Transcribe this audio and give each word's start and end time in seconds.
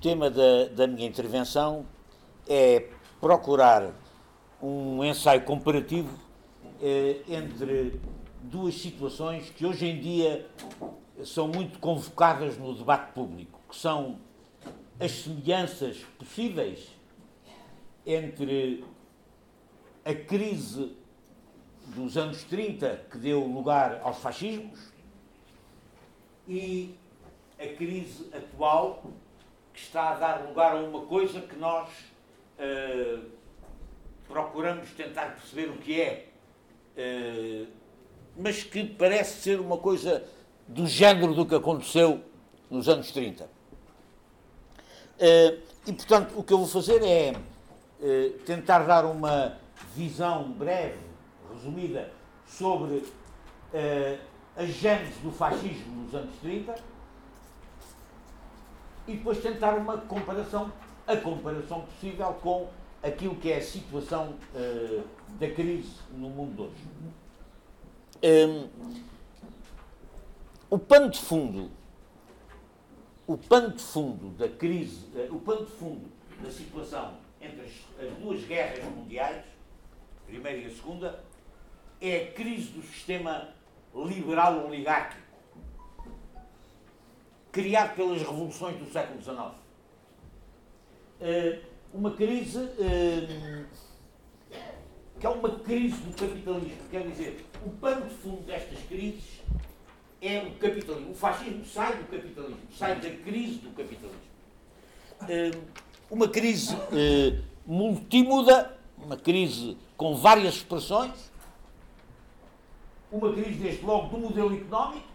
tema 0.00 0.30
da, 0.30 0.66
da 0.74 0.86
minha 0.86 1.06
intervenção 1.06 1.86
é 2.48 2.88
procurar 3.20 3.92
um 4.62 5.04
ensaio 5.04 5.42
comparativo 5.44 6.18
eh, 6.80 7.20
entre 7.28 8.00
duas 8.42 8.74
situações 8.74 9.50
que 9.50 9.66
hoje 9.66 9.86
em 9.86 10.00
dia 10.00 10.46
são 11.24 11.48
muito 11.48 11.78
convocadas 11.78 12.56
no 12.56 12.74
debate 12.74 13.12
público, 13.12 13.60
que 13.68 13.76
são 13.76 14.18
as 15.00 15.10
semelhanças 15.10 15.98
possíveis 16.18 16.88
entre 18.06 18.84
a 20.04 20.14
crise 20.14 20.96
dos 21.88 22.16
anos 22.16 22.44
30, 22.44 23.04
que 23.10 23.18
deu 23.18 23.44
lugar 23.44 24.00
aos 24.02 24.18
fascismos, 24.18 24.92
e 26.46 26.94
a 27.58 27.66
crise 27.66 28.30
atual, 28.34 29.02
que 29.78 29.84
está 29.84 30.10
a 30.10 30.14
dar 30.14 30.44
lugar 30.44 30.74
a 30.74 30.80
uma 30.80 31.02
coisa 31.02 31.40
que 31.40 31.56
nós 31.56 31.88
uh, 32.58 33.24
procuramos 34.26 34.90
tentar 34.90 35.36
perceber 35.36 35.70
o 35.70 35.78
que 35.78 36.00
é, 36.00 36.26
uh, 36.96 37.66
mas 38.36 38.64
que 38.64 38.84
parece 38.84 39.40
ser 39.40 39.60
uma 39.60 39.78
coisa 39.78 40.24
do 40.66 40.86
género 40.86 41.32
do 41.32 41.46
que 41.46 41.54
aconteceu 41.54 42.20
nos 42.68 42.88
anos 42.88 43.12
30. 43.12 43.44
Uh, 43.44 43.48
eh, 45.20 45.58
e, 45.86 45.92
portanto, 45.92 46.34
o 46.36 46.42
que 46.42 46.52
eu 46.52 46.58
vou 46.58 46.66
fazer 46.66 47.02
é 47.02 47.32
tentar 48.44 48.80
dar 48.80 49.04
uma 49.04 49.58
visão 49.96 50.52
breve, 50.52 50.98
resumida, 51.52 52.12
sobre 52.46 53.02
a 54.54 54.64
gênese 54.64 55.18
do 55.20 55.32
fascismo 55.32 56.04
nos 56.04 56.14
anos 56.14 56.34
30 56.40 56.76
e 59.08 59.16
depois 59.16 59.38
tentar 59.42 59.74
uma 59.74 59.96
comparação, 59.96 60.70
a 61.06 61.16
comparação 61.16 61.80
possível 61.80 62.26
com 62.34 62.68
aquilo 63.02 63.34
que 63.36 63.50
é 63.50 63.56
a 63.56 63.62
situação 63.62 64.34
uh, 64.54 65.02
da 65.40 65.50
crise 65.50 65.94
no 66.12 66.28
mundo 66.28 66.64
hoje. 66.64 66.84
Um, 68.22 68.68
o 70.68 70.78
pano 70.78 71.08
de 71.08 71.18
fundo, 71.18 71.70
o 73.26 73.38
pano 73.38 73.72
de 73.72 73.82
fundo 73.82 74.30
da 74.36 74.48
crise, 74.48 75.06
uh, 75.14 75.34
o 75.34 75.40
pano 75.40 75.64
de 75.64 75.72
fundo 75.72 76.06
da 76.42 76.50
situação 76.50 77.14
entre 77.40 77.62
as, 77.62 78.06
as 78.06 78.12
duas 78.18 78.44
guerras 78.44 78.84
mundiais, 78.94 79.42
a 80.22 80.26
primeira 80.26 80.58
e 80.58 80.66
a 80.66 80.70
segunda, 80.70 81.24
é 82.00 82.24
a 82.24 82.32
crise 82.32 82.68
do 82.72 82.82
sistema 82.82 83.48
liberal 83.94 84.66
oligárquico 84.66 85.27
criado 87.58 87.96
pelas 87.96 88.22
revoluções 88.22 88.76
do 88.76 88.88
século 88.88 89.20
XIX. 89.20 89.36
Eh, 91.20 91.58
uma 91.92 92.12
crise 92.12 92.60
eh, 92.78 93.64
que 95.18 95.26
é 95.26 95.28
uma 95.28 95.50
crise 95.58 95.96
do 96.02 96.14
capitalismo. 96.14 96.88
Quer 96.88 97.08
dizer, 97.08 97.44
o 97.66 97.70
pano 97.70 98.06
de 98.06 98.14
fundo 98.14 98.42
destas 98.42 98.78
crises 98.88 99.40
é 100.22 100.38
o 100.44 100.52
capitalismo. 100.52 101.10
O 101.10 101.14
fascismo 101.16 101.64
sai 101.64 101.96
do 101.96 102.04
capitalismo, 102.04 102.60
sai 102.78 102.94
da 103.00 103.10
crise 103.10 103.54
do 103.54 103.70
capitalismo. 103.70 104.22
Eh, 105.28 105.50
uma 106.08 106.28
crise 106.28 106.76
multimuda, 107.66 108.78
uma 108.96 109.16
crise 109.16 109.76
com 109.96 110.14
várias 110.14 110.54
expressões, 110.54 111.28
uma 113.10 113.32
crise, 113.32 113.58
desde 113.58 113.84
logo, 113.84 114.16
do 114.16 114.18
modelo 114.18 114.54
económico, 114.54 115.08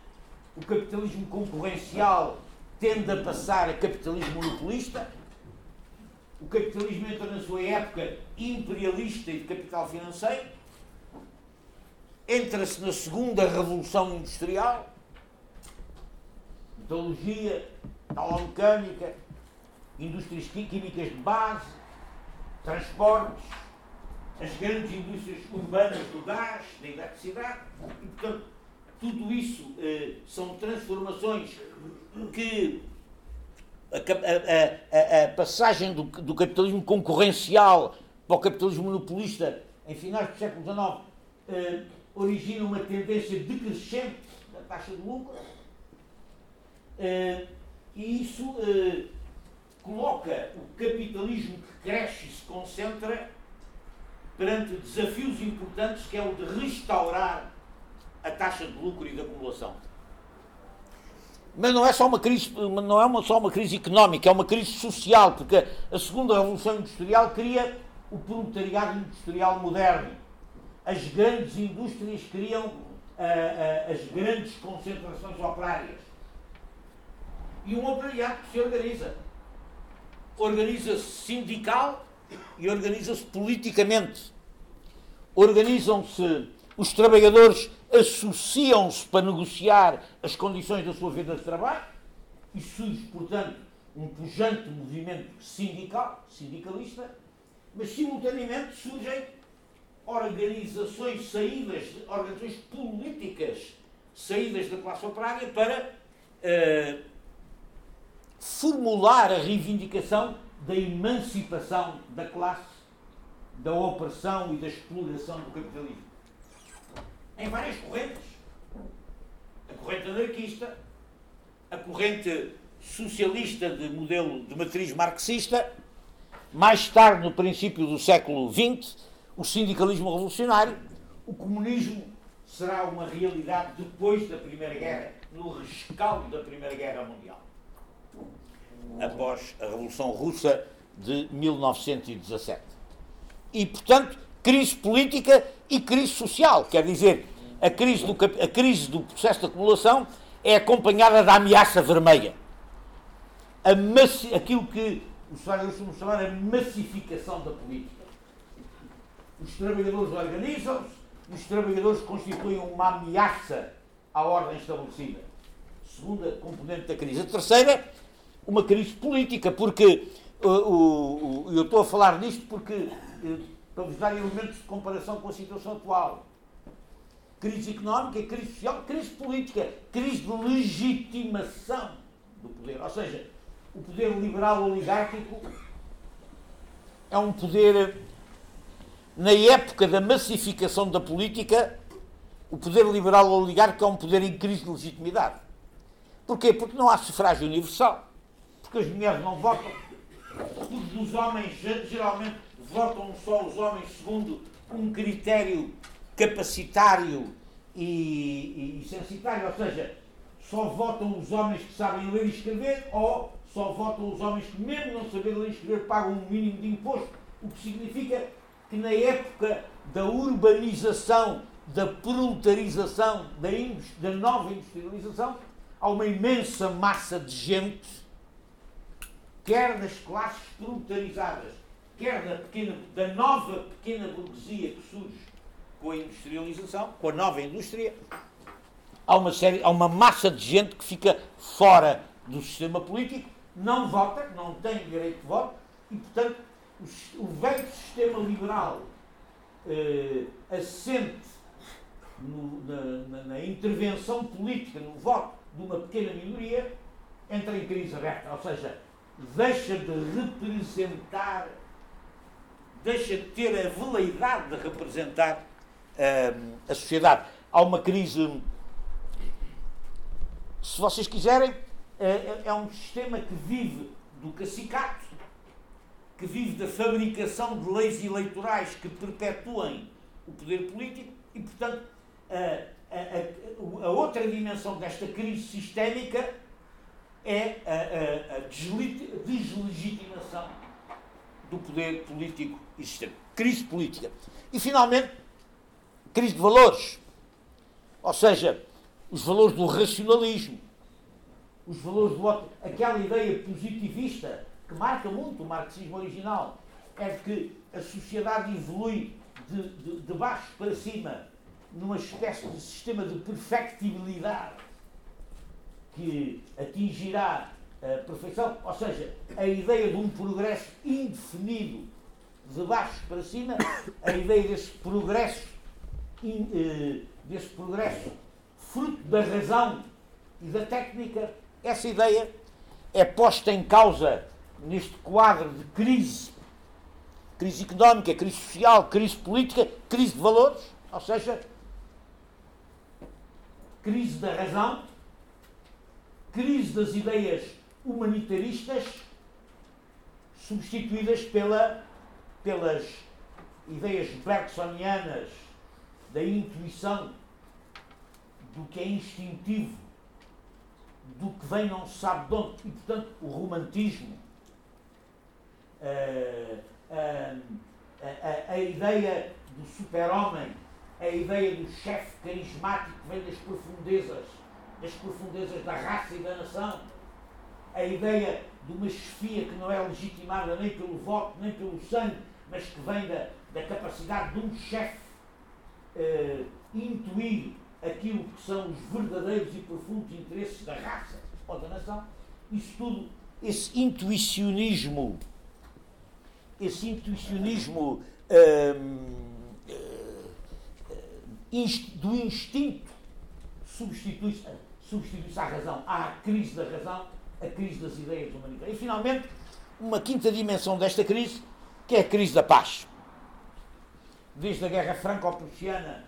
o 0.55 0.61
capitalismo 0.61 1.25
concorrencial 1.27 2.39
tende 2.79 3.11
a 3.11 3.23
passar 3.23 3.69
a 3.69 3.73
capitalismo 3.73 4.41
monopolista, 4.41 5.09
o 6.39 6.45
capitalismo 6.47 7.07
entra 7.07 7.25
na 7.27 7.41
sua 7.41 7.61
época 7.61 8.17
imperialista 8.37 9.31
e 9.31 9.39
de 9.39 9.45
capital 9.45 9.87
financeiro, 9.87 10.47
entra-se 12.27 12.81
na 12.81 12.91
segunda 12.91 13.47
revolução 13.47 14.17
industrial, 14.17 14.93
metalurgia, 16.77 17.69
talomecânica, 18.13 19.15
indústrias 19.97 20.47
químicas 20.47 21.09
de 21.09 21.15
base, 21.15 21.67
transportes, 22.63 23.43
as 24.39 24.53
grandes 24.57 24.91
indústrias 24.91 25.39
urbanas 25.51 26.05
do 26.07 26.25
gás, 26.25 26.65
da 26.81 26.87
eletricidade, 26.87 27.59
e 28.01 28.07
portanto 28.07 28.52
tudo 29.03 29.33
isso 29.33 29.65
eh, 29.79 30.13
são 30.25 30.55
transformações 30.55 31.51
que 32.31 32.81
a, 33.91 33.97
a, 33.97 35.21
a, 35.21 35.23
a 35.25 35.27
passagem 35.27 35.93
do, 35.93 36.03
do, 36.03 36.33
capitalismo 36.33 36.81
concorrencial 36.81 37.95
para 38.25 38.35
o 38.37 38.39
capitalismo 38.39 38.85
monopolista 38.85 39.61
em 39.85 39.93
finais 39.93 40.29
do 40.29 40.37
século 40.37 40.63
XIX 40.63 41.01
eh, 41.49 41.83
origina 42.15 42.63
uma 42.63 42.79
tendência 42.79 43.37
decrescente 43.39 44.15
da 44.53 44.61
taxa 44.61 44.95
de 44.95 45.01
lucro 45.01 45.35
eh, 46.97 47.45
e 47.95 48.21
isso 48.21 48.55
eh, 48.59 49.07
coloca 49.81 50.53
o 50.55 50.77
capitalismo 50.77 51.57
que 51.57 51.89
cresce 51.89 52.27
e 52.27 52.31
se 52.31 52.41
concentra 52.43 53.29
perante 54.37 54.75
desafios 54.77 55.41
importantes 55.41 56.05
que 56.07 56.15
é 56.15 56.21
o 56.21 56.33
de 56.33 56.45
restaurar 56.57 57.52
a 58.23 58.31
taxa 58.31 58.65
de 58.65 58.77
lucro 58.77 59.07
e 59.07 59.13
de 59.13 59.21
acumulação. 59.21 59.73
Mas 61.55 61.73
não 61.73 61.85
é 61.85 61.93
só 61.93 62.07
uma 62.07 62.19
crise, 62.19 62.49
não 62.51 62.99
é 62.99 63.05
uma, 63.05 63.21
só 63.21 63.37
uma 63.37 63.51
crise 63.51 63.75
económica, 63.75 64.27
é 64.27 64.31
uma 64.31 64.45
crise 64.45 64.71
social, 64.71 65.33
porque 65.33 65.67
a 65.91 65.99
segunda 65.99 66.39
revolução 66.39 66.77
industrial 66.77 67.29
cria 67.31 67.77
o 68.09 68.17
proletariado 68.17 68.99
industrial 68.99 69.59
moderno. 69.59 70.11
As 70.85 71.03
grandes 71.09 71.57
indústrias 71.57 72.21
criam 72.31 72.65
uh, 72.65 72.69
uh, 72.69 73.91
as 73.91 74.01
grandes 74.11 74.55
concentrações 74.55 75.39
operárias. 75.39 75.99
E 77.65 77.75
um 77.75 77.87
operariado 77.87 78.37
que 78.43 78.51
se 78.51 78.59
organiza. 78.59 79.15
Organiza-se 80.37 81.03
sindical 81.03 82.05
e 82.57 82.67
organiza-se 82.67 83.23
politicamente. 83.25 84.33
Organizam-se 85.35 86.49
os 86.75 86.91
trabalhadores 86.93 87.69
associam-se 87.93 89.07
para 89.07 89.25
negociar 89.25 90.03
as 90.21 90.35
condições 90.35 90.85
da 90.85 90.93
sua 90.93 91.11
vida 91.11 91.35
de 91.35 91.43
trabalho? 91.43 91.85
E 92.53 92.59
surge, 92.59 93.07
portanto, 93.11 93.55
um 93.95 94.07
pujante 94.07 94.67
movimento 94.69 95.41
sindical, 95.41 96.25
sindicalista, 96.27 97.15
mas 97.75 97.89
simultaneamente 97.89 98.75
surgem 98.75 99.25
organizações 100.05 101.29
saídas, 101.29 101.83
organizações 102.07 102.55
políticas 102.71 103.73
saídas 104.15 104.69
da 104.69 104.77
classe 104.77 105.05
operária 105.05 105.47
para 105.49 105.93
uh, 106.43 107.03
formular 108.39 109.31
a 109.31 109.37
reivindicação 109.37 110.35
da 110.67 110.75
emancipação 110.75 111.99
da 112.09 112.25
classe, 112.25 112.73
da 113.59 113.73
opressão 113.73 114.53
e 114.53 114.57
da 114.57 114.67
exploração 114.67 115.39
do 115.39 115.51
capitalismo 115.51 116.12
em 117.37 117.49
várias 117.49 117.75
correntes. 117.77 118.21
A 119.69 119.73
corrente 119.73 120.09
anarquista, 120.09 120.77
a 121.69 121.77
corrente 121.77 122.51
socialista 122.81 123.69
de 123.69 123.89
modelo 123.89 124.45
de 124.45 124.55
matriz 124.55 124.93
marxista, 124.93 125.71
mais 126.51 126.87
tarde, 126.89 127.23
no 127.23 127.31
princípio 127.31 127.87
do 127.87 127.97
século 127.97 128.51
XX, 128.51 128.97
o 129.35 129.43
sindicalismo 129.43 130.11
revolucionário, 130.11 130.77
o 131.25 131.33
comunismo 131.33 132.03
será 132.45 132.83
uma 132.83 133.07
realidade 133.07 133.73
depois 133.77 134.29
da 134.29 134.37
Primeira 134.37 134.75
Guerra, 134.75 135.13
no 135.31 135.57
rescaldo 135.57 136.29
da 136.29 136.43
Primeira 136.43 136.75
Guerra 136.75 137.03
Mundial, 137.05 137.41
após 138.99 139.55
a 139.59 139.65
Revolução 139.65 140.11
Russa 140.11 140.67
de 140.97 141.27
1917. 141.31 142.61
E, 143.51 143.65
portanto, 143.65 144.19
crise 144.43 144.75
política 144.75 145.43
e 145.69 145.79
crise 145.79 146.09
social. 146.09 146.65
Quer 146.65 146.83
dizer, 146.83 147.25
a 147.63 147.69
crise 147.69 148.05
do, 148.05 148.11
a 148.11 148.47
crise 148.47 148.91
do 148.91 148.99
processo 148.99 149.39
de 149.39 149.45
acumulação 149.45 150.05
é 150.43 150.57
acompanhada 150.57 151.23
da 151.23 151.35
ameaça 151.35 151.81
vermelha. 151.81 152.35
Massi, 153.93 154.35
aquilo 154.35 154.67
que 154.67 155.01
os 155.31 155.39
historiadores 155.39 155.77
costumam 155.77 155.97
chamar 155.97 156.25
a 156.25 156.29
massificação 156.29 157.39
da 157.39 157.51
política. 157.51 158.03
Os 159.41 159.53
trabalhadores 159.53 160.11
organizam-se, 160.11 160.89
os 161.33 161.43
trabalhadores 161.45 162.01
constituem 162.01 162.57
uma 162.59 162.97
ameaça 162.97 163.71
à 164.13 164.21
ordem 164.23 164.57
estabelecida. 164.57 165.21
Segunda 165.85 166.33
componente 166.33 166.87
da 166.87 166.97
crise. 166.97 167.21
A 167.21 167.25
terceira, 167.25 167.89
uma 168.45 168.65
crise 168.65 168.91
política, 168.91 169.53
porque 169.53 170.11
uh, 170.43 171.49
eu 171.49 171.63
estou 171.63 171.79
a 171.79 171.85
falar 171.85 172.19
nisto 172.19 172.45
porque 172.47 172.73
uh, 172.73 173.39
para 173.73 173.85
vos 173.85 173.95
dar 173.95 174.11
elementos 174.11 174.57
de 174.57 174.63
comparação 174.63 175.21
com 175.21 175.29
a 175.29 175.33
situação 175.33 175.77
atual. 175.77 176.25
Crise 177.43 177.71
económica, 177.71 178.23
crise 178.23 178.53
social, 178.53 178.83
crise 178.87 179.09
política, 179.09 179.67
crise 179.91 180.19
de 180.19 180.31
legitimação 180.31 181.91
do 182.41 182.47
poder. 182.47 182.81
Ou 182.81 182.89
seja, 182.89 183.29
o 183.75 183.81
poder 183.81 184.17
liberal 184.17 184.63
oligárquico 184.63 185.41
é 187.11 187.17
um 187.17 187.33
poder, 187.33 187.97
na 189.17 189.33
época 189.33 189.89
da 189.89 189.99
massificação 189.99 190.89
da 190.89 191.01
política, 191.01 191.77
o 192.49 192.55
poder 192.55 192.85
liberal 192.85 193.29
oligárquico 193.29 193.83
é 193.83 193.87
um 193.87 193.97
poder 193.97 194.23
em 194.23 194.37
crise 194.37 194.63
de 194.63 194.69
legitimidade. 194.69 195.41
Porquê? 196.25 196.53
Porque 196.53 196.77
não 196.77 196.87
há 196.87 196.97
sufrágio 196.97 197.45
universal. 197.45 198.07
Porque 198.61 198.77
as 198.77 198.87
mulheres 198.87 199.21
não 199.21 199.35
votam. 199.35 199.69
Porque 200.55 200.97
os 200.97 201.13
homens 201.13 201.59
geralmente 201.89 202.37
votam 202.71 203.13
só 203.25 203.45
os 203.45 203.57
homens 203.57 203.89
segundo 203.97 204.41
um 204.71 204.93
critério 204.93 205.73
capacitário 206.15 207.33
e, 207.75 208.81
e 208.81 208.87
censitário, 208.87 209.47
ou 209.47 209.53
seja, 209.53 209.97
só 210.41 210.65
votam 210.65 211.17
os 211.17 211.31
homens 211.31 211.61
que 211.63 211.73
sabem 211.73 212.11
ler 212.11 212.25
e 212.25 212.29
escrever 212.29 212.87
ou 212.91 213.33
só 213.53 213.71
votam 213.71 214.13
os 214.13 214.21
homens 214.21 214.45
que, 214.45 214.61
mesmo 214.61 214.93
não 214.93 215.11
saberem 215.11 215.39
ler 215.39 215.49
e 215.49 215.51
escrever, 215.51 215.87
pagam 215.87 216.13
um 216.13 216.29
mínimo 216.29 216.61
de 216.61 216.67
imposto, 216.69 217.09
o 217.41 217.49
que 217.49 217.61
significa 217.61 218.27
que 218.69 218.77
na 218.77 218.91
época 218.91 219.63
da 219.93 220.05
urbanização, 220.05 221.43
da 221.67 221.87
proletarização, 221.87 223.27
da, 223.39 223.49
da 223.99 224.15
nova 224.15 224.51
industrialização, 224.51 225.37
há 225.79 225.89
uma 225.89 226.05
imensa 226.05 226.69
massa 226.69 227.19
de 227.19 227.35
gente, 227.35 228.03
quer 229.43 229.79
das 229.79 229.93
classes 229.99 230.41
proletarizadas, 230.57 231.53
quer 231.97 232.27
da, 232.27 232.35
pequena, 232.35 232.75
da 232.95 233.07
nova 233.09 233.63
pequena 233.63 234.07
burguesia 234.07 234.71
que 234.71 234.81
surge 234.89 235.32
com 235.83 235.91
a 235.91 235.97
industrialização, 235.97 236.93
com 236.99 237.09
a 237.09 237.11
nova 237.11 237.41
indústria, 237.41 237.93
há 239.05 239.17
uma, 239.17 239.33
série, 239.33 239.61
há 239.61 239.69
uma 239.69 239.89
massa 239.89 240.31
de 240.31 240.43
gente 240.43 240.77
que 240.77 240.83
fica 240.83 241.19
fora 241.37 242.01
do 242.25 242.41
sistema 242.41 242.79
político, 242.79 243.29
não 243.53 243.89
vota, 243.89 244.29
não 244.33 244.55
tem 244.55 244.77
direito 244.89 245.19
de 245.19 245.27
voto, 245.27 245.55
e, 245.91 245.97
portanto, 245.97 246.37
o, 246.79 247.23
o 247.23 247.27
velho 247.27 247.67
sistema 247.67 248.19
liberal 248.19 248.81
eh, 249.67 250.23
assente 250.49 251.27
no, 252.19 252.63
na, 252.65 252.81
na, 253.09 253.23
na, 253.25 253.45
intervenção 253.45 254.23
política, 254.23 254.79
no 254.79 254.93
voto 254.93 255.35
de 255.53 255.63
uma 255.63 255.79
pequena 255.81 256.13
minoria, 256.13 256.73
entra 257.29 257.57
em 257.57 257.67
crise 257.67 257.93
aberta, 257.93 258.31
ou 258.31 258.41
seja, 258.41 258.79
deixa 259.35 259.77
de 259.77 259.91
representar, 260.15 261.49
deixa 262.85 263.17
de 263.17 263.23
ter 263.31 263.67
a 263.67 263.69
veleidade 263.69 264.49
de 264.49 264.63
representar 264.63 265.45
a 266.67 266.73
sociedade. 266.73 267.27
Há 267.51 267.61
uma 267.61 267.79
crise 267.79 268.41
se 270.63 270.79
vocês 270.79 271.07
quiserem, 271.07 271.53
é, 271.99 272.07
é, 272.07 272.43
é 272.45 272.53
um 272.53 272.71
sistema 272.71 273.19
que 273.19 273.33
vive 273.33 273.91
do 274.21 274.31
cacicato, 274.31 275.05
que 276.17 276.25
vive 276.25 276.53
da 276.53 276.65
fabricação 276.67 277.59
de 277.59 277.69
leis 277.69 278.01
eleitorais 278.03 278.73
que 278.75 278.87
perpetuem 278.87 279.91
o 280.25 280.31
poder 280.31 280.71
político 280.71 281.11
e, 281.35 281.41
portanto, 281.41 281.83
a, 282.29 282.61
a, 282.89 283.83
a, 283.83 283.87
a 283.87 283.89
outra 283.89 284.25
dimensão 284.25 284.79
desta 284.79 285.05
crise 285.05 285.43
sistémica 285.43 286.33
é 287.25 287.57
a, 287.65 288.39
deslegitimação 288.47 290.47
do 291.51 291.57
poder 291.57 292.03
político 292.03 292.57
existente. 292.79 293.15
Crise 293.35 293.65
política. 293.65 294.09
E, 294.53 294.61
finalmente, 294.61 295.11
crise 296.13 296.33
de 296.33 296.39
valores. 296.39 296.99
Ou 298.01 298.13
seja, 298.13 298.63
os 299.09 299.23
valores 299.23 299.55
do 299.55 299.65
racionalismo, 299.65 300.59
os 301.65 301.77
valores 301.77 302.17
do 302.17 302.29
aquela 302.61 302.99
ideia 302.99 303.39
positivista 303.39 304.45
que 304.67 304.75
marca 304.75 305.09
muito 305.09 305.43
o 305.43 305.45
marxismo 305.45 305.97
original, 305.97 306.61
é 306.97 307.09
de 307.09 307.23
que 307.23 307.57
a 307.73 307.81
sociedade 307.81 308.51
evolui 308.55 309.13
de, 309.49 309.69
de, 309.69 310.01
de 310.01 310.13
baixo 310.13 310.47
para 310.57 310.75
cima 310.75 311.27
numa 311.71 311.97
espécie 311.97 312.47
de 312.47 312.61
sistema 312.61 313.05
de 313.05 313.17
perfectibilidade 313.19 314.55
que 315.95 316.43
atingirá 316.57 317.51
a 317.81 317.97
perfeição, 318.03 318.57
ou 318.63 318.73
seja, 318.73 319.13
a 319.35 319.45
ideia 319.45 319.89
de 319.89 319.97
um 319.97 320.07
progresso 320.09 320.69
indefinido 320.85 321.87
de 322.49 322.63
baixo 322.63 322.99
para 323.07 323.21
cima, 323.21 323.57
a 324.01 324.11
ideia 324.11 324.47
desse 324.47 324.71
progresso, 324.71 325.47
eh, 326.23 327.01
desse 327.25 327.49
progresso 327.49 328.11
fruto 328.57 329.03
da 329.03 329.21
razão 329.21 329.83
e 330.41 330.45
da 330.47 330.65
técnica, 330.65 331.33
essa 331.63 331.87
ideia 331.87 332.29
é 332.93 333.05
posta 333.05 333.51
em 333.51 333.63
causa 333.63 334.25
neste 334.59 334.93
quadro 335.03 335.49
de 335.49 335.63
crise, 335.65 336.31
crise 337.37 337.63
económica, 337.63 338.13
crise 338.15 338.37
social, 338.37 338.85
crise 338.85 339.15
política, 339.15 339.67
crise 339.89 340.13
de 340.13 340.19
valores, 340.19 340.63
ou 340.91 340.99
seja, 341.01 341.41
crise 343.81 344.17
da 344.19 344.33
razão, 344.33 344.83
crise 346.31 346.73
das 346.73 346.95
ideias 346.95 347.43
humanitaristas, 347.85 348.85
substituídas 350.39 351.21
pela, 351.25 351.83
pelas 352.43 352.85
ideias 353.67 354.09
bergsonianas 354.25 355.29
da 356.13 356.23
intuição 356.23 357.11
do 358.55 358.63
que 358.65 358.79
é 358.79 358.87
instintivo, 358.87 359.75
do 361.19 361.31
que 361.31 361.45
vem 361.47 361.67
não 361.67 361.87
se 361.87 361.97
sabe 361.97 362.27
de 362.27 362.35
onde, 362.35 362.67
e 362.67 362.71
portanto 362.71 363.07
o 363.21 363.27
romantismo, 363.27 364.17
a, 365.81 366.95
a, 366.95 367.35
a, 368.01 368.53
a 368.53 368.59
ideia 368.59 369.33
do 369.57 369.65
super-homem, 369.65 370.53
a 370.99 371.07
ideia 371.09 371.55
do 371.55 371.69
chefe 371.69 372.15
carismático 372.23 372.99
que 372.99 373.09
vem 373.09 373.23
das 373.23 373.37
profundezas, 373.39 374.25
das 374.81 374.93
profundezas 374.93 375.65
da 375.65 375.73
raça 375.73 376.13
e 376.13 376.19
da 376.19 376.35
nação, 376.35 376.79
a 377.73 377.83
ideia 377.83 378.43
de 378.67 378.73
uma 378.73 378.87
chefia 378.87 379.45
que 379.45 379.55
não 379.55 379.71
é 379.71 379.79
legitimada 379.79 380.55
nem 380.57 380.69
pelo 380.69 380.99
voto, 380.99 381.39
nem 381.41 381.51
pelo 381.51 381.79
sangue, 381.81 382.17
mas 382.51 382.65
que 382.65 382.79
vem 382.81 383.07
da, 383.07 383.29
da 383.51 383.63
capacidade 383.63 384.39
de 384.39 384.45
um 384.45 384.55
chefe 384.55 385.02
uh, 385.95 386.45
intuir 386.73 387.51
aquilo 387.81 388.23
que 388.23 388.41
são 388.41 388.69
os 388.69 388.77
verdadeiros 388.91 389.53
e 389.55 389.59
profundos 389.59 390.11
interesses 390.11 390.65
da 390.65 390.75
raça 390.75 391.19
ou 391.47 391.59
da 391.59 391.67
nação, 391.67 392.03
isso 392.51 392.73
tudo, 392.77 393.09
esse 393.41 393.77
intuicionismo, 393.77 395.19
esse 396.61 396.89
intuicionismo 396.89 398.01
hum, 398.79 399.23
do 401.95 402.15
instinto 402.15 402.91
substitui-se 403.65 404.43
substitui 404.89 405.31
à 405.35 405.45
razão. 405.45 405.83
A 405.87 406.11
crise 406.23 406.55
da 406.55 406.63
razão, 406.63 407.05
a 407.41 407.47
crise 407.47 407.79
das 407.79 407.93
ideias 407.93 408.33
humanitárias. 408.33 408.75
E, 408.75 408.79
finalmente, 408.79 409.27
uma 409.79 409.99
quinta 409.99 410.31
dimensão 410.31 410.77
desta 410.77 411.03
crise, 411.03 411.41
que 411.87 411.95
é 411.95 411.99
a 412.01 412.03
crise 412.03 412.33
da 412.33 412.43
paz. 412.43 412.87
Desde 414.35 414.65
a 414.65 414.67
Guerra 414.67 414.95
Franco-Prussiana 414.95 416.05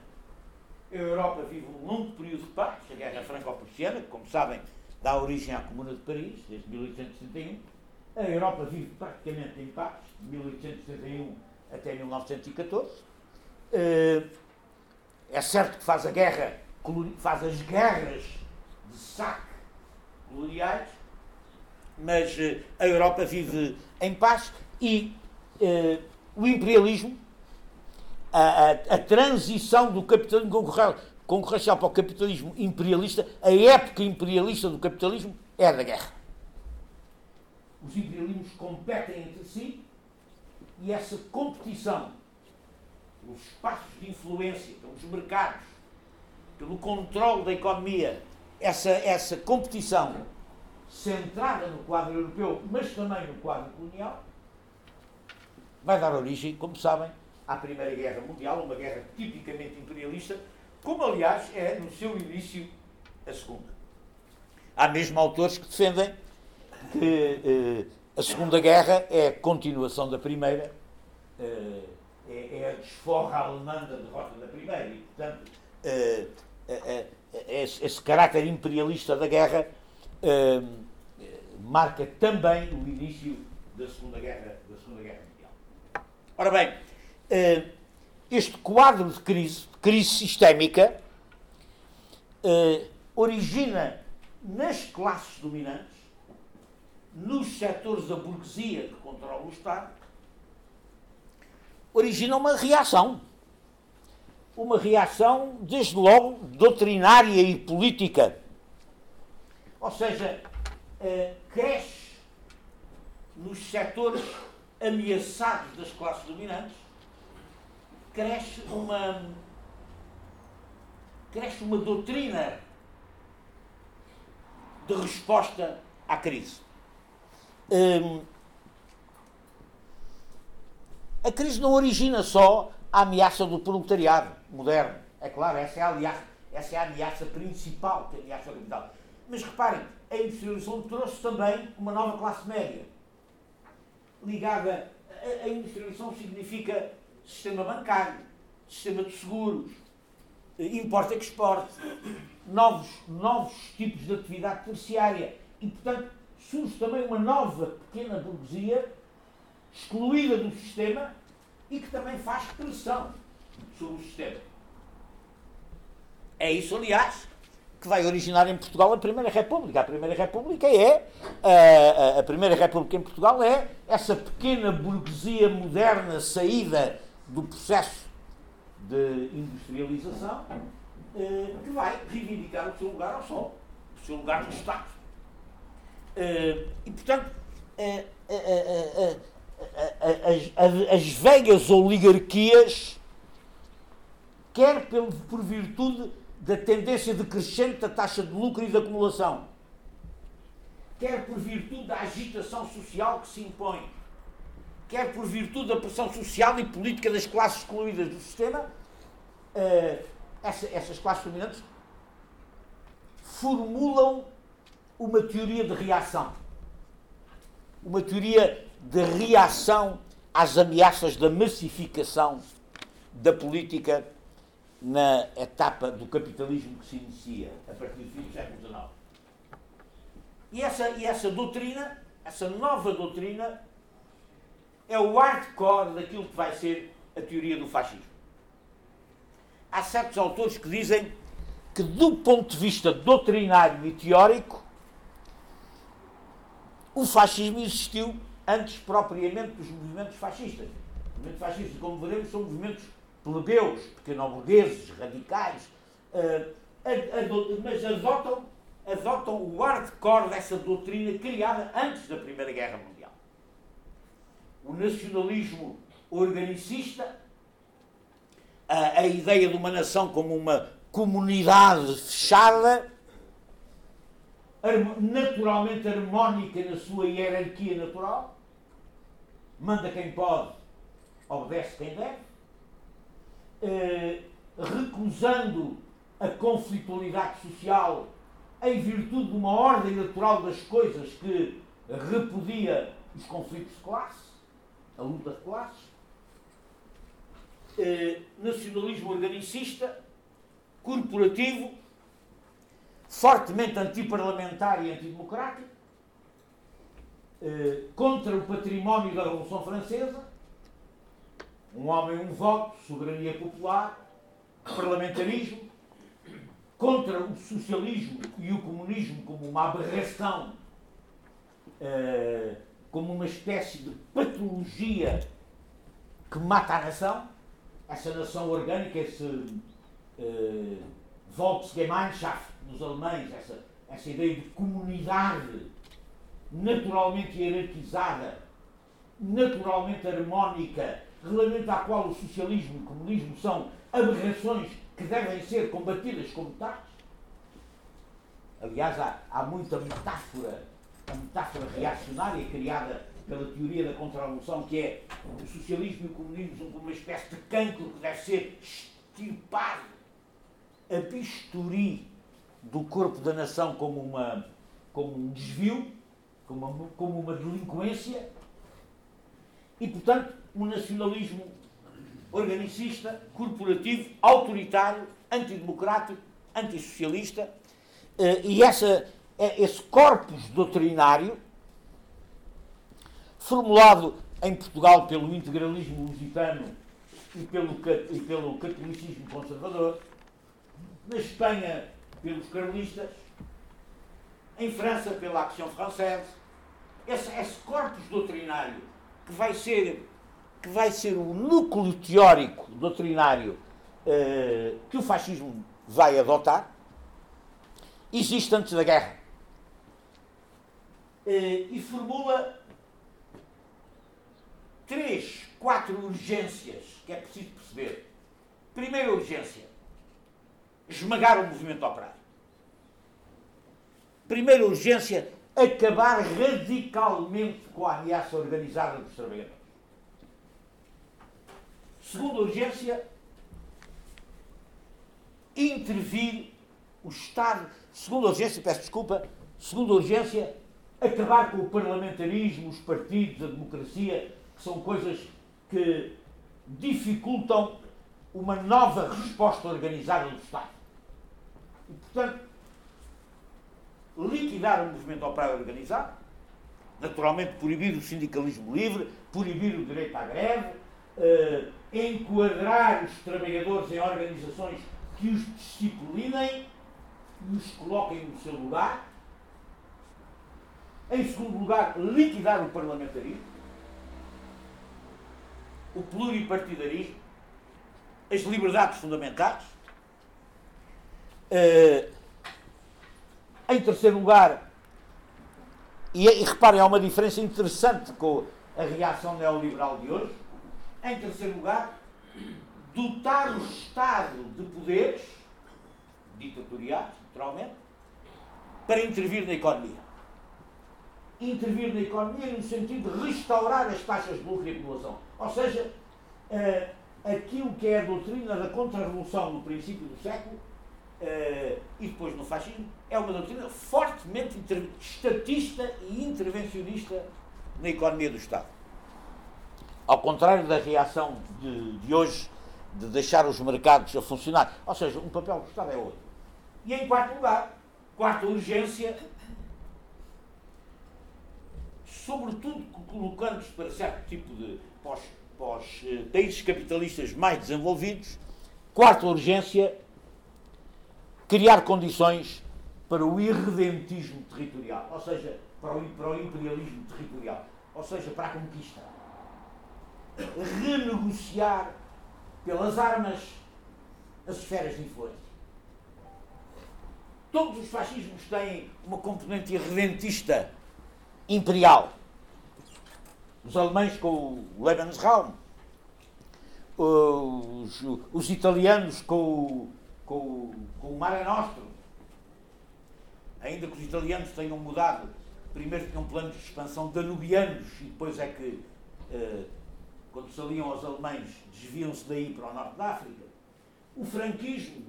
a 0.91 0.96
Europa 0.98 1.44
vive 1.44 1.67
um 1.67 1.86
longo 1.86 2.12
período 2.12 2.44
de 2.44 2.51
paz, 2.51 2.79
a 2.89 2.94
Guerra 2.96 3.22
Franco-Prussiana, 3.24 4.01
que, 4.01 4.08
como 4.08 4.25
sabem, 4.27 4.62
dá 5.01 5.22
origem 5.22 5.53
à 5.53 5.60
Comuna 5.60 5.91
de 5.91 5.98
Paris, 5.98 6.39
desde 6.48 6.70
1871. 6.70 7.60
A 8.15 8.24
Europa 8.24 8.65
vive 8.65 8.91
praticamente 8.98 9.60
em 9.60 9.67
paz, 9.67 9.94
de 10.22 10.38
1871 10.38 11.36
até 11.72 11.94
1914. 11.94 12.89
Eh, 13.74 14.24
é 15.32 15.41
certo 15.41 15.77
que 15.77 15.84
faz 15.84 16.05
a 16.05 16.12
guerra, 16.12 16.58
faz 17.17 17.44
as 17.44 17.62
guerras 17.63 18.24
de 18.89 18.98
saque 18.98 19.41
coloniais, 20.29 20.88
mas 21.98 22.39
eh, 22.39 22.62
a 22.79 22.88
Europa 22.88 23.25
vive 23.25 23.75
em 24.00 24.13
paz 24.13 24.53
e 24.79 25.15
eh, 25.60 26.00
o 26.36 26.48
imperialismo 26.48 27.25
a, 28.36 28.42
a, 28.42 28.72
a 28.72 28.98
transição 28.98 29.94
do 29.94 30.04
capitalismo 30.04 30.51
concorrencial 31.25 31.77
para 31.77 31.88
o 31.88 31.89
capitalismo 31.89 32.54
imperialista, 32.58 33.25
a 33.42 33.50
época 33.50 34.04
imperialista 34.04 34.70
do 34.70 34.77
capitalismo 34.77 35.34
é 35.58 35.72
da 35.72 35.84
guerra. 35.84 36.12
Os 37.82 37.96
imperialismos 37.96 38.51
competem 38.58 39.22
entre 39.22 39.46
si 39.46 39.82
e 40.82 40.92
essa 40.92 41.18
competição 41.32 42.12
pelos 43.24 43.42
espaços 43.42 43.88
de 44.01 44.10
influência, 44.10 44.75
pelos 44.82 45.01
mercados, 45.04 45.62
pelo 46.60 46.77
controle 46.77 47.46
da 47.46 47.54
economia, 47.54 48.22
essa, 48.60 48.89
essa 48.89 49.38
competição 49.38 50.13
centrada 50.89 51.68
no 51.68 51.77
quadro 51.86 52.13
europeu, 52.15 52.62
mas 52.70 52.94
também 52.94 53.27
no 53.27 53.36
quadro 53.36 53.72
colonial, 53.72 54.24
vai 55.86 55.98
dar 56.01 56.13
origem, 56.13 56.54
como 56.58 56.75
sabem, 56.75 57.10
à 57.48 57.56
Primeira 57.58 57.96
Guerra 57.96 58.22
Mundial, 58.22 58.64
uma 58.64 58.75
guerra 58.75 59.04
tipicamente 59.16 59.80
imperialista, 59.80 60.38
como 60.84 61.04
aliás 61.04 61.50
é 61.56 61.80
no 61.80 61.92
seu 61.92 62.18
início 62.18 62.68
a 63.25 63.34
Segunda. 63.34 63.74
Há 64.75 64.88
mesmo 64.88 65.20
autores 65.20 65.58
que 65.58 65.68
defendem 65.68 66.14
que 66.92 67.88
a 68.16 68.22
Segunda 68.24 68.60
Guerra 68.60 69.06
é 69.10 69.28
a 69.28 69.34
continuação 69.34 70.10
da 70.10 70.20
Primeira, 70.20 70.72
é, 71.40 71.82
é 72.30 72.75
a 72.78 72.82
desforra 72.82 73.38
alemã 73.38 73.86
da 73.86 73.96
derrota 73.98 74.40
da 74.40 74.48
Primeira, 74.48 74.88
e, 74.88 74.98
portanto, 74.98 75.52
esse 77.48 78.02
caráter 78.02 78.46
imperialista 78.46 79.16
da 79.16 79.28
guerra 79.28 79.68
marca 81.60 82.06
também 82.20 82.70
o 82.74 82.88
início 82.88 83.38
da 83.75 83.88
Segunda 83.88 84.20
Guerra, 84.20 84.58
da 84.70 84.78
Segunda 84.78 85.02
Guerra 85.04 85.20
Mundial. 85.32 85.52
Ora 86.38 86.52
bem, 86.52 86.68
eh, 86.68 86.85
este 88.29 88.58
quadro 88.58 89.10
de 89.10 89.20
crise, 89.20 89.67
crise 89.82 90.10
sistémica, 90.10 91.00
eh, 92.44 92.88
origina 93.15 94.01
nas 94.44 94.86
classes 94.86 95.39
dominantes, 95.39 95.96
nos 97.13 97.48
setores 97.58 98.08
da 98.08 98.15
burguesia 98.15 98.88
que 98.88 98.94
controla 98.96 99.44
o 99.46 99.50
Estado, 99.50 99.89
origina 101.94 102.36
uma 102.36 102.55
reação. 102.55 103.22
Uma 104.55 104.79
reação, 104.79 105.58
desde 105.62 105.96
logo, 105.96 106.39
doutrinária 106.46 107.41
e 107.41 107.60
política. 107.60 108.39
Ou 109.82 109.91
seja, 109.91 110.41
eh, 111.01 111.34
cresce 111.51 112.15
nos 113.36 113.60
setores 113.60 114.24
ameaçados 114.79 115.75
das 115.77 115.91
classes 115.91 116.24
dominantes, 116.25 116.85
cresce 118.15 118.62
uma 118.62 119.22
cresce 121.31 121.63
uma 121.65 121.77
doutrina 121.77 122.57
de 124.88 124.93
resposta 124.93 125.79
à 126.07 126.15
crise. 126.17 126.62
Hum, 127.69 128.22
a 131.24 131.31
crise 131.31 131.60
não 131.60 131.74
origina 131.74 132.24
só 132.24 132.72
a 132.91 133.01
ameaça 133.01 133.45
do 133.45 133.60
proletariado 133.60 134.34
moderno. 134.50 135.00
É 135.19 135.27
claro, 135.27 135.57
essa 135.57 135.79
é 135.79 135.84
a, 135.84 135.89
ameaça, 135.89 136.24
essa 136.53 136.75
é 136.75 136.79
a 136.79 136.84
ameaça 136.84 137.25
principal 137.25 138.10
que 138.10 138.22
ameaça 138.22 138.51
o 138.51 138.53
capital. 138.53 138.93
Mas 139.27 139.43
reparem, 139.43 139.81
a 140.10 140.15
industrialização 140.15 140.84
trouxe 140.84 141.22
também 141.22 141.67
uma 141.77 141.91
nova 141.91 142.17
classe 142.17 142.48
média. 142.48 142.86
Ligada. 144.24 144.91
A, 145.43 145.50
industrialização 145.50 146.15
significa 146.15 146.91
sistema 147.25 147.63
bancário, 147.63 148.20
sistema 148.67 149.03
de 149.03 149.12
seguros, 149.12 149.72
importa-export, 150.60 151.67
novos, 152.48 152.88
novos 153.08 153.53
tipos 153.75 154.05
de 154.05 154.13
atividade 154.13 154.65
terciária. 154.65 155.36
E, 155.62 155.67
portanto, 155.67 156.12
surge 156.39 156.75
também 156.75 157.05
uma 157.05 157.20
nova 157.20 157.77
pequena 157.91 158.20
burguesia 158.20 158.91
excluída 159.74 160.38
do 160.38 160.51
sistema 160.55 161.13
e 161.70 161.79
que 161.79 161.89
também 161.89 162.17
faz 162.20 162.44
pressão 162.53 163.13
sobre 163.77 163.96
o 163.96 164.03
sistema. 164.03 164.38
É 166.39 166.51
isso, 166.51 166.75
aliás, 166.75 167.27
que 167.79 167.88
vai 167.88 168.05
originar 168.05 168.48
em 168.48 168.58
Portugal 168.58 168.94
a 168.94 168.98
Primeira 168.98 169.29
República. 169.29 169.82
A 169.82 169.84
Primeira 169.84 170.15
República 170.15 170.67
é 170.67 171.08
a, 171.44 172.20
a, 172.20 172.24
Primeira 172.24 172.55
República 172.55 172.96
em 172.96 173.01
Portugal 173.01 173.41
é 173.41 173.67
essa 173.88 174.15
pequena 174.15 174.72
burguesia 174.72 175.50
moderna 175.50 176.20
saída 176.20 177.00
do 177.27 177.44
processo 177.44 178.05
de 178.88 179.29
industrialização 179.34 180.46
eh, 181.15 181.55
que 181.63 181.70
vai 181.72 182.00
reivindicar 182.10 182.70
o 182.70 182.77
seu 182.77 182.89
lugar 182.89 183.15
ao 183.15 183.24
sol, 183.24 183.55
o 184.01 184.05
seu 184.05 184.17
lugar 184.17 184.44
no 184.44 184.50
Estado. 184.50 184.86
Eh, 186.15 186.67
e 186.86 186.91
portanto 186.91 187.32
eh, 187.77 188.05
as, 190.55 190.91
as 190.91 191.08
velhas 191.13 191.70
oligarquias, 191.70 193.00
quer 194.53 194.88
por 194.88 195.41
virtude 195.41 196.12
da 196.39 196.55
tendência 196.55 197.13
decrescente 197.13 197.79
da 197.79 197.89
taxa 197.89 198.22
de 198.22 198.32
lucro 198.32 198.63
e 198.63 198.67
de 198.67 198.77
acumulação, 198.77 199.48
quer 201.00 201.25
por 201.25 201.39
virtude 201.39 201.86
da 201.86 202.01
agitação 202.01 202.70
social 202.70 203.22
que 203.22 203.27
se 203.27 203.41
impõe, 203.41 203.82
quer 204.88 205.13
por 205.13 205.25
virtude 205.25 205.70
da 205.70 205.77
pressão 205.77 206.12
social 206.12 206.60
e 206.60 206.65
política 206.65 207.10
das 207.10 207.25
classes 207.25 207.60
excluídas 207.60 208.10
do 208.10 208.20
sistema, 208.20 208.60
uh, 208.60 210.06
essa, 210.44 210.68
essas 210.68 211.00
classes 211.00 211.24
dominantes 211.24 211.63
formulam 213.24 214.25
uma 214.98 215.22
teoria 215.24 215.63
de 215.63 215.74
reação. 215.74 216.34
Uma 217.84 218.01
teoria 218.01 218.65
de 218.82 219.04
reação 219.04 220.00
às 220.34 220.58
ameaças 220.58 221.15
da 221.15 221.30
massificação 221.30 222.39
da 223.13 223.34
política 223.34 224.06
na 224.82 225.27
etapa 225.36 225.89
do 225.89 226.06
capitalismo 226.06 226.77
que 226.80 226.86
se 226.86 226.96
inicia 226.98 227.51
a 227.68 227.74
partir 227.74 228.04
do 228.04 228.12
fim 228.12 228.22
do 228.22 228.34
século 228.34 228.60
XIX. 228.60 228.84
E 230.51 230.62
essa, 230.62 230.89
e 230.92 231.06
essa 231.06 231.32
doutrina, 231.32 231.98
essa 232.24 232.50
nova 232.50 232.94
doutrina, 232.94 233.62
é 234.88 235.00
o 235.00 235.18
hardcore 235.18 235.96
daquilo 235.96 236.25
que 236.25 236.36
vai 236.36 236.54
ser 236.56 236.94
a 237.15 237.22
teoria 237.22 237.58
do 237.58 237.68
fascismo. 237.68 238.06
Há 239.72 239.84
certos 239.84 240.18
autores 240.18 240.58
que 240.58 240.70
dizem 240.70 241.12
que, 241.74 241.84
do 241.84 242.18
ponto 242.18 242.51
de 242.51 242.58
vista 242.58 242.94
doutrinário 242.94 243.86
e 243.86 243.92
teórico, 243.92 244.63
o 246.94 247.06
fascismo 247.06 247.60
existiu 247.60 248.15
antes 248.48 248.77
propriamente 248.77 249.51
dos 249.51 249.70
movimentos 249.70 250.15
fascistas. 250.15 250.68
Os 250.68 251.18
movimentos 251.18 251.39
fascistas, 251.39 251.80
como 251.80 251.98
veremos, 252.00 252.32
são 252.32 252.44
movimentos 252.44 252.86
plebeus, 253.24 253.82
pequeno-burgueses, 253.98 254.89
radicais, 254.98 255.68
uh, 256.13 256.54
mas 257.63 257.84
adotam, 257.84 258.46
adotam 258.86 259.42
o 259.42 259.58
hardcore 259.58 260.30
dessa 260.30 260.56
doutrina 260.58 261.18
criada 261.18 261.72
antes 261.75 262.08
da 262.08 262.18
Primeira 262.18 262.51
Guerra 262.51 262.77
Mundial. 262.77 262.95
O 264.65 264.74
nacionalismo 264.74 265.79
organicista, 266.10 267.17
a, 268.67 269.00
a 269.01 269.07
ideia 269.07 269.48
de 269.48 269.55
uma 269.55 269.72
nação 269.72 270.10
como 270.10 270.36
uma 270.36 270.72
comunidade 270.91 271.95
fechada, 271.95 272.91
naturalmente 275.00 275.88
harmónica 275.88 276.63
na 276.63 276.77
sua 276.77 277.05
hierarquia 277.05 277.77
natural, 277.77 278.36
manda 279.60 279.91
quem 279.91 280.12
pode, 280.12 280.53
obedece 281.29 281.77
quem 281.77 281.95
deve, 281.95 282.17
eh, 283.62 284.22
recusando 284.57 285.77
a 286.19 286.27
conflitualidade 286.29 287.41
social 287.41 288.07
em 288.63 288.79
virtude 288.79 289.31
de 289.31 289.38
uma 289.38 289.51
ordem 289.51 289.95
natural 289.95 290.41
das 290.41 290.60
coisas 290.62 291.10
que 291.13 291.62
repudia 292.10 292.93
os 293.15 293.25
conflitos 293.25 293.75
de 293.75 293.84
classe, 293.84 294.25
a 294.98 295.02
luta 295.02 295.32
de 295.32 295.42
classes, 295.42 295.84
eh, 297.78 298.22
nacionalismo 298.40 299.12
organicista, 299.12 300.04
corporativo, 300.82 301.74
fortemente 303.10 303.78
antiparlamentar 303.78 304.86
e 304.86 304.92
antidemocrático, 304.92 305.70
eh, 307.42 307.84
contra 307.96 308.36
o 308.36 308.42
património 308.46 309.14
da 309.14 309.24
Revolução 309.24 309.64
Francesa, 309.64 310.24
um 311.75 311.88
homem, 311.88 312.20
um 312.20 312.34
voto, 312.34 312.78
soberania 312.88 313.38
popular, 313.38 314.00
parlamentarismo, 314.64 315.70
contra 316.78 317.20
o 317.20 317.36
socialismo 317.38 318.20
e 318.40 318.52
o 318.52 318.62
comunismo 318.62 319.24
como 319.24 319.48
uma 319.50 319.70
aberração, 319.70 320.54
uh, 321.82 322.56
como 322.96 323.12
uma 323.12 323.25
espécie 323.25 323.80
de 323.80 323.90
patologia 324.14 325.20
que 326.32 326.40
mata 326.40 326.78
a 326.78 326.86
nação, 326.86 327.28
essa 327.90 328.14
nação 328.14 328.50
orgânica, 328.50 329.00
esse 329.00 329.25
uh, 329.25 330.78
Volksgemeinschaft 331.30 332.54
nos 332.72 332.82
alemães, 332.82 333.34
essa, 333.34 333.60
essa 333.90 334.10
ideia 334.10 334.36
de 334.36 334.42
comunidade 334.52 335.70
naturalmente 336.50 337.38
hierarquizada, 337.38 338.40
naturalmente 339.20 340.08
harmónica, 340.08 341.04
relativamente 341.22 341.70
à 341.70 341.75
qual 341.80 342.08
o 342.08 342.16
socialismo 342.16 342.78
e 342.78 342.80
o 342.80 342.86
comunismo 342.86 343.36
são 343.36 343.72
aberrações 343.92 344.72
que 344.96 345.04
devem 345.04 345.42
ser 345.42 345.70
combatidas 345.70 346.32
como 346.32 346.52
tais. 346.52 346.80
Aliás, 348.62 348.98
há, 348.98 349.20
há 349.30 349.44
muita 349.44 349.80
metáfora, 349.80 350.75
a 351.08 351.16
metáfora 351.16 351.68
reacionária 351.78 352.46
criada 352.46 353.06
pela 353.28 353.46
teoria 353.52 353.86
da 353.86 353.94
contra-revolução, 353.94 354.64
que 354.64 354.80
é 354.80 355.04
o 355.42 355.48
socialismo 355.48 356.08
e 356.08 356.12
o 356.12 356.14
comunismo 356.14 356.58
são 356.58 356.72
como 356.72 356.84
uma 356.84 356.92
espécie 356.92 357.30
de 357.30 357.42
cancro 357.44 357.90
que 357.90 358.00
deve 358.00 358.22
ser 358.22 358.60
extirpado 358.62 359.86
a 360.90 361.00
bisturi 361.00 362.08
do 362.62 362.84
corpo 362.84 363.20
da 363.20 363.34
nação 363.34 363.76
como, 363.76 364.00
uma, 364.02 364.46
como 364.94 365.18
um 365.18 365.30
desvio, 365.32 365.92
como 366.48 366.66
uma, 366.68 366.88
como 366.90 367.20
uma 367.20 367.36
delinquência 367.36 368.30
e, 369.80 369.88
portanto, 369.88 370.34
um 370.56 370.66
nacionalismo 370.66 371.46
organicista, 372.32 373.22
corporativo, 373.34 374.10
autoritário, 374.22 375.08
antidemocrático, 375.32 376.20
antissocialista. 376.54 377.50
Eh, 378.18 378.42
e 378.44 378.64
essa, 378.64 379.08
esse 379.38 379.82
corpus 379.84 380.46
doutrinário, 380.50 381.38
formulado 383.38 384.15
em 384.42 384.56
Portugal 384.56 385.08
pelo 385.08 385.34
integralismo 385.36 386.08
lusitano 386.08 386.75
e 387.36 387.44
pelo, 387.44 387.74
e 388.12 388.20
pelo 388.20 388.58
catolicismo 388.58 389.30
conservador, 389.30 390.00
na 391.08 391.18
Espanha 391.18 391.86
pelos 392.22 392.48
carlistas, 392.50 393.10
em 394.58 394.72
França 394.72 395.12
pela 395.12 395.44
Action 395.44 395.68
Française, 395.70 396.25
esse, 397.08 397.32
esse 397.38 397.56
corpus 397.65 398.04
doutrinário 398.06 398.82
que 399.25 399.34
vai 399.34 399.54
ser, 399.54 400.08
que 400.62 400.70
vai 400.70 400.92
ser 400.92 401.13
o 401.13 401.34
núcleo 401.34 401.94
teórico 401.94 402.72
doutrinário 402.72 403.58
eh, 404.06 404.75
que 404.89 404.98
o 404.98 405.01
fascismo 405.01 405.63
vai 405.88 406.18
adotar, 406.18 406.72
existe 408.12 408.54
antes 408.56 408.74
da 408.74 408.84
guerra. 408.84 409.25
Eh, 411.25 411.67
e 411.72 411.82
formula 411.82 412.62
três, 414.86 415.44
quatro 415.60 416.05
urgências 416.05 416.84
que 417.05 417.12
é 417.12 417.15
preciso 417.15 417.50
perceber. 417.51 418.12
Primeira 418.74 419.12
urgência: 419.12 419.65
esmagar 420.88 421.39
o 421.44 421.48
movimento 421.48 421.84
operário. 421.84 422.15
Primeira 424.27 424.65
urgência: 424.65 425.32
acabar 425.55 426.22
radicalmente 426.22 427.67
com 427.74 427.88
a 427.88 427.98
ameaça 427.98 428.38
organizada 428.38 429.00
dos 429.00 429.15
trabalhadores. 429.15 429.55
Segunda 432.01 432.41
urgência: 432.41 433.08
intervir 435.55 436.53
o 437.03 437.10
Estado. 437.10 437.67
Segunda 437.91 438.27
urgência, 438.27 438.62
peço 438.62 438.82
desculpa. 438.82 439.27
Segunda 439.58 439.94
urgência: 439.94 440.55
acabar 441.06 441.52
com 441.52 441.58
o 441.58 441.70
parlamentarismo, 441.70 442.70
os 442.70 442.80
partidos, 442.80 443.44
a 443.44 443.52
democracia, 443.52 444.36
que 444.56 444.62
são 444.62 444.82
coisas 444.82 445.20
que 445.70 446.14
dificultam 446.68 447.78
uma 448.34 448.56
nova 448.56 449.14
resposta 449.14 449.68
organizada 449.68 450.30
do 450.30 450.38
Estado. 450.38 450.70
E, 451.90 451.94
portanto, 451.94 452.40
liquidar 454.18 454.84
o 454.84 454.92
movimento 454.92 455.26
operário 455.26 455.60
organizado, 455.60 456.14
naturalmente 457.00 457.54
proibir 457.54 457.96
o 457.96 458.02
sindicalismo 458.02 458.76
livre, 458.76 459.10
proibir 459.32 459.76
o 459.76 459.86
direito 459.86 460.16
à 460.16 460.26
greve, 460.26 460.70
eh, 461.18 461.70
enquadrar 461.94 463.04
os 463.06 463.12
trabalhadores 463.20 463.92
em 463.92 464.00
organizações 464.00 464.80
que 465.18 465.30
os 465.30 465.46
disciplinem 465.56 466.66
e 467.50 467.56
os 467.56 467.72
coloquem 467.72 468.26
no 468.26 468.38
seu 468.40 468.54
lugar. 468.54 469.08
Em 471.12 471.24
segundo 471.26 471.60
lugar, 471.60 471.98
liquidar 471.98 472.64
o 472.64 472.70
parlamentarismo 472.70 473.56
o 475.96 476.04
pluripartidarismo, 476.04 477.16
as 478.30 478.42
liberdades 478.42 479.00
fundamentais. 479.00 479.64
Uh, 481.50 482.14
em 483.70 483.82
terceiro 483.82 484.20
lugar, 484.20 484.70
e 486.14 486.28
reparem, 486.28 486.80
há 486.80 486.86
uma 486.86 487.00
diferença 487.00 487.42
interessante 487.42 488.12
com 488.14 488.46
a 488.78 488.84
reação 488.84 489.38
neoliberal 489.38 489.98
de 489.98 490.12
hoje. 490.12 490.34
Em 491.04 491.20
terceiro 491.20 491.56
lugar, 491.56 491.98
dotar 492.94 493.52
o 493.52 493.65
Estado 493.65 494.44
de 494.56 494.63
poderes 494.63 495.22
ditatoriais, 496.38 497.08
naturalmente, 497.28 497.74
para 498.86 499.04
intervir 499.04 499.48
na 499.48 499.54
economia. 499.54 500.05
Intervir 501.39 501.93
na 501.93 502.02
economia 502.02 502.48
no 502.48 502.63
sentido 502.63 503.12
de 503.12 503.26
restaurar 503.26 503.88
as 503.88 504.02
taxas 504.02 504.38
de 504.38 504.43
lucro 504.43 504.67
e 504.67 504.71
acumulação. 504.71 505.17
Ou 505.38 505.50
seja, 505.50 505.91
uh, 506.50 506.95
aquilo 507.30 507.74
que 507.74 507.88
é 507.88 508.00
a 508.02 508.06
doutrina 508.06 508.56
da 508.56 508.69
contra-revolução 508.69 509.54
no 509.54 509.62
princípio 509.62 510.08
do 510.08 510.21
século 510.21 510.56
uh, 510.56 511.80
e 512.00 512.08
depois 512.08 512.36
no 512.38 512.45
fascismo 512.45 512.86
é 513.10 513.19
uma 513.19 513.34
doutrina 513.34 513.67
fortemente 513.69 514.58
estatista 515.00 515.93
e 516.10 516.24
intervencionista 516.24 517.26
na 517.82 517.89
economia 517.89 518.30
do 518.30 518.38
Estado. 518.38 518.67
Ao 520.08 520.19
contrário 520.19 520.67
da 520.67 520.78
reação 520.78 521.38
de, 521.60 521.98
de 521.98 522.13
hoje 522.13 522.50
de 522.93 523.08
deixar 523.08 523.45
os 523.45 523.60
mercados 523.60 524.15
a 524.15 524.21
funcionar. 524.21 524.74
Ou 524.86 524.95
seja, 524.95 525.19
um 525.19 525.30
papel 525.30 525.60
do 525.60 525.67
Estado 525.67 525.91
é 525.91 525.98
outro. 525.98 526.17
E 526.86 526.93
em 526.93 527.08
quarto 527.08 527.36
lugar, 527.36 527.78
quarta 528.15 528.45
urgência, 528.45 529.17
sobretudo 532.26 532.84
colocando-se 533.08 533.72
para 533.72 533.90
certo 533.92 534.28
tipo 534.28 534.54
de 534.56 534.80
os 535.58 536.04
eh, 536.04 536.26
países 536.34 536.62
capitalistas 536.62 537.34
mais 537.34 537.60
desenvolvidos. 537.60 538.40
Quarta 538.94 539.28
urgência, 539.28 539.96
criar 541.48 541.82
condições 541.82 542.64
para 543.08 543.24
o 543.26 543.40
irredentismo 543.40 544.42
territorial, 544.44 545.08
ou 545.12 545.20
seja, 545.20 545.60
para 545.80 545.96
o, 545.96 546.10
para 546.10 546.30
o 546.32 546.44
imperialismo 546.44 547.04
territorial, 547.06 547.66
ou 547.94 548.04
seja, 548.04 548.32
para 548.32 548.48
a 548.48 548.50
conquista. 548.50 549.02
Renegociar 550.82 551.94
pelas 552.66 552.98
armas 552.98 553.40
as 554.48 554.58
esferas 554.58 554.96
de 554.96 555.04
influência. 555.04 555.46
Todos 557.52 557.84
os 557.84 557.90
fascismos 557.90 558.42
têm 558.50 558.90
uma 559.06 559.18
componente 559.20 559.74
irredentista 559.74 560.72
imperial 561.47 562.13
os 563.63 563.75
alemães 563.75 564.17
com 564.17 564.63
o 564.77 564.84
Lebensraum, 564.84 565.51
os, 566.97 568.03
os 568.31 568.49
italianos 568.49 569.21
com 569.23 569.89
com, 570.25 570.73
com 570.99 571.08
o 571.08 571.17
Mare 571.17 571.43
Nostrum. 571.43 571.86
Ainda 573.62 573.88
que 573.88 573.97
os 573.97 574.03
italianos 574.03 574.49
tenham 574.51 574.77
mudado, 574.77 575.29
primeiro 575.73 576.10
tinham 576.10 576.23
planos 576.25 576.55
de 576.55 576.63
expansão 576.63 577.12
danubianos 577.12 577.88
e 578.01 578.05
depois 578.05 578.39
é 578.39 578.47
que, 578.47 578.79
eh, 579.31 579.63
quando 580.31 580.51
se 580.51 580.62
aliam 580.62 580.91
aos 580.91 581.03
alemães, 581.03 581.49
desviam-se 581.71 582.25
daí 582.25 582.53
para 582.53 582.69
o 582.69 582.73
norte 582.73 582.95
da 582.95 583.05
África. 583.12 583.45
O 584.15 584.25
franquismo, 584.25 585.05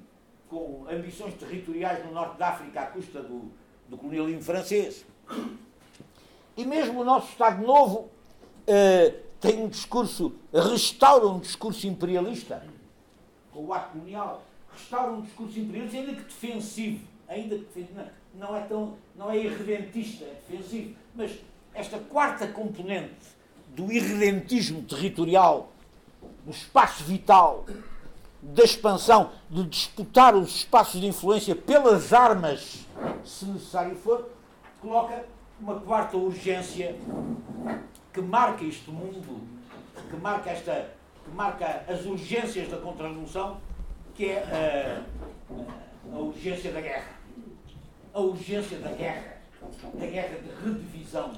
com 0.49 0.87
ambições 0.89 1.35
territoriais 1.35 2.05
no 2.05 2.13
norte 2.13 2.39
da 2.39 2.49
África 2.49 2.81
à 2.81 2.87
custa 2.87 3.23
do, 3.23 3.51
do 3.89 3.97
colonialismo 3.97 4.43
francês. 4.43 5.05
E 6.57 6.65
mesmo 6.65 7.01
o 7.01 7.05
nosso 7.05 7.33
Estado 7.33 7.65
Novo 7.65 8.09
uh, 8.67 9.15
tem 9.41 9.63
um 9.63 9.69
discurso, 9.69 10.33
restaura 10.53 11.27
um 11.27 11.39
discurso 11.39 11.87
imperialista, 11.87 12.65
com 13.53 13.67
o 13.67 13.73
ato 13.75 13.93
colonial, 13.93 14.43
restaura 14.73 15.13
um 15.13 15.21
discurso 15.21 15.59
imperialista, 15.59 15.99
ainda 15.99 16.13
que 16.15 16.23
defensivo, 16.23 17.05
ainda 17.29 17.57
que 17.57 17.65
defensivo, 17.65 18.01
não, 18.35 18.49
não 18.49 18.57
é 18.57 18.61
tão, 18.63 18.95
não 19.15 19.31
é 19.31 19.37
irredentista, 19.37 20.25
é 20.25 20.41
defensivo, 20.49 20.97
mas 21.15 21.39
esta 21.75 21.99
quarta 21.99 22.47
componente 22.47 23.37
do 23.69 23.93
irredentismo 23.93 24.83
territorial, 24.83 25.69
do 26.45 26.51
espaço 26.51 27.05
vital, 27.05 27.67
da 28.41 28.65
expansão, 28.65 29.33
de 29.51 29.65
disputar 29.65 30.35
os 30.35 30.57
espaços 30.57 31.01
de 31.01 31.07
influência 31.07 31.55
pelas 31.55 32.15
armas, 32.15 32.87
se 33.25 33.45
necessário 33.45 33.95
for, 33.97 34.31
coloca 34.81 35.25
uma 35.61 35.81
quarta 35.81 36.17
urgência 36.17 36.97
que 38.13 38.21
marca 38.21 38.65
este 38.65 38.91
mundo, 38.91 39.47
que 40.09 40.17
marca, 40.17 40.51
esta, 40.51 40.91
que 41.25 41.31
marca 41.31 41.85
as 41.89 42.05
urgências 42.05 42.69
da 42.69 42.79
contra-revolução, 42.79 43.61
que 44.15 44.31
é 44.31 45.03
a, 46.13 46.15
a 46.15 46.19
urgência 46.19 46.73
da 46.73 46.81
guerra. 46.81 47.17
A 48.13 48.21
urgência 48.21 48.79
da 48.79 48.93
guerra. 48.93 49.37
Da 49.95 50.07
guerra 50.07 50.39
de 50.39 50.65
redivisão 50.65 51.33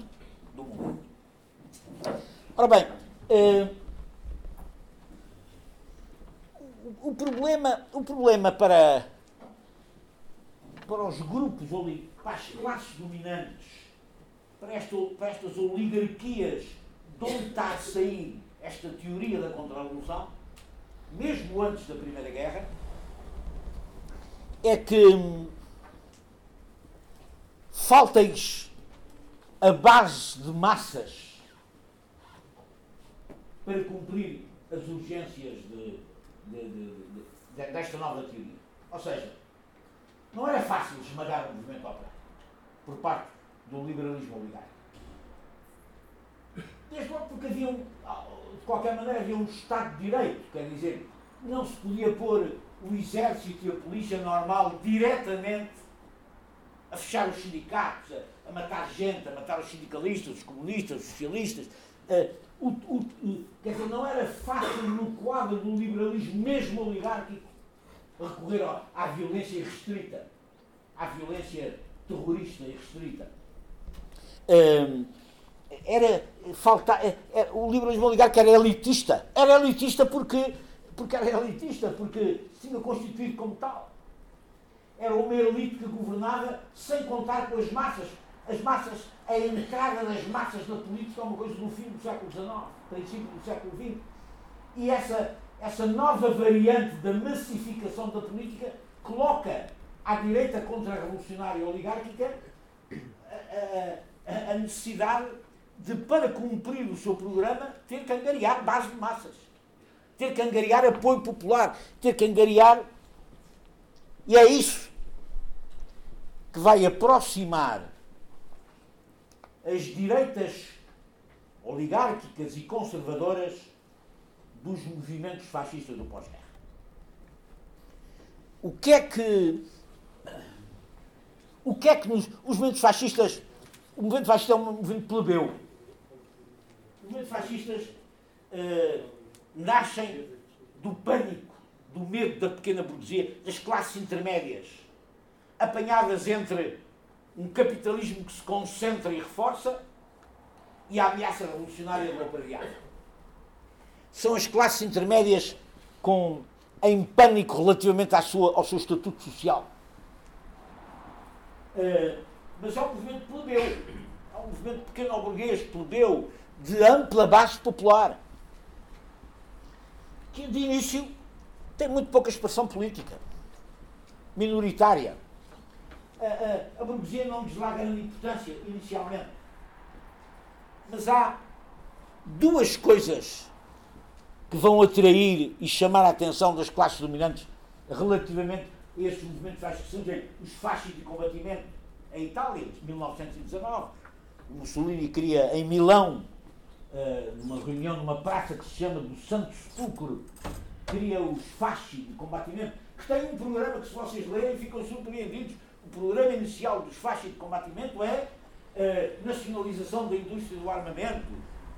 do 0.55 0.63
mundo. 0.65 0.99
Ora 2.57 2.69
bem, 2.69 2.87
uh, 3.31 3.75
o, 7.03 7.15
problema, 7.15 7.87
o 7.93 8.03
problema 8.03 8.53
para, 8.53 9.07
para 10.87 11.03
os 11.05 11.21
grupos, 11.21 11.69
para 12.23 12.33
as 12.33 12.47
classes 12.49 12.97
dominantes, 12.99 13.78
para, 14.61 14.75
esta, 14.75 14.97
para 15.19 15.29
estas 15.29 15.57
oligarquias 15.57 16.65
de 16.65 17.25
onde 17.25 17.49
está 17.49 17.73
a 17.73 17.79
sair 17.79 18.41
esta 18.63 18.89
teoria 18.91 19.41
da 19.41 19.51
contra-revolução, 19.51 20.29
mesmo 21.13 21.63
antes 21.63 21.87
da 21.87 21.95
Primeira 21.95 22.31
Guerra, 22.31 22.69
é 24.63 24.77
que 24.77 25.07
hum, 25.07 25.49
falta-lhes 27.73 28.71
a 29.61 29.73
base 29.73 30.41
de 30.43 30.51
massas 30.51 31.41
para 33.65 33.85
cumprir 33.85 34.47
as 34.71 34.87
urgências 34.89 35.63
de, 35.69 35.99
de, 36.47 36.69
de, 37.57 37.73
desta 37.73 37.97
nova 37.99 38.23
teoria. 38.23 38.55
Ou 38.91 38.99
seja, 38.99 39.33
não 40.33 40.49
era 40.49 40.61
fácil 40.63 41.01
esmagar 41.01 41.51
o 41.51 41.55
movimento 41.55 41.87
operário 41.87 42.09
por 42.85 42.97
parte 42.97 43.38
do 43.71 43.85
liberalismo 43.85 44.37
oligárquico. 44.37 44.79
Desde 46.91 47.13
logo 47.13 47.27
porque 47.27 47.47
havia, 47.47 47.69
um, 47.69 47.77
de 47.77 48.65
qualquer 48.65 48.97
maneira, 48.97 49.21
havia 49.21 49.37
um 49.37 49.45
Estado 49.45 49.97
de 49.97 50.05
Direito, 50.05 50.51
quer 50.53 50.69
dizer, 50.69 51.09
não 51.43 51.65
se 51.65 51.77
podia 51.77 52.13
pôr 52.13 52.57
o 52.83 52.95
exército 52.95 53.67
e 53.67 53.71
a 53.71 53.75
polícia 53.75 54.19
normal 54.19 54.81
diretamente 54.83 55.71
a 56.91 56.97
fechar 56.97 57.29
os 57.29 57.37
sindicatos, 57.37 58.17
a, 58.17 58.49
a 58.49 58.53
matar 58.53 58.91
gente, 58.93 59.29
a 59.29 59.33
matar 59.33 59.61
os 59.61 59.67
sindicalistas, 59.67 60.39
os 60.39 60.43
comunistas, 60.43 61.03
os 61.03 61.07
socialistas. 61.09 61.67
Uh, 62.09 62.49
o, 62.61 62.69
o, 62.69 63.45
quer 63.63 63.73
dizer, 63.73 63.87
não 63.87 64.07
era 64.07 64.27
fácil 64.27 64.83
no 64.89 65.13
quadro 65.13 65.59
do 65.59 65.77
liberalismo, 65.77 66.43
mesmo 66.43 66.89
oligárquico, 66.89 67.47
recorrer 68.19 68.63
à, 68.63 68.83
à 68.95 69.07
violência 69.09 69.63
restrita, 69.63 70.27
à 70.97 71.07
violência 71.07 71.79
terrorista 72.09 72.65
e 72.65 72.73
restrita. 72.73 73.38
Uh, 74.49 75.05
era 75.85 76.23
faltar, 76.55 77.05
era, 77.05 77.17
é, 77.33 77.41
é, 77.41 77.51
o 77.53 77.71
liberalismo 77.71 78.07
oligárquico 78.07 78.41
era 78.41 78.59
elitista. 78.59 79.27
Era 79.35 79.61
elitista 79.61 80.05
porque, 80.05 80.55
porque 80.97 81.17
era 81.17 81.41
elitista, 81.41 81.89
porque 81.91 82.45
se 82.55 82.69
tinha 82.69 82.81
constituído 82.81 83.37
como 83.37 83.57
tal. 83.57 83.91
Era 84.99 85.15
uma 85.15 85.35
elite 85.35 85.77
que 85.77 85.87
governava 85.87 86.61
sem 86.75 87.05
contar 87.05 87.51
com 87.51 87.59
as 87.59 87.71
massas. 87.73 88.09
As 88.49 88.61
massas, 88.63 89.01
a 89.27 89.39
entrada 89.39 90.05
das 90.05 90.27
massas 90.29 90.67
na 90.67 90.77
política 90.77 91.21
é 91.21 91.25
uma 91.25 91.37
coisa 91.37 91.55
do 91.55 91.71
fim 91.71 91.91
do 91.91 92.03
século 92.03 92.33
XIX, 92.33 92.51
princípio 92.91 93.27
do 93.27 93.45
século 93.45 93.73
XX. 93.77 94.01
E 94.77 94.91
essa, 94.91 95.37
essa 95.61 95.87
nova 95.87 96.31
variante 96.31 96.97
da 96.97 97.13
massificação 97.13 98.09
da 98.09 98.21
política 98.23 98.73
coloca 99.03 99.67
à 100.05 100.17
direita 100.17 100.61
contra-revolucionária 100.63 101.67
oligárquica 101.67 102.35
a, 102.91 103.35
a, 103.35 104.08
a 104.29 104.55
necessidade 104.55 105.29
de, 105.79 105.95
para 105.95 106.29
cumprir 106.29 106.89
o 106.91 106.97
seu 106.97 107.17
programa, 107.17 107.75
ter 107.89 108.05
que 108.05 108.13
angariar 108.13 108.63
base 108.65 108.89
de 108.89 108.97
massas, 108.97 109.35
ter 110.17 110.35
que 110.35 110.43
angariar 110.43 110.85
apoio 110.85 111.23
popular, 111.23 111.79
ter 112.01 112.15
que 112.15 112.25
angariar. 112.25 112.83
E 114.27 114.37
é 114.37 114.47
isso 114.47 114.91
que 116.53 116.59
vai 116.59 116.85
aproximar 116.85 117.91
as 119.65 119.83
direitas 119.83 120.67
oligárquicas 121.63 122.57
e 122.57 122.63
conservadoras 122.63 123.55
dos 124.63 124.85
movimentos 124.87 125.47
fascistas 125.47 125.97
do 125.97 126.05
pós-guerra. 126.05 126.49
O 128.63 128.73
que 128.73 128.93
é 128.93 129.01
que. 129.01 129.65
O 131.65 131.75
que 131.75 131.89
é 131.89 131.97
que 131.97 132.09
nos, 132.09 132.27
os 132.45 132.57
movimentos 132.57 132.81
fascistas. 132.81 133.43
O 133.99 134.03
movimento 134.03 134.27
fascista 134.27 134.53
é 134.53 134.57
um 134.57 134.65
movimento 134.73 135.09
plebeu 135.09 135.53
os 137.09 137.11
movimentos 137.11 137.29
fascistas 137.29 137.83
uh, 138.53 139.05
nascem 139.55 140.29
do 140.83 140.95
pânico, 140.95 141.55
do 141.95 142.01
medo 142.01 142.39
da 142.39 142.55
pequena 142.55 142.83
burguesia, 142.83 143.35
das 143.45 143.59
classes 143.59 144.01
intermédias, 144.01 144.67
apanhadas 145.59 146.29
entre 146.29 146.79
um 147.37 147.49
capitalismo 147.49 148.25
que 148.25 148.33
se 148.33 148.43
concentra 148.43 149.13
e 149.13 149.17
reforça 149.17 149.83
e 150.91 151.01
a 151.01 151.07
ameaça 151.07 151.47
revolucionária 151.47 152.13
do 152.13 152.23
operariado. 152.23 152.69
São 154.13 154.35
as 154.35 154.47
classes 154.47 154.83
intermédias 154.83 155.57
com, 156.03 156.43
em 156.83 157.03
pânico 157.05 157.57
relativamente 157.57 158.15
à 158.15 158.23
sua, 158.23 158.55
ao 158.55 158.65
seu 158.65 158.79
estatuto 158.79 159.23
social. 159.23 159.67
Uh, 161.75 162.28
mas 162.61 162.77
é 162.77 162.81
um 162.81 162.95
movimento 162.95 163.27
plebeu, 163.27 163.63
é 163.63 164.39
um 164.39 164.47
movimento 164.47 164.85
pequeno 164.87 165.23
burguês, 165.23 165.63
plebeu, 165.71 166.31
de 166.61 166.83
ampla 166.83 167.27
base 167.27 167.59
popular, 167.59 168.19
que 170.33 170.47
de 170.47 170.59
início 170.59 171.09
tem 171.77 171.89
muito 171.89 172.11
pouca 172.11 172.29
expressão 172.29 172.67
política, 172.67 173.17
minoritária. 174.37 175.17
A, 176.21 176.27
a, 176.27 176.83
a 176.83 176.85
burguesia 176.85 177.27
não 177.27 177.45
lhes 177.45 177.57
dá 177.57 177.71
grande 177.73 178.01
importância 178.01 178.53
inicialmente. 178.67 179.29
Mas 180.91 181.07
há 181.07 181.39
duas 182.27 182.77
coisas 182.77 183.49
que 184.51 184.57
vão 184.57 184.83
atrair 184.83 185.55
e 185.61 185.69
chamar 185.69 186.05
a 186.05 186.09
atenção 186.09 186.57
das 186.57 186.69
classes 186.69 187.01
dominantes 187.01 187.47
relativamente 187.89 188.67
a 188.97 189.01
estes 189.01 189.23
movimentos 189.25 189.77
que 189.77 189.91
surgem, 189.91 190.25
os 190.43 190.53
fascistas 190.55 190.97
de 190.97 191.03
combatimento 191.03 191.78
em 192.13 192.25
Itália, 192.25 192.65
de 192.65 192.85
1919. 192.87 193.89
O 194.51 194.55
Mussolini 194.55 195.09
cria 195.09 195.55
em 195.57 195.65
Milão 195.65 196.25
uh, 196.93 197.37
numa 197.37 197.63
reunião 197.63 197.97
numa 197.97 198.17
praça 198.23 198.55
que 198.55 198.65
se 198.65 198.77
chama 198.77 199.01
do 199.01 199.15
Santo 199.17 199.55
Sepulcro, 199.55 200.25
cria 200.87 201.21
os 201.21 201.43
fasci 201.59 201.99
de 201.99 202.15
combatimento, 202.15 202.73
que 202.97 203.07
tem 203.07 203.33
um 203.33 203.37
programa 203.37 203.81
que 203.81 203.89
se 203.89 203.95
vocês 203.95 204.27
lerem 204.27 204.57
ficam 204.57 204.85
surpreendidos. 204.85 205.55
O 205.85 205.91
programa 205.91 206.35
inicial 206.35 206.83
dos 206.83 206.95
fasci 206.97 207.29
de 207.29 207.37
combatimento 207.37 208.03
é 208.03 208.29
uh, 208.77 209.27
nacionalização 209.27 210.09
da 210.09 210.17
indústria 210.17 210.59
do 210.59 210.69
armamento, 210.69 211.27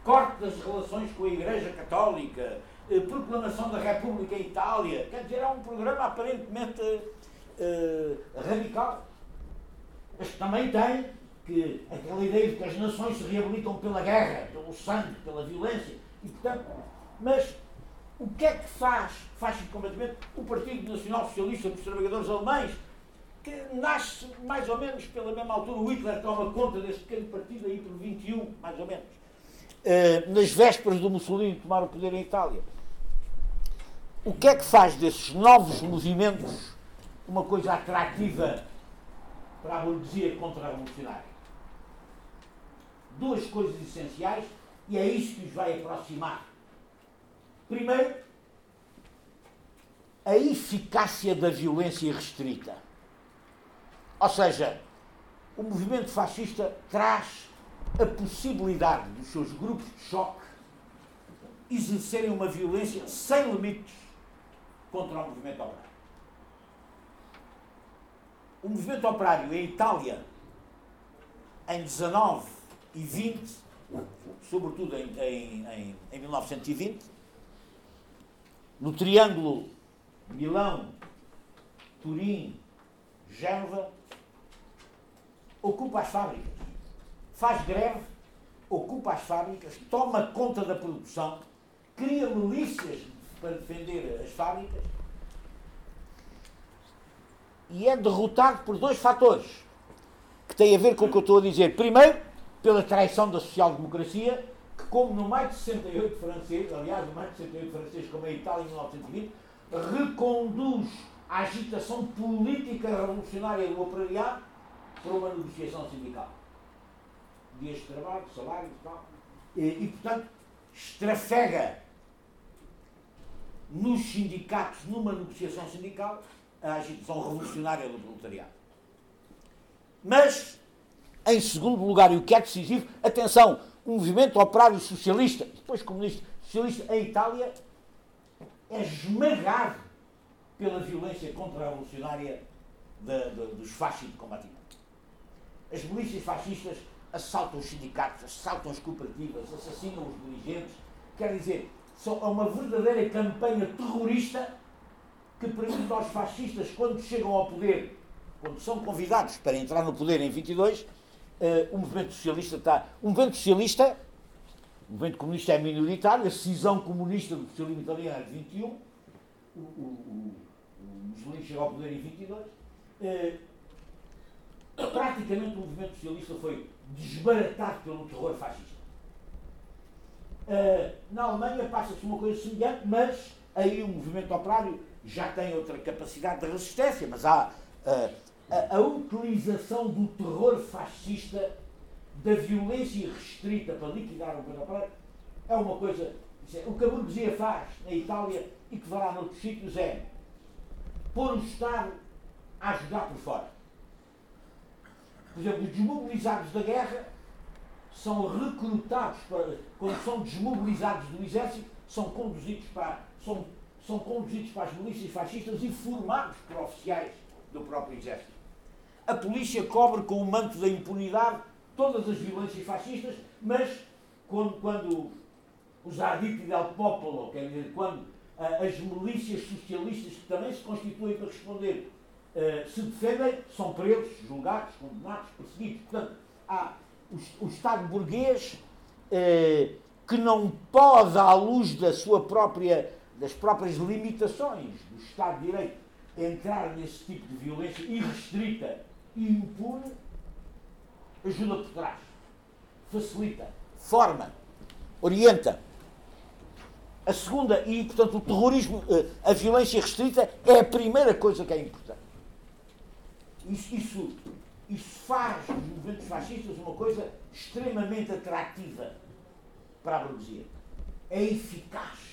corte 0.05 0.41
das 0.41 0.61
relações 0.63 1.11
com 1.13 1.25
a 1.25 1.29
Igreja 1.29 1.71
Católica, 1.71 2.59
uh, 2.91 3.01
proclamação 3.03 3.71
da 3.71 3.79
República 3.79 4.37
em 4.37 4.43
Itália. 4.43 5.07
Quer 5.11 5.25
dizer, 5.25 5.39
é 5.39 5.47
um 5.49 5.61
programa 5.61 6.07
aparentemente 6.07 6.81
radical. 8.35 9.10
Também 10.39 10.71
tem 10.71 11.07
que 11.47 11.87
aquela 11.91 12.25
ideia 12.25 12.49
de 12.49 12.57
que 12.57 12.65
as 12.65 12.77
nações 12.79 13.17
se 13.17 13.25
reabilitam 13.25 13.75
pela 13.75 14.01
guerra, 14.03 14.47
pelo 14.53 14.73
sangue, 14.73 15.15
pela 15.25 15.45
violência, 15.45 15.97
e 16.23 16.29
portanto, 16.29 16.65
mas 17.21 17.57
o 18.19 18.29
que 18.29 18.45
é 18.45 18.53
que 18.53 18.69
faz, 18.69 19.13
faz 19.39 19.57
completamente 19.73 20.17
o 20.37 20.45
Partido 20.45 20.93
Nacional 20.93 21.27
Socialista 21.27 21.71
dos 21.71 21.81
Trabalhadores 21.81 22.29
Alemães, 22.29 22.71
que 23.43 23.63
nasce 23.73 24.27
mais 24.45 24.69
ou 24.69 24.77
menos 24.77 25.07
pela 25.07 25.33
mesma 25.33 25.55
altura, 25.55 25.79
o 25.79 25.87
Hitler 25.87 26.21
toma 26.21 26.53
conta 26.53 26.81
desse 26.81 27.01
pequeno 27.01 27.29
partido 27.29 27.67
aí 27.67 27.79
por 27.79 27.97
21, 27.99 28.55
mais 28.61 28.79
ou 28.79 28.87
menos, 28.87 29.05
uh, 29.05 30.35
nas 30.35 30.51
vésperas 30.51 31.01
do 31.01 31.09
Mussolini 31.09 31.57
tomar 31.57 31.83
o 31.83 31.89
poder 31.89 32.13
em 32.13 32.21
Itália. 32.21 32.61
O 34.23 34.35
que 34.35 34.49
é 34.49 34.55
que 34.55 34.65
faz 34.65 34.97
desses 34.97 35.33
novos 35.33 35.81
movimentos 35.81 36.75
uma 37.27 37.45
coisa 37.45 37.73
atrativa 37.73 38.63
para 39.63 39.77
a 39.77 39.85
burguesia 39.85 40.37
contra-revolucionária? 40.37 41.31
duas 43.21 43.47
coisas 43.47 43.81
essenciais 43.83 44.45
e 44.89 44.99
é 44.99 45.07
isso 45.07 45.37
que 45.37 45.47
os 45.47 45.53
vai 45.53 45.81
aproximar. 45.81 46.47
Primeiro, 47.69 48.15
a 50.25 50.37
eficácia 50.37 51.35
da 51.35 51.51
violência 51.51 52.13
restrita. 52.13 52.77
Ou 54.19 54.29
seja, 54.29 54.81
o 55.57 55.63
movimento 55.63 56.09
fascista 56.09 56.77
traz 56.91 57.49
a 57.99 58.07
possibilidade 58.07 59.09
dos 59.11 59.29
seus 59.29 59.53
grupos 59.53 59.87
de 59.87 60.01
choque 60.05 60.41
exercerem 61.71 62.31
uma 62.31 62.49
violência 62.49 63.07
sem 63.07 63.53
limites 63.53 63.95
contra 64.91 65.19
o 65.19 65.29
movimento 65.29 65.63
operário. 65.63 65.90
O 68.63 68.69
movimento 68.69 69.09
operário 69.09 69.53
em 69.55 69.65
Itália, 69.65 70.23
em 71.67 71.83
19 71.83 72.47
e 72.95 73.01
20, 73.01 73.57
sobretudo 74.43 74.97
em, 74.97 75.19
em, 75.19 75.67
em, 75.67 75.97
em 76.13 76.19
1920, 76.19 77.05
no 78.79 78.93
triângulo 78.93 79.69
Milão, 80.29 80.89
Turim, 82.03 82.59
Génova, 83.31 83.91
ocupa 85.63 86.01
as 86.01 86.09
fábricas, 86.09 86.53
faz 87.35 87.65
greve, 87.67 88.01
ocupa 88.69 89.13
as 89.13 89.23
fábricas, 89.23 89.79
toma 89.91 90.27
conta 90.29 90.65
da 90.65 90.75
produção, 90.75 91.41
cria 91.97 92.29
milícias 92.29 93.03
para 93.41 93.53
defender 93.53 94.21
as 94.23 94.31
fábricas 94.33 94.83
e 97.73 97.89
é 97.89 97.97
derrotado 97.97 98.65
por 98.65 98.77
dois 98.77 98.99
fatores 98.99 99.47
que 100.49 100.57
têm 100.57 100.75
a 100.75 100.79
ver 100.79 100.95
com 100.97 101.07
o 101.07 101.09
que 101.09 101.17
eu 101.17 101.21
estou 101.21 101.39
a 101.39 101.41
dizer. 101.41 101.77
Primeiro, 101.77 102.19
pela 102.63 102.83
traição 102.83 103.31
da 103.31 103.39
social-democracia, 103.41 104.45
que, 104.77 104.85
como 104.85 105.15
no 105.15 105.29
maio 105.29 105.49
de 105.49 105.55
68 105.55 106.17
francês, 106.19 106.73
aliás, 106.73 107.07
no 107.07 107.15
maio 107.15 107.31
de 107.31 107.37
68 107.37 107.73
francês, 107.73 108.11
como 108.11 108.27
é 108.27 108.31
a 108.31 108.33
Itália 108.33 108.65
em 108.65 108.69
1920, 108.69 109.33
reconduz 109.97 110.89
a 111.29 111.39
agitação 111.41 112.07
política 112.07 112.89
revolucionária 112.89 113.69
do 113.69 113.81
operariado 113.81 114.43
para 115.03 115.13
uma 115.13 115.29
negociação 115.29 115.89
sindical. 115.89 116.29
dias 117.61 117.79
de 117.79 117.85
trabalho, 117.85 118.25
salário 118.35 118.69
e 118.69 118.85
tal. 118.85 119.05
E, 119.57 119.61
e, 119.63 119.89
portanto, 119.89 120.29
estrafega 120.75 121.79
nos 123.71 124.01
sindicatos, 124.01 124.85
numa 124.87 125.13
negociação 125.13 125.69
sindical, 125.69 126.23
a 126.63 126.75
agitação 126.75 127.23
revolucionária 127.23 127.89
do 127.89 127.99
proletariado. 127.99 128.51
Mas, 130.05 130.59
em 131.27 131.41
segundo 131.41 131.85
lugar, 131.85 132.13
e 132.13 132.17
o 132.17 132.23
que 132.23 132.35
é 132.35 132.41
decisivo, 132.41 132.87
atenção, 133.03 133.61
o 133.85 133.93
movimento 133.93 134.39
operário 134.39 134.79
socialista, 134.79 135.45
depois 135.45 135.83
comunista, 135.83 136.27
socialista 136.43 136.95
em 136.95 137.09
Itália, 137.09 137.53
é 138.71 138.83
esmagado 138.83 139.81
pela 140.59 140.81
violência 140.81 141.33
contra-revolucionária 141.33 142.43
dos 143.01 143.71
fascistas 143.71 144.11
de 144.11 144.17
combatimento. 144.17 144.77
As 145.73 145.83
milícias 145.85 146.23
fascistas 146.23 146.79
assaltam 147.13 147.61
os 147.61 147.67
sindicatos, 147.67 148.25
assaltam 148.25 148.71
as 148.71 148.79
cooperativas, 148.79 149.53
assassinam 149.55 150.07
os 150.07 150.15
dirigentes. 150.25 150.73
Quer 151.17 151.37
dizer, 151.37 151.71
são 151.97 152.15
uma 152.19 152.49
verdadeira 152.49 153.09
campanha 153.11 153.67
terrorista 153.67 154.55
que 155.41 155.49
permite 155.49 155.91
aos 155.91 156.09
fascistas, 156.09 156.71
quando 156.77 157.01
chegam 157.03 157.33
ao 157.33 157.47
poder, 157.47 157.99
quando 158.43 158.61
são 158.61 158.81
convidados 158.81 159.39
para 159.39 159.57
entrar 159.57 159.83
no 159.83 159.95
poder 159.95 160.21
em 160.21 160.31
22, 160.31 160.83
uh, 160.83 160.87
eh, 161.41 161.69
o 161.73 161.79
movimento 161.79 162.13
socialista 162.13 162.57
está. 162.57 162.87
O 163.03 163.09
movimento 163.09 163.37
socialista, 163.37 163.97
o 164.89 164.93
movimento 164.93 165.17
comunista 165.17 165.53
é 165.55 165.59
minoritário, 165.59 166.27
a 166.27 166.31
cisão 166.31 166.81
comunista 166.81 167.35
do 167.35 167.49
socialismo 167.49 167.83
italiano 167.83 168.21
é 168.21 168.23
de 168.23 168.33
21, 168.33 168.67
o, 168.67 168.79
o, 169.57 169.61
o, 169.63 170.35
o 170.79 171.09
Mussolini 171.09 171.45
chega 171.45 171.61
ao 171.61 171.71
poder 171.71 171.93
em 171.93 172.01
22. 172.01 172.41
Uh, 172.41 172.47
eh, 173.03 173.39
praticamente 174.77 175.57
o 175.57 175.61
movimento 175.61 175.95
socialista 175.95 176.35
foi 176.35 176.69
desbaratado 176.91 177.81
pelo 177.83 178.07
terror 178.07 178.35
fascista. 178.35 178.81
Uh, 180.47 180.93
na 181.13 181.23
Alemanha 181.23 181.65
passa-se 181.71 182.05
uma 182.05 182.19
coisa 182.19 182.43
semelhante, 182.43 182.87
mas 182.87 183.33
aí 183.55 183.83
o 183.83 183.89
movimento 183.89 184.35
operário 184.35 184.90
já 185.05 185.33
tem 185.33 185.55
outra 185.55 185.79
capacidade 185.79 186.41
de 186.41 186.47
resistência, 186.47 187.09
mas 187.09 187.25
há 187.25 187.51
uh, 187.87 188.15
a, 188.51 188.77
a, 188.77 188.81
utilização 188.81 189.89
do 189.89 190.09
terror 190.09 190.59
fascista, 190.59 191.57
da 192.17 192.35
violência 192.35 193.13
restrita 193.13 193.73
para 193.75 193.89
liquidar 193.89 194.37
o 194.37 194.41
operário, 194.41 194.91
é 195.49 195.57
uma 195.57 195.77
coisa. 195.77 196.15
É, 196.53 196.65
o 196.67 196.75
que 196.75 196.85
a 196.85 196.89
burguesia 196.89 197.37
faz 197.37 197.69
na 197.85 197.93
Itália 197.93 198.51
e 198.71 198.77
que 198.77 198.87
fará 198.87 199.13
noutros 199.13 199.41
sítios 199.41 199.77
é 199.77 200.05
pôr 201.15 201.35
o 201.35 201.39
Estado 201.39 201.93
a 202.61 202.71
ajudar 202.71 203.09
por 203.09 203.17
fora. 203.19 203.51
Por 205.33 205.41
exemplo, 205.41 205.63
os 205.63 205.71
desmobilizados 205.71 206.53
da 206.53 206.63
guerra 206.63 207.09
são 207.93 208.37
recrutados, 208.37 209.21
para, 209.29 209.57
quando 209.79 210.05
são 210.05 210.21
desmobilizados 210.21 211.09
do 211.09 211.25
exército, 211.25 211.71
são 211.89 212.11
conduzidos 212.11 212.67
para, 212.75 213.01
são, 213.25 213.47
são 213.87 213.99
conduzidos 213.99 214.51
para 214.53 214.65
as 214.65 214.75
milícias 214.75 215.11
fascistas 215.13 215.63
e 215.63 215.69
formados 215.71 216.37
por 216.47 216.63
oficiais 216.63 217.13
do 217.53 217.61
próprio 217.61 217.99
exército. 217.99 218.31
A 219.07 219.15
polícia 219.15 219.63
cobre 219.65 220.03
com 220.03 220.23
o 220.23 220.25
manto 220.25 220.59
da 220.59 220.69
impunidade 220.69 221.43
todas 221.77 222.09
as 222.09 222.19
violências 222.19 222.65
fascistas, 222.65 223.17
mas 223.41 223.71
quando, 224.29 224.61
quando 224.61 225.11
os 225.85 226.01
arditi 226.01 226.43
del 226.43 226.65
popolo, 226.77 227.31
quer 227.33 227.49
dizer, 227.49 227.73
quando 227.75 228.03
uh, 228.39 228.63
as 228.63 228.79
milícias 228.79 229.43
socialistas 229.49 230.13
que 230.13 230.27
também 230.29 230.53
se 230.53 230.63
constituem 230.63 231.17
para 231.17 231.27
responder 231.27 231.91
uh, 232.37 232.69
se 232.69 232.83
defendem, 232.83 233.39
são 233.57 233.73
presos, 233.73 234.13
julgados, 234.27 234.75
condenados, 234.77 235.31
perseguidos. 235.37 235.83
Portanto, 235.91 236.13
há 236.47 236.75
o, 237.11 237.45
o 237.45 237.49
Estado 237.49 237.89
burguês 237.89 238.55
uh, 239.11 239.75
que 240.07 240.17
não 240.17 240.53
pode, 240.71 241.17
à 241.19 241.33
luz 241.35 241.75
da 241.75 241.93
sua 241.93 242.25
própria, 242.25 242.93
das 243.21 243.35
próprias 243.35 243.77
limitações 243.77 244.81
do 244.91 245.03
Estado 245.03 245.41
de 245.41 245.47
Direito, 245.47 245.77
entrar 246.17 246.75
nesse 246.77 247.05
tipo 247.05 247.27
de 247.29 247.37
violência 247.37 247.83
irrestrita 247.85 248.81
e 249.15 249.29
impune, 249.29 249.93
ajuda 251.25 251.57
por 251.57 251.71
trás, 251.73 251.99
facilita, 252.91 253.47
forma, 253.77 254.33
orienta. 255.03 255.61
A 257.05 257.13
segunda, 257.13 257.63
e 257.67 257.85
portanto 257.85 258.17
o 258.17 258.21
terrorismo, 258.21 258.83
a 259.23 259.33
violência 259.33 259.81
restrita, 259.81 260.31
é 260.47 260.61
a 260.61 260.65
primeira 260.65 261.15
coisa 261.15 261.45
que 261.45 261.53
é 261.53 261.61
importante. 261.61 262.01
Isso, 263.49 263.75
isso, 263.75 264.17
isso 264.69 264.89
faz 265.07 265.47
dos 265.47 265.57
movimentos 265.57 266.07
fascistas 266.07 266.57
uma 266.57 266.75
coisa 266.75 267.11
extremamente 267.33 268.13
atrativa 268.13 268.95
para 269.83 269.99
a 269.99 270.05
burguesia. 270.05 270.45
É 271.11 271.23
eficaz. 271.23 272.10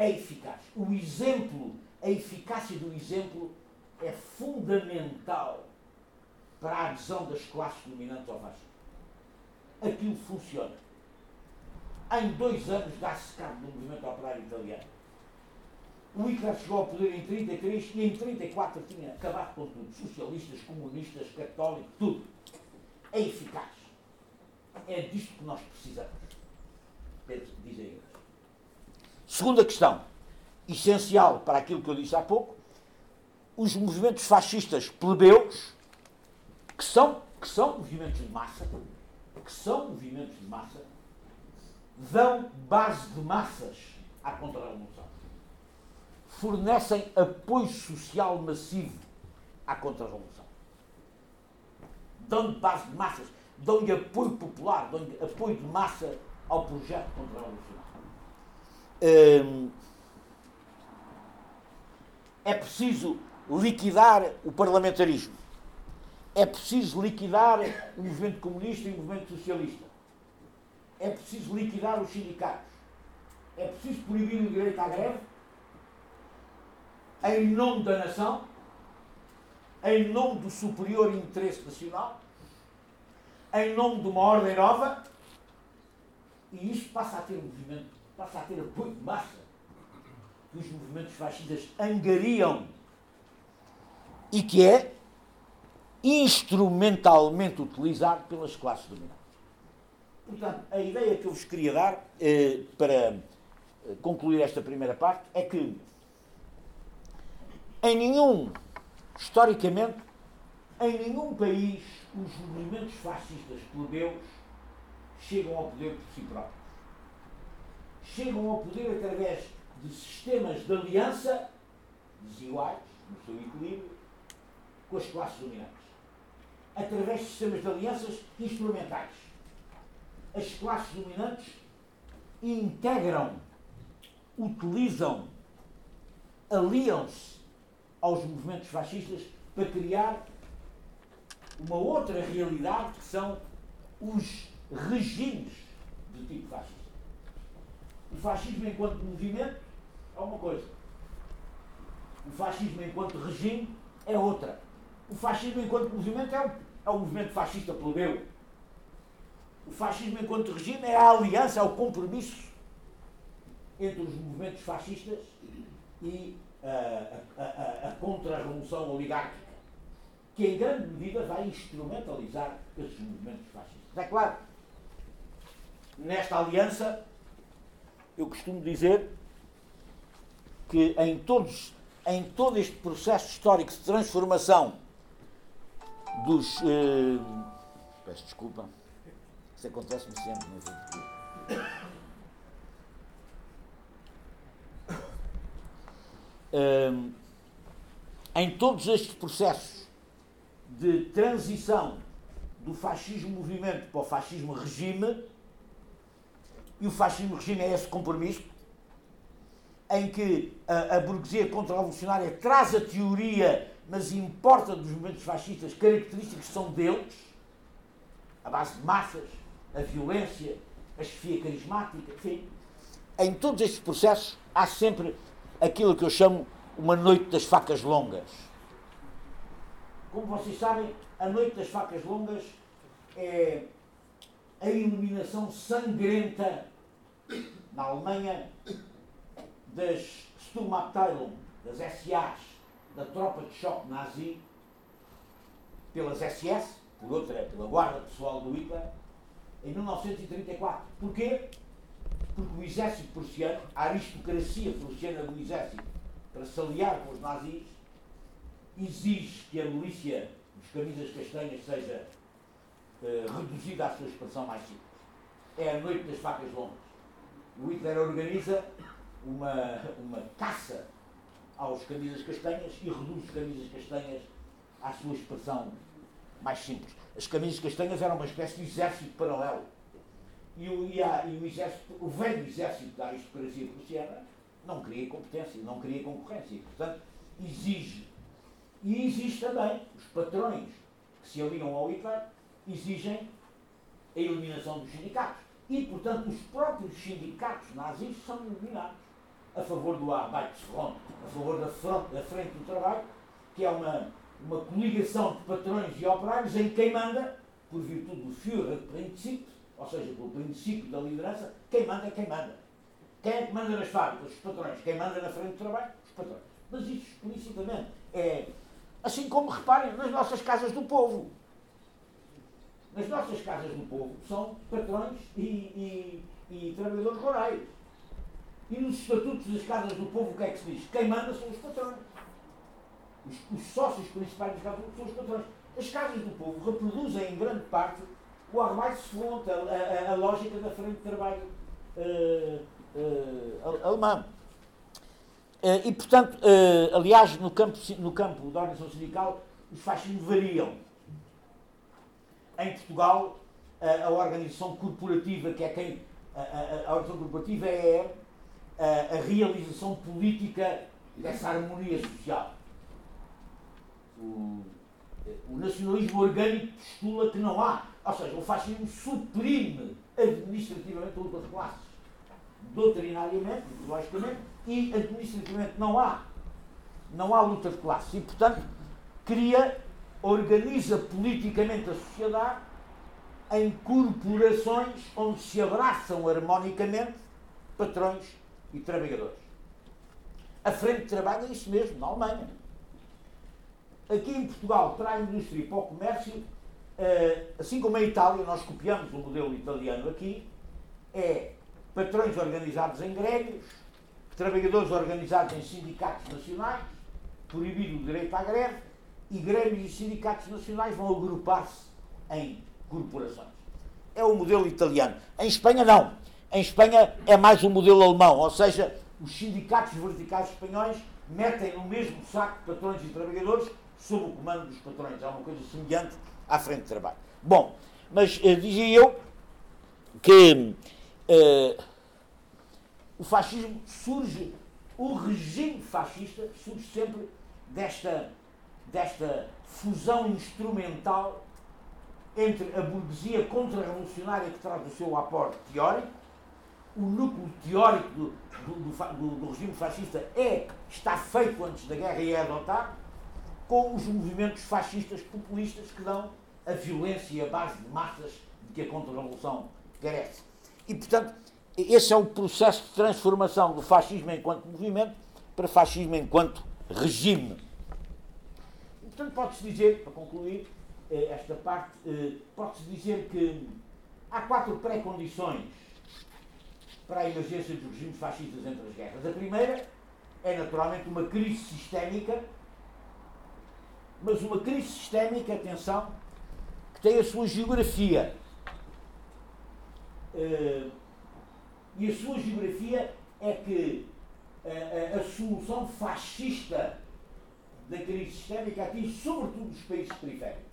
É 0.00 0.10
eficaz. 0.10 0.60
O 0.74 0.90
exemplo, 0.94 1.74
a 2.00 2.08
eficácia 2.08 2.78
do 2.78 2.90
exemplo 2.94 3.50
é 4.02 4.10
fundamental 4.10 5.66
para 6.58 6.72
a 6.74 6.90
adesão 6.90 7.26
das 7.26 7.42
classes 7.42 7.82
dominantes 7.86 8.26
ao 8.26 8.40
fascismo. 8.40 8.70
Aquilo 9.82 10.16
funciona. 10.16 10.76
Em 12.10 12.32
dois 12.32 12.68
anos 12.70 12.98
dá-se 12.98 13.34
cabo 13.34 13.66
do 13.66 13.72
movimento 13.72 14.06
operário 14.06 14.42
italiano 14.42 14.84
o 16.14 16.24
Hitler 16.24 16.56
chegou 16.56 16.78
ao 16.78 16.86
poder 16.88 17.14
em 17.14 17.24
33 17.24 17.92
e 17.94 18.04
em 18.04 18.16
34 18.16 18.82
tinha 18.88 19.12
acabado 19.12 19.54
com 19.54 19.66
tudo. 19.66 19.94
Socialistas, 19.94 20.60
comunistas, 20.62 21.28
católicos, 21.36 21.90
tudo. 21.98 22.24
É 23.12 23.20
eficaz. 23.20 23.70
É 24.88 25.02
disto 25.02 25.38
que 25.38 25.44
nós 25.44 25.60
precisamos. 25.60 26.10
Dizem 27.64 27.86
eles. 27.86 28.09
Segunda 29.30 29.64
questão, 29.64 30.00
essencial 30.68 31.40
para 31.40 31.58
aquilo 31.58 31.80
que 31.80 31.88
eu 31.88 31.94
disse 31.94 32.16
há 32.16 32.20
pouco, 32.20 32.56
os 33.56 33.76
movimentos 33.76 34.26
fascistas 34.26 34.88
plebeus, 34.88 35.72
que 36.76 36.84
são, 36.84 37.22
que 37.40 37.48
são 37.48 37.78
movimentos 37.78 38.20
de 38.20 38.28
massa, 38.28 38.68
que 39.44 39.52
são 39.52 39.90
movimentos 39.90 40.36
de 40.36 40.46
massa, 40.46 40.80
dão 42.10 42.50
base 42.68 43.08
de 43.10 43.20
massas 43.20 43.76
à 44.24 44.32
contra-revolução 44.32 45.10
fornecem 46.40 47.12
apoio 47.14 47.68
social 47.68 48.38
massivo 48.38 48.98
à 49.66 49.76
contra-revolução. 49.76 50.44
Dão-lhe 52.20 52.58
base 52.58 52.86
de 52.86 52.96
massas, 52.96 53.26
dão-lhe 53.58 53.92
apoio 53.92 54.30
popular, 54.38 54.90
dão-lhe 54.90 55.18
apoio 55.22 55.56
de 55.56 55.66
massa 55.66 56.16
ao 56.48 56.64
projeto 56.64 57.10
contra-revolucionário. 57.14 57.80
Hum, 59.02 59.70
é 62.44 62.54
preciso 62.54 63.18
liquidar 63.48 64.30
o 64.44 64.52
parlamentarismo. 64.52 65.34
É 66.34 66.46
preciso 66.46 67.00
liquidar 67.02 67.60
o 67.96 68.02
movimento 68.02 68.40
comunista 68.40 68.88
e 68.88 68.92
o 68.92 68.98
movimento 68.98 69.36
socialista. 69.36 69.84
É 70.98 71.10
preciso 71.10 71.54
liquidar 71.54 72.00
os 72.00 72.10
sindicatos. 72.10 72.70
É 73.56 73.66
preciso 73.66 74.02
proibir 74.02 74.42
o 74.42 74.50
direito 74.50 74.78
à 74.80 74.88
greve 74.88 75.18
em 77.22 77.48
nome 77.50 77.84
da 77.84 77.98
nação, 77.98 78.42
em 79.84 80.08
nome 80.08 80.40
do 80.40 80.50
superior 80.50 81.14
interesse 81.14 81.62
nacional, 81.62 82.20
em 83.52 83.74
nome 83.74 84.02
de 84.02 84.08
uma 84.08 84.20
ordem 84.20 84.56
nova, 84.56 85.04
e 86.52 86.72
isto 86.72 86.90
passa 86.92 87.18
a 87.18 87.22
ter 87.22 87.34
um 87.34 87.42
movimento, 87.42 87.90
passa 88.20 88.40
a 88.40 88.42
ter 88.42 88.60
apoio 88.60 88.94
de 88.94 89.00
massa 89.00 89.38
que 90.52 90.58
os 90.58 90.70
movimentos 90.70 91.14
fascistas 91.14 91.66
angariam 91.78 92.66
e 94.30 94.42
que 94.42 94.62
é 94.62 94.92
instrumentalmente 96.04 97.62
utilizado 97.62 98.24
pelas 98.24 98.54
classes 98.56 98.86
dominantes. 98.86 99.16
Portanto, 100.26 100.60
a 100.70 100.78
ideia 100.78 101.16
que 101.16 101.24
eu 101.24 101.30
vos 101.30 101.44
queria 101.44 101.72
dar 101.72 102.04
eh, 102.20 102.60
para 102.76 102.92
eh, 102.92 103.20
concluir 104.02 104.42
esta 104.42 104.60
primeira 104.60 104.92
parte 104.92 105.24
é 105.32 105.42
que 105.42 105.74
em 107.82 107.96
nenhum, 107.96 108.52
historicamente, 109.18 109.98
em 110.78 110.98
nenhum 110.98 111.34
país 111.34 111.82
os 112.14 112.36
movimentos 112.38 112.92
fascistas 112.96 113.60
plebeus 113.72 114.22
chegam 115.20 115.56
ao 115.56 115.70
poder 115.70 115.94
por 115.94 116.14
si 116.14 116.20
próprios. 116.20 116.59
Chegam 118.14 118.50
ao 118.50 118.58
poder 118.58 118.96
através 118.96 119.44
de 119.82 119.94
sistemas 119.94 120.66
de 120.66 120.72
aliança 120.72 121.48
desiguais, 122.22 122.78
no 123.08 123.24
seu 123.24 123.34
equilíbrio, 123.40 123.90
com 124.88 124.96
as 124.96 125.06
classes 125.06 125.38
dominantes. 125.40 125.80
Através 126.74 127.20
de 127.20 127.26
sistemas 127.26 127.62
de 127.62 127.68
alianças 127.68 128.20
instrumentais. 128.38 129.10
As 130.34 130.54
classes 130.54 130.94
dominantes 130.94 131.54
integram, 132.42 133.34
utilizam, 134.38 135.28
aliam-se 136.48 137.40
aos 138.00 138.24
movimentos 138.24 138.68
fascistas 138.68 139.22
para 139.54 139.66
criar 139.66 140.26
uma 141.58 141.76
outra 141.76 142.20
realidade 142.22 142.94
que 142.94 143.04
são 143.04 143.38
os 144.00 144.48
regimes 144.88 145.52
de 146.14 146.24
tipo 146.26 146.48
fascista. 146.48 146.79
O 148.12 148.16
fascismo 148.16 148.66
enquanto 148.66 149.02
movimento 149.02 149.56
é 150.16 150.20
uma 150.20 150.38
coisa. 150.38 150.64
O 152.26 152.30
fascismo 152.30 152.82
enquanto 152.82 153.18
regime 153.18 153.74
é 154.06 154.18
outra. 154.18 154.60
O 155.08 155.14
fascismo 155.14 155.62
enquanto 155.62 155.90
movimento 155.90 156.34
é 156.34 156.40
o, 156.40 156.50
é 156.86 156.98
movimento 156.98 157.32
fascista 157.32 157.72
plebeu. 157.72 158.22
O 159.66 159.70
fascismo 159.70 160.18
enquanto 160.20 160.52
regime 160.52 160.86
é 160.86 160.96
a 160.96 161.10
aliança, 161.10 161.60
é 161.60 161.62
o 161.62 161.76
compromisso 161.76 162.50
entre 163.78 164.02
os 164.02 164.14
movimentos 164.14 164.60
fascistas 164.60 165.18
e 166.02 166.36
a, 166.62 167.22
a, 167.38 167.42
a, 167.42 167.88
a 167.88 167.92
contra-revolução 168.00 168.94
oligárquica, 168.94 169.50
que 170.36 170.46
em 170.46 170.58
grande 170.58 170.88
medida 170.88 171.24
vai 171.24 171.46
instrumentalizar 171.46 172.58
esses 172.76 172.98
movimentos 172.98 173.46
fascistas. 173.52 173.96
É 173.96 174.04
claro, 174.04 174.36
nesta 175.98 176.38
aliança, 176.38 177.04
eu 178.20 178.26
costumo 178.26 178.60
dizer 178.60 179.08
que 180.68 180.94
em, 180.98 181.18
todos, 181.18 181.72
em 182.06 182.22
todo 182.22 182.58
este 182.58 182.76
processo 182.76 183.30
histórico 183.30 183.70
de 183.70 183.78
transformação 183.78 184.74
dos. 186.26 186.60
Eh, 186.62 187.18
peço 188.04 188.24
desculpa, 188.24 188.68
isso 189.56 189.66
acontece-me 189.66 190.16
sempre, 190.16 190.46
mas 190.54 190.64
um, 196.52 197.12
em 198.34 198.50
todos 198.56 198.86
estes 198.86 199.14
processos 199.14 199.88
de 200.68 201.06
transição 201.06 201.98
do 202.60 202.74
fascismo 202.74 203.30
movimento 203.30 203.90
para 203.90 204.00
o 204.00 204.04
fascismo 204.04 204.52
regime, 204.52 205.24
e 206.80 206.86
o 206.86 206.90
fascismo 206.90 207.36
regime 207.36 207.60
é 207.60 207.74
esse 207.74 207.86
compromisso, 207.86 208.42
em 209.90 210.08
que 210.08 210.56
a, 210.66 210.96
a 210.96 211.00
burguesia 211.00 211.48
contra-revolucionária 211.48 212.30
traz 212.40 212.74
a 212.74 212.80
teoria, 212.80 213.70
mas 213.88 214.12
importa 214.12 214.74
dos 214.74 214.90
movimentos 214.90 215.22
fascistas 215.22 215.74
características 215.74 216.46
que 216.46 216.52
são 216.52 216.70
deles, 216.72 217.14
a 218.44 218.50
base 218.50 218.76
de 218.76 218.86
massas, 218.86 219.28
a 219.74 219.82
violência, 219.82 220.56
a 220.98 221.04
chefia 221.04 221.42
carismática, 221.42 222.12
enfim. 222.12 222.48
Em 223.18 223.34
todos 223.34 223.60
estes 223.60 223.80
processos 223.80 224.38
há 224.54 224.66
sempre 224.66 225.14
aquilo 225.60 225.94
que 225.94 226.04
eu 226.04 226.10
chamo 226.10 226.46
uma 226.78 226.96
noite 226.96 227.24
das 227.26 227.44
facas 227.44 227.82
longas. 227.82 228.30
Como 230.12 230.26
vocês 230.26 230.58
sabem, 230.58 230.94
a 231.18 231.28
noite 231.28 231.56
das 231.56 231.68
facas 231.68 232.04
longas 232.04 232.42
é 233.16 233.64
a 234.60 234.70
iluminação 234.70 235.50
sangrenta 235.50 236.69
na 237.72 237.84
Alemanha 237.84 238.50
das 239.68 240.26
Sturmabteilung, 240.38 241.32
das 241.64 241.76
SAs, 241.78 242.40
da 242.96 243.04
tropa 243.04 243.42
de 243.42 243.54
choque 243.54 243.88
nazi, 243.88 244.40
pelas 245.92 246.18
SS, 246.18 246.76
por 246.98 247.12
outra, 247.12 247.44
pela 247.44 247.66
guarda 247.66 248.00
pessoal 248.00 248.40
do 248.40 248.52
Hitler, 248.52 248.90
em 249.64 249.72
1934. 249.72 250.84
Porquê? 250.98 251.50
porque 252.34 252.60
o 252.60 252.62
exército 252.62 253.08
prussiano, 253.12 253.60
a 253.74 253.84
aristocracia 253.84 254.72
prussiana 254.72 255.24
do 255.24 255.40
exército, 255.40 255.82
para 256.32 256.44
se 256.44 256.60
aliar 256.60 257.00
com 257.00 257.12
os 257.12 257.20
nazis, 257.20 257.62
exige 258.78 259.44
que 259.50 259.60
a 259.60 259.64
milícia 259.64 260.30
dos 260.56 260.70
camisas 260.72 261.14
castanhas 261.14 261.64
seja 261.64 262.06
uh, 263.02 263.32
reduzida 263.32 263.86
à 263.86 263.96
sua 263.96 264.06
expressão 264.06 264.46
mais 264.46 264.62
simples. 264.62 264.80
É 265.58 265.76
a 265.76 265.80
noite 265.80 266.04
das 266.04 266.18
facas 266.18 266.52
longas. 266.52 266.89
O 267.62 267.68
Hitler 267.68 267.98
organiza 267.98 268.64
uma, 269.24 269.82
uma 269.98 270.22
caça 270.38 270.86
aos 271.56 271.84
camisas 271.84 272.22
castanhas 272.22 272.72
e 272.82 272.88
reduz 272.88 273.24
os 273.24 273.30
camisas 273.30 273.70
castanhas 273.70 274.22
à 274.80 274.92
sua 274.92 275.14
expressão 275.14 275.72
mais 276.40 276.58
simples. 276.58 276.94
As 277.16 277.26
camisas 277.26 277.60
castanhas 277.60 278.00
eram 278.00 278.16
uma 278.16 278.24
espécie 278.24 278.56
de 278.56 278.62
exército 278.62 279.10
paralelo 279.12 279.64
e 280.56 280.68
o, 280.68 280.88
e, 280.88 281.02
a, 281.02 281.26
e 281.26 281.36
o 281.36 281.46
exército, 281.46 281.94
o 282.00 282.08
velho 282.08 282.46
exército 282.46 282.96
da 282.96 283.08
aristocracia 283.08 283.66
prussiana 283.66 284.22
não 284.66 284.82
queria 284.82 285.08
competência, 285.08 285.60
não 285.62 285.80
queria 285.80 286.02
concorrência. 286.02 286.58
Portanto, 286.58 287.02
exige. 287.42 288.08
E 288.82 289.06
exige 289.06 289.40
também, 289.40 289.82
os 289.96 290.04
patrões 290.04 290.68
que 291.22 291.28
se 291.28 291.42
aliam 291.42 291.74
ao 291.74 291.90
Hitler 291.90 292.22
exigem 292.66 293.28
a 294.16 294.18
eliminação 294.18 294.80
dos 294.80 294.90
sindicatos. 294.90 295.49
E, 295.70 295.86
portanto, 295.86 296.28
os 296.28 296.40
próprios 296.52 296.92
sindicatos 297.00 297.72
nazis 297.76 298.16
são 298.26 298.40
eliminados 298.44 298.96
a 299.54 299.62
favor 299.62 299.96
do 299.96 300.12
Arbeitsfront, 300.12 300.96
a 301.24 301.28
favor 301.28 301.60
da, 301.60 301.68
front, 301.68 302.08
da 302.08 302.22
Frente 302.22 302.50
do 302.50 302.66
Trabalho, 302.66 303.04
que 303.54 303.64
é 303.64 303.70
uma, 303.70 304.08
uma 304.44 304.60
coligação 304.64 305.36
de 305.36 305.42
patrões 305.44 305.94
e 305.96 306.04
operários 306.04 306.56
em 306.56 306.70
quem 306.70 306.92
manda, 306.92 307.38
por 307.70 307.82
virtude 307.82 308.22
do 308.22 308.34
Führerprinzip, 308.34 309.46
ou 309.78 309.88
seja, 309.88 310.12
pelo 310.12 310.30
princípio 310.30 310.90
da 310.90 310.98
liderança, 310.98 311.54
quem 311.70 311.86
manda 311.86 312.08
é 312.08 312.10
quem 312.10 312.28
manda. 312.28 312.56
Quem 313.22 313.32
é 313.32 313.46
que 313.46 313.52
manda 313.52 313.76
nas 313.76 313.88
fábricas? 313.88 314.32
Os 314.32 314.38
patrões. 314.38 314.80
Quem 314.82 314.96
manda 314.96 315.20
na 315.20 315.28
frente 315.28 315.52
do 315.52 315.58
trabalho? 315.58 315.92
Os 316.04 316.10
patrões. 316.10 316.42
Mas 316.68 316.80
isso 316.82 317.06
explicitamente 317.12 317.90
é 318.12 318.46
assim 319.04 319.28
como 319.28 319.50
reparem 319.50 319.92
nas 319.94 320.10
nossas 320.10 320.42
casas 320.42 320.72
do 320.72 320.82
povo. 320.82 321.30
Nas 322.94 323.08
nossas 323.08 323.40
casas 323.42 323.72
do 323.72 323.86
povo 323.88 324.16
são 324.26 324.56
patrões 324.70 325.16
e, 325.36 325.42
e, 325.42 326.24
e 326.50 326.74
trabalhadores 326.76 327.20
rurais. 327.20 327.60
E 328.70 328.80
nos 328.80 329.00
estatutos 329.00 329.46
das 329.46 329.62
casas 329.62 329.92
do 329.92 330.06
povo 330.06 330.30
o 330.30 330.36
que 330.36 330.42
é 330.44 330.50
que 330.50 330.58
se 330.58 330.70
diz? 330.70 330.88
Quem 330.90 331.08
manda 331.08 331.32
são 331.32 331.48
os 331.48 331.56
patrões. 331.58 331.96
Os, 333.26 333.36
os 333.52 333.66
sócios 333.66 334.08
principais 334.08 334.54
das 334.54 334.62
casas 334.62 334.80
do 334.80 334.90
povo 334.92 334.96
são 334.96 335.06
os 335.06 335.12
patrões. 335.12 335.44
As 335.78 335.90
casas 335.90 336.22
do 336.22 336.36
povo 336.36 336.70
reproduzem 336.70 337.32
em 337.32 337.36
grande 337.36 337.64
parte 337.66 338.00
o 338.52 338.60
Arbeitsfront, 338.60 339.48
a, 339.48 339.54
a, 339.54 340.12
a 340.12 340.14
lógica 340.16 340.58
da 340.58 340.70
frente 340.70 340.96
de 340.96 341.02
trabalho 341.02 341.42
uh, 341.96 342.60
uh, 342.96 343.86
alemã. 343.86 344.26
Uh, 345.62 345.88
e, 345.88 345.92
portanto, 345.92 346.38
aliás, 346.92 347.38
no 347.38 347.50
campo, 347.50 347.78
no 347.98 348.12
campo 348.12 348.50
da 348.50 348.62
organização 348.62 348.90
sindical, 348.90 349.42
os 349.70 349.80
fascismos 349.80 350.24
variam. 350.24 350.72
Em 352.60 352.72
Portugal, 352.74 353.40
a, 353.80 354.04
a 354.04 354.10
organização 354.10 354.76
corporativa, 354.76 355.52
que 355.52 355.64
é 355.64 355.68
quem. 355.70 356.00
A, 356.34 356.90
a 356.90 356.94
organização 356.94 357.18
corporativa 357.18 357.66
é 357.66 358.14
a, 358.78 359.16
realização 359.26 359.96
política 359.96 360.84
dessa 361.16 361.48
harmonia 361.48 361.98
social. 362.00 362.54
O, 364.18 364.62
o 365.50 365.56
nacionalismo 365.56 366.22
orgânico 366.22 366.72
postula 366.74 367.30
que 367.30 367.38
não 367.38 367.60
há 367.60 367.90
ou 368.04 368.14
seja, 368.14 368.36
o 368.36 368.42
fascismo 368.42 368.86
suprime 368.86 369.96
administrativamente 370.16 371.12
a 371.16 371.20
luta 371.20 371.38
de 371.40 371.48
classes. 371.48 371.90
Doutrinariamente, 372.74 373.64
logicamente, 373.86 374.38
e 374.66 374.94
administrativamente 374.94 375.72
não 375.78 375.98
há. 375.98 376.22
Não 377.14 377.34
há 377.34 377.40
luta 377.42 377.70
de 377.70 377.76
classes. 377.78 378.14
E, 378.14 378.20
portanto, 378.20 378.62
cria, 379.24 379.80
organiza 380.22 380.98
politicamente 380.98 381.90
a 381.90 381.94
sociedade 381.94 382.60
em 383.52 383.70
corporações 383.82 385.06
onde 385.16 385.40
se 385.40 385.60
abraçam 385.60 386.28
harmonicamente 386.28 387.14
patrões 387.76 388.24
e 388.72 388.78
trabalhadores. 388.78 389.38
A 390.62 390.70
frente 390.70 391.02
de 391.02 391.06
trabalho 391.06 391.46
é 391.46 391.52
isso 391.52 391.70
mesmo, 391.70 391.98
na 391.98 392.06
Alemanha. 392.06 392.48
Aqui 394.08 394.30
em 394.30 394.46
Portugal, 394.46 394.94
para 394.96 395.10
a 395.10 395.20
indústria 395.20 395.60
e 395.60 395.66
para 395.66 395.78
o 395.78 395.82
comércio, 395.82 396.44
eh, 396.98 397.46
assim 397.58 397.80
como 397.80 397.96
a 397.96 398.02
Itália, 398.02 398.44
nós 398.44 398.62
copiamos 398.62 399.12
o 399.12 399.16
modelo 399.16 399.54
italiano 399.54 400.10
aqui, 400.10 400.46
é 401.14 401.52
patrões 401.94 402.36
organizados 402.36 403.00
em 403.00 403.14
grévios, 403.14 403.64
trabalhadores 404.36 404.90
organizados 404.90 405.56
em 405.56 405.62
sindicatos 405.62 406.32
nacionais, 406.32 406.82
proibido 407.48 407.96
o 407.96 408.04
direito 408.04 408.34
à 408.34 408.42
greve, 408.42 408.76
e 409.30 409.38
grêmios 409.38 409.90
e 409.90 409.94
sindicatos 409.94 410.48
nacionais 410.48 410.96
vão 410.96 411.08
agrupar-se 411.10 411.84
em 412.30 412.62
corporações. 412.88 413.48
É 414.14 414.24
o 414.24 414.34
modelo 414.34 414.66
italiano. 414.66 415.14
Em 415.38 415.46
Espanha, 415.46 415.84
não. 415.84 416.12
Em 416.52 416.60
Espanha 416.60 417.14
é 417.26 417.36
mais 417.36 417.62
o 417.62 417.70
modelo 417.70 418.02
alemão, 418.02 418.38
ou 418.38 418.50
seja, 418.50 418.98
os 419.20 419.32
sindicatos 419.36 419.94
verticais 419.94 420.50
espanhóis 420.50 420.96
metem 421.28 421.74
no 421.74 421.84
mesmo 421.84 422.16
saco 422.24 422.58
patrões 422.66 423.00
e 423.04 423.08
trabalhadores 423.08 423.70
sob 423.98 424.24
o 424.24 424.32
comando 424.32 424.66
dos 424.66 424.78
patrões. 424.78 425.22
É 425.22 425.26
uma 425.26 425.40
coisa 425.42 425.60
semelhante 425.70 426.16
à 426.48 426.58
frente 426.58 426.82
de 426.82 426.88
trabalho. 426.88 427.16
Bom, 427.42 427.76
mas 428.10 428.38
uh, 428.38 428.56
dizia 428.56 428.88
eu 428.88 429.20
que 430.20 430.74
uh, 431.28 431.82
o 433.18 433.24
fascismo 433.24 433.80
surge, 433.86 434.52
o 434.98 435.14
regime 435.14 435.80
fascista 435.80 436.48
surge 436.64 436.84
sempre 436.92 437.28
desta, 437.68 438.32
desta 438.92 439.48
fusão 439.66 440.28
instrumental 440.28 441.44
entre 442.36 442.72
a 442.76 442.82
burguesia 442.82 443.44
contra-revolucionária 443.46 444.50
que 444.50 444.58
traz 444.58 444.86
o 444.86 444.90
seu 444.90 445.16
aporte 445.16 445.56
teórico, 445.72 446.08
o 446.96 447.02
núcleo 447.02 447.50
teórico 447.64 448.08
do, 448.10 448.30
do, 448.66 449.14
do, 449.14 449.28
do, 449.36 449.52
regime 449.52 449.72
fascista 449.72 450.18
é, 450.36 450.66
está 450.88 451.16
feito 451.16 451.64
antes 451.64 451.86
da 451.86 451.94
guerra 451.94 452.20
e 452.20 452.32
é 452.32 452.40
adotado, 452.40 452.96
com 453.68 453.94
os 453.94 454.04
movimentos 454.04 454.62
fascistas 454.64 455.20
populistas 455.20 455.90
que 455.92 456.02
dão 456.02 456.30
a 456.66 456.72
violência 456.72 457.34
e 457.34 457.40
a 457.40 457.46
base 457.46 457.76
de 457.76 457.88
massas 457.88 458.32
de 458.62 458.74
que 458.74 458.82
a 458.82 458.88
contra-revolução 458.88 459.68
carece. 460.00 460.42
E, 460.88 460.94
portanto, 460.94 461.34
esse 461.76 462.12
é 462.12 462.16
o 462.16 462.26
processo 462.26 462.82
de 462.88 462.94
transformação 462.94 463.72
do 463.72 463.82
fascismo 463.82 464.30
enquanto 464.30 464.66
movimento 464.66 465.14
para 465.54 465.68
fascismo 465.68 466.16
enquanto 466.16 466.64
regime. 466.88 467.56
Portanto, 469.20 469.34
pode-se 469.34 469.70
dizer, 469.70 470.02
para 470.02 470.12
concluir 470.14 470.66
eh, 471.10 471.28
esta 471.30 471.54
parte, 471.54 471.90
eh, 472.06 472.38
pode-se 472.56 472.84
dizer 472.84 473.28
que 473.30 473.68
há 474.30 474.40
quatro 474.40 474.78
pré-condições 474.78 475.68
para 477.06 477.20
a 477.20 477.28
emergência 477.28 477.74
dos 477.74 477.92
regimes 477.92 478.16
fascistas 478.16 478.64
entre 478.64 478.88
as 478.88 478.94
guerras. 478.94 479.26
A 479.26 479.32
primeira 479.32 479.86
é 480.42 480.56
naturalmente 480.56 481.06
uma 481.06 481.24
crise 481.24 481.58
sistémica, 481.58 482.42
mas 484.22 484.40
uma 484.40 484.58
crise 484.60 484.88
sistémica, 484.88 485.52
atenção, 485.52 486.14
que 486.94 487.02
tem 487.02 487.18
a 487.18 487.24
sua 487.24 487.46
geografia. 487.46 488.34
Uh, 490.32 490.90
e 491.98 492.10
a 492.10 492.16
sua 492.16 492.38
geografia 492.38 493.14
é 493.38 493.52
que 493.52 494.08
a, 494.64 495.16
a, 495.16 495.20
a, 495.20 495.24
solução 495.24 495.86
fascista 495.86 496.99
da 497.90 497.98
crise 497.98 498.30
sistémica 498.30 498.84
atinge 498.84 499.20
sobretudo 499.20 499.70
os 499.70 499.82
países 499.82 500.16
periféricos. 500.18 500.70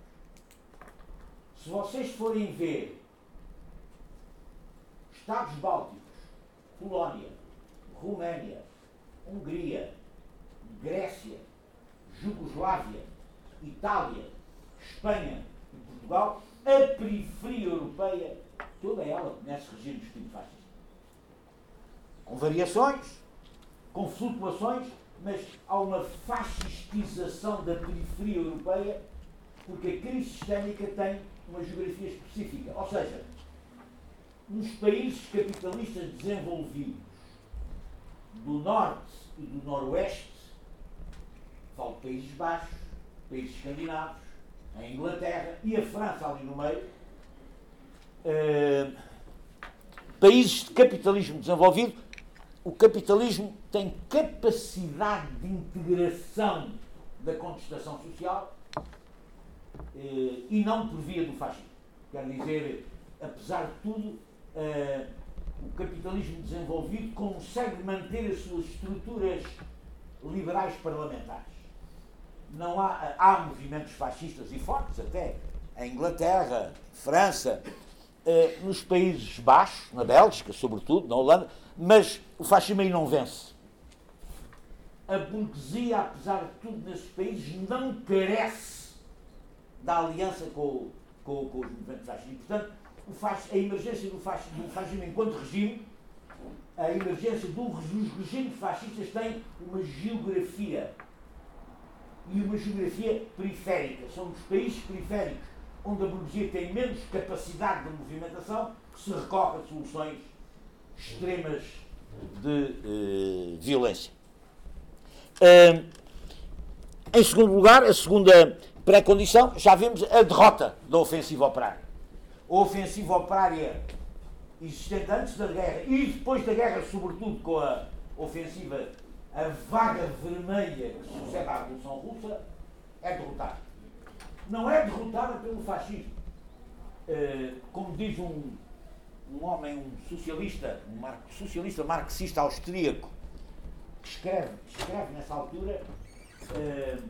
Se 1.60 1.68
vocês 1.68 2.14
forem 2.14 2.52
ver 2.52 3.02
Estados 5.12 5.54
Bálticos, 5.56 5.98
Polónia, 6.78 7.28
Roménia, 8.00 8.62
Hungria, 9.26 9.92
Grécia, 10.80 11.38
Jugoslávia, 12.22 13.02
Itália, 13.64 14.30
Espanha 14.80 15.44
e 15.74 15.76
Portugal, 15.76 16.40
a 16.64 16.96
periferia 16.96 17.66
europeia, 17.66 18.40
toda 18.80 19.02
ela 19.02 19.36
conhece 19.42 19.74
regimes 19.74 20.04
de 20.14 20.28
fascista. 20.28 20.56
Com 22.24 22.36
variações, 22.36 23.20
com 23.92 24.08
flutuações, 24.08 24.86
mas 25.22 25.40
há 25.66 25.80
uma 25.80 26.04
fascistização 26.04 27.64
da 27.64 27.74
periferia 27.74 28.36
europeia 28.36 29.00
porque 29.66 29.88
a 29.88 30.00
crise 30.00 30.30
sistémica 30.30 30.86
tem 30.86 31.20
uma 31.48 31.62
geografia 31.62 32.08
específica. 32.08 32.72
Ou 32.74 32.88
seja, 32.88 33.22
nos 34.48 34.70
países 34.72 35.20
capitalistas 35.30 36.10
desenvolvidos 36.12 36.96
do 38.44 38.52
norte 38.60 39.12
e 39.38 39.42
do 39.42 39.64
noroeste, 39.64 40.32
falo 41.76 41.96
de 41.96 42.00
Países 42.00 42.30
Baixos, 42.32 42.78
países 43.28 43.56
escandinavos, 43.56 44.16
a 44.76 44.84
Inglaterra 44.84 45.58
e 45.62 45.76
a 45.76 45.82
França 45.82 46.28
ali 46.28 46.44
no 46.44 46.56
meio, 46.56 46.82
uh, 48.24 48.96
países 50.18 50.64
de 50.64 50.70
capitalismo 50.70 51.40
desenvolvido, 51.40 51.94
o 52.68 52.72
capitalismo 52.72 53.56
tem 53.72 53.94
capacidade 54.10 55.32
de 55.36 55.46
integração 55.46 56.70
da 57.20 57.34
contestação 57.34 57.98
social 58.02 58.54
uh, 58.76 58.82
e 59.94 60.62
não 60.66 60.86
por 60.86 61.00
via 61.00 61.24
do 61.24 61.32
fascismo. 61.32 61.64
Quer 62.12 62.26
dizer, 62.26 62.86
apesar 63.22 63.68
de 63.68 63.72
tudo, 63.82 64.08
uh, 64.08 65.06
o 65.62 65.72
capitalismo 65.76 66.42
desenvolvido 66.42 67.14
consegue 67.14 67.82
manter 67.82 68.32
as 68.32 68.40
suas 68.40 68.66
estruturas 68.66 69.42
liberais 70.22 70.74
parlamentares. 70.82 71.46
Não 72.50 72.78
há, 72.78 73.14
há 73.18 73.46
movimentos 73.46 73.92
fascistas 73.92 74.52
e 74.52 74.58
fortes, 74.58 75.00
até 75.00 75.36
em 75.78 75.92
Inglaterra, 75.92 76.74
França, 76.92 77.62
uh, 78.26 78.66
nos 78.66 78.82
Países 78.84 79.38
Baixos, 79.38 79.90
na 79.94 80.04
Bélgica, 80.04 80.52
sobretudo, 80.52 81.08
na 81.08 81.16
Holanda, 81.16 81.48
mas 81.78 82.20
o 82.36 82.42
fascismo 82.42 82.82
aí 82.82 82.90
não 82.90 83.06
vence. 83.06 83.54
A 85.06 85.16
burguesia, 85.16 86.00
apesar 86.00 86.44
de 86.44 86.50
tudo, 86.60 86.90
nesses 86.90 87.08
países 87.12 87.68
não 87.68 87.94
carece 88.00 88.94
da 89.82 90.00
aliança 90.00 90.44
com, 90.46 90.90
com, 91.24 91.48
com 91.48 91.60
os 91.60 91.70
movimentos 91.70 92.04
fascistas. 92.04 92.36
Portanto, 92.46 92.72
a 93.50 93.56
emergência 93.56 94.10
do 94.10 94.16
do 94.16 94.70
fascismo 94.70 95.04
enquanto 95.04 95.38
regime, 95.38 95.86
a 96.76 96.90
emergência 96.90 97.48
dos 97.48 97.84
regimes 98.18 98.58
fascistas 98.58 99.08
tem 99.10 99.42
uma 99.60 99.82
geografia 99.82 100.92
e 102.30 102.40
uma 102.42 102.58
geografia 102.58 103.24
periférica. 103.36 104.10
São 104.14 104.28
os 104.28 104.40
países 104.42 104.82
periféricos 104.84 105.48
onde 105.84 106.04
a 106.04 106.06
burguesia 106.06 106.48
tem 106.48 106.72
menos 106.72 106.98
capacidade 107.10 107.84
de 107.84 107.96
movimentação 107.96 108.72
que 108.92 109.00
se 109.00 109.10
recorre 109.10 109.58
a 109.58 109.62
soluções 109.62 110.18
extremas 110.98 111.62
de 112.42 112.74
eh, 112.84 113.56
violência. 113.60 114.12
Em 117.14 117.24
segundo 117.24 117.54
lugar, 117.54 117.84
a 117.84 117.94
segunda 117.94 118.58
pré-condição, 118.84 119.52
já 119.56 119.74
vimos 119.74 120.02
a 120.04 120.22
derrota 120.22 120.76
da 120.88 120.98
ofensiva 120.98 121.46
operária 121.46 121.88
a 122.48 122.54
ofensiva 122.54 123.16
operária 123.16 123.80
existente 124.60 125.10
antes 125.10 125.36
da 125.36 125.46
guerra 125.46 125.82
e 125.86 126.06
depois 126.06 126.44
da 126.44 126.54
guerra, 126.54 126.82
sobretudo 126.82 127.40
com 127.42 127.58
a 127.58 127.86
ofensiva, 128.16 128.88
a 129.34 129.48
vaga 129.70 130.10
vermelha 130.22 130.94
que 130.94 131.18
sucede 131.18 131.46
à 131.46 131.58
Revolução 131.58 131.92
Russa, 131.98 132.40
é 133.02 133.16
derrotada. 133.16 133.58
Não 134.48 134.68
é 134.68 134.84
derrotada 134.84 135.34
pelo 135.38 135.62
fascismo. 135.62 136.18
Uh, 137.06 137.56
como 137.72 137.96
diz 137.96 138.18
um, 138.18 138.52
um 139.32 139.44
homem, 139.44 139.78
um 139.78 140.08
socialista, 140.08 140.80
um 140.90 140.96
mar, 140.96 141.20
socialista 141.30 141.84
marxista 141.84 142.40
austríaco, 142.40 143.10
que 144.02 144.08
escreve, 144.08 144.50
escreve 144.66 145.12
nessa 145.12 145.34
altura, 145.34 145.82
uh, 146.50 147.02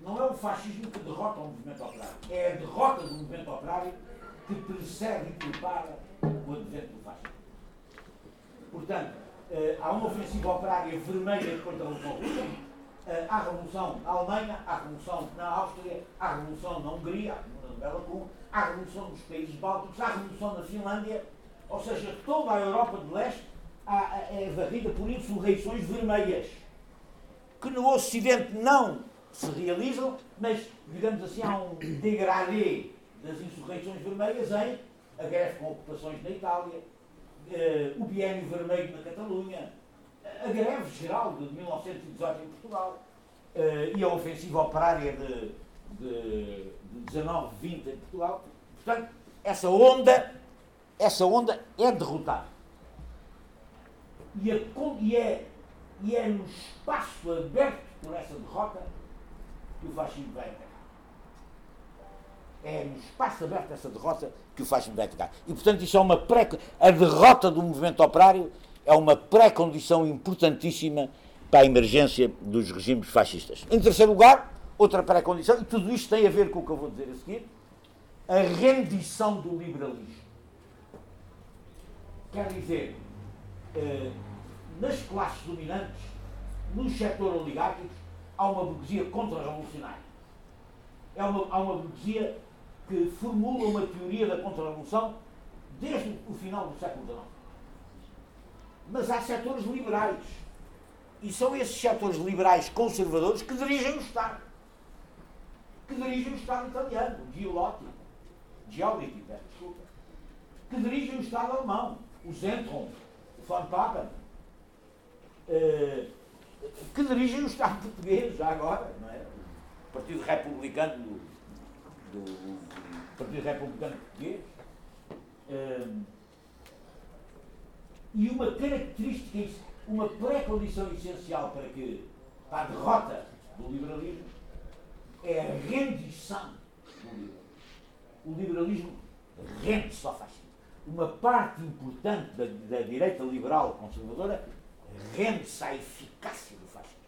Não 0.00 0.16
é 0.16 0.30
o 0.30 0.34
fascismo 0.34 0.90
que 0.90 1.00
derrota 1.00 1.40
o 1.40 1.48
movimento 1.48 1.82
operário, 1.84 2.14
é 2.30 2.52
a 2.52 2.56
derrota 2.56 3.06
do 3.06 3.14
movimento 3.14 3.50
operário 3.50 3.92
que 4.46 4.54
precede 4.54 5.28
e 5.28 5.32
prepara 5.32 5.98
o 6.22 6.52
advento 6.52 6.92
do 6.94 7.02
fascismo. 7.02 7.36
Portanto, 8.70 9.12
eh, 9.50 9.76
há 9.80 9.90
uma 9.90 10.06
ofensiva 10.06 10.54
operária 10.54 10.98
vermelha 10.98 11.56
depois 11.56 11.78
da 11.78 11.84
Revolução 11.84 12.12
Russa, 12.12 12.46
eh, 13.06 13.26
há 13.28 13.36
a 13.36 13.42
Revolução 13.44 14.00
na 14.00 14.10
Alemanha, 14.10 14.58
há 14.66 14.72
a 14.72 14.78
Revolução 14.78 15.28
na 15.36 15.46
Áustria, 15.46 16.04
há 16.20 16.26
a 16.26 16.36
Revolução 16.36 16.80
na 16.80 16.92
Hungria, 16.92 17.32
a 17.32 17.42
Bela 17.74 18.04
há 18.52 18.60
a 18.60 18.64
Revolução 18.70 19.10
dos 19.10 19.20
países 19.22 19.54
bálticos, 19.56 20.00
a 20.00 20.06
Revolução 20.06 20.54
na 20.54 20.62
Finlândia, 20.62 21.24
ou 21.68 21.80
seja, 21.80 22.16
toda 22.24 22.52
a 22.52 22.60
Europa 22.60 22.98
de 22.98 23.12
leste 23.12 23.42
é 24.30 24.50
varrida 24.54 24.90
por 24.90 25.08
insurreições 25.08 25.84
vermelhas, 25.84 26.46
que 27.60 27.70
no 27.70 27.88
Ocidente 27.88 28.52
não 28.54 29.00
se 29.32 29.50
realizam, 29.50 30.16
mas, 30.38 30.66
digamos 30.88 31.22
assim, 31.22 31.42
há 31.42 31.56
um 31.56 31.74
degradê 32.00 32.90
das 33.22 33.40
insurreições 33.40 34.00
vermelhas 34.02 34.50
em 34.50 34.78
a 35.18 35.24
greve 35.24 35.58
com 35.58 35.72
ocupações 35.72 36.22
na 36.22 36.30
Itália, 36.30 36.78
uh, 36.78 38.02
o 38.02 38.06
biênio 38.06 38.48
vermelho 38.48 38.96
na 38.96 39.02
Catalunha, 39.02 39.72
a 40.24 40.48
greve 40.48 40.90
geral 40.96 41.34
de 41.34 41.52
1918 41.52 42.42
em 42.42 42.48
Portugal 42.48 43.02
uh, 43.56 43.98
e 43.98 44.04
a 44.04 44.08
ofensiva 44.08 44.62
operária 44.62 45.12
de, 45.12 45.50
de, 45.98 46.70
de 46.92 47.00
19, 47.00 47.54
20 47.60 47.88
em 47.88 47.96
Portugal. 47.96 48.44
Portanto, 48.84 49.08
essa 49.44 49.68
onda, 49.68 50.34
essa 50.98 51.26
onda 51.26 51.60
é 51.78 51.92
derrotada. 51.92 52.46
E, 54.42 54.52
a, 54.52 54.56
e, 55.00 55.16
é, 55.16 55.46
e 56.02 56.16
é 56.16 56.28
no 56.28 56.44
espaço 56.44 57.32
aberto 57.32 57.82
por 58.02 58.14
essa 58.14 58.34
derrota 58.34 58.82
que 59.80 59.86
o 59.86 59.92
fascismo 59.92 60.32
vai 60.34 60.44
atacar. 60.44 60.68
É 62.64 62.84
no 62.84 62.98
espaço 62.98 63.44
aberto 63.44 63.68
dessa 63.68 63.88
derrota 63.88 64.32
que 64.54 64.62
o 64.62 64.66
fascismo 64.66 64.96
vai 64.96 65.06
atacar. 65.06 65.30
E, 65.46 65.52
portanto, 65.52 65.82
isso 65.82 65.96
é 65.96 66.00
uma 66.00 66.16
pré... 66.16 66.48
A 66.78 66.90
derrota 66.90 67.50
do 67.50 67.62
movimento 67.62 68.02
operário 68.02 68.52
é 68.84 68.94
uma 68.94 69.16
pré-condição 69.16 70.06
importantíssima 70.06 71.08
para 71.50 71.60
a 71.60 71.64
emergência 71.64 72.30
dos 72.40 72.70
regimes 72.70 73.08
fascistas. 73.08 73.66
Em 73.70 73.80
terceiro 73.80 74.12
lugar, 74.12 74.52
outra 74.78 75.02
pré-condição, 75.02 75.60
e 75.60 75.64
tudo 75.64 75.92
isto 75.92 76.08
tem 76.08 76.26
a 76.26 76.30
ver 76.30 76.50
com 76.50 76.60
o 76.60 76.64
que 76.64 76.70
eu 76.70 76.76
vou 76.76 76.90
dizer 76.90 77.10
a 77.10 77.14
seguir, 77.16 77.46
a 78.28 78.38
rendição 78.38 79.40
do 79.40 79.58
liberalismo. 79.58 80.28
Quer 82.32 82.46
dizer, 82.52 82.96
eh, 83.74 84.12
nas 84.80 85.02
classes 85.02 85.42
dominantes, 85.42 86.00
no 86.74 86.88
setor 86.88 87.34
oligárquico, 87.34 87.88
há 88.36 88.50
uma 88.50 88.64
burguesia 88.66 89.04
contra-revolucionária. 89.06 90.08
é 91.16 91.24
uma, 91.24 91.46
há 91.50 91.58
uma 91.58 91.78
burguesia 91.78 92.38
que 92.86 93.06
formula 93.20 93.64
uma 93.68 93.86
teoria 93.86 94.26
da 94.26 94.38
contra-revolução 94.38 95.16
desde 95.80 96.16
o 96.28 96.34
final 96.34 96.68
do 96.68 96.78
século 96.78 97.04
XIX. 97.06 97.18
Mas 98.90 99.10
há 99.10 99.20
setores 99.20 99.64
liberais. 99.64 100.22
E 101.20 101.32
são 101.32 101.56
esses 101.56 101.76
setores 101.76 102.16
liberais 102.18 102.68
conservadores 102.68 103.42
que 103.42 103.54
dirigem 103.54 103.96
o 103.96 104.00
Estado. 104.00 104.47
Que 105.88 105.94
dirigem 105.94 106.34
o 106.34 106.36
Estado 106.36 106.68
italiano, 106.68 107.16
o 107.24 107.32
Giolotti, 107.32 107.84
Giolitti, 108.68 109.24
desculpa. 109.50 109.80
Que 110.68 110.76
dirigem 110.76 111.16
o 111.16 111.20
Estado 111.20 111.52
alemão, 111.52 111.98
o 112.26 112.32
Zentrum, 112.32 112.90
o 113.38 113.42
Von 113.42 113.64
Papen. 113.66 114.06
Uh, 115.48 116.10
que 116.94 117.04
dirigem 117.04 117.42
o 117.42 117.46
Estado 117.46 117.80
português, 117.80 118.36
já 118.36 118.48
agora, 118.48 118.92
não 119.00 119.08
é? 119.08 119.24
O 119.88 119.92
Partido 119.94 120.22
Republicano 120.22 121.04
do, 121.04 121.20
do, 122.12 122.24
do 122.24 123.16
Partido 123.16 123.42
Republicano 123.42 123.96
Português. 123.96 124.40
Uh, 125.48 126.04
e 128.14 128.28
uma 128.28 128.52
característica, 128.52 129.58
uma 129.86 130.06
pré-condição 130.06 130.92
essencial 130.92 131.50
para 131.52 131.66
que 131.68 132.06
para 132.50 132.62
a 132.62 132.64
derrota 132.64 133.26
do 133.58 133.70
liberalismo 133.70 134.24
é 135.28 135.40
a 135.40 135.68
rendição 135.68 136.54
do 137.04 137.10
liberalismo. 137.10 137.38
O 138.24 138.32
liberalismo 138.32 138.92
rende-se 139.62 140.06
ao 140.06 140.18
fascismo. 140.18 140.48
Uma 140.86 141.08
parte 141.08 141.62
importante 141.62 142.30
da, 142.32 142.46
da 142.46 142.80
direita 142.80 143.22
liberal 143.24 143.74
conservadora 143.74 144.48
rende-se 145.14 145.62
à 145.62 145.74
eficácia 145.74 146.56
do 146.56 146.66
fascismo. 146.66 146.98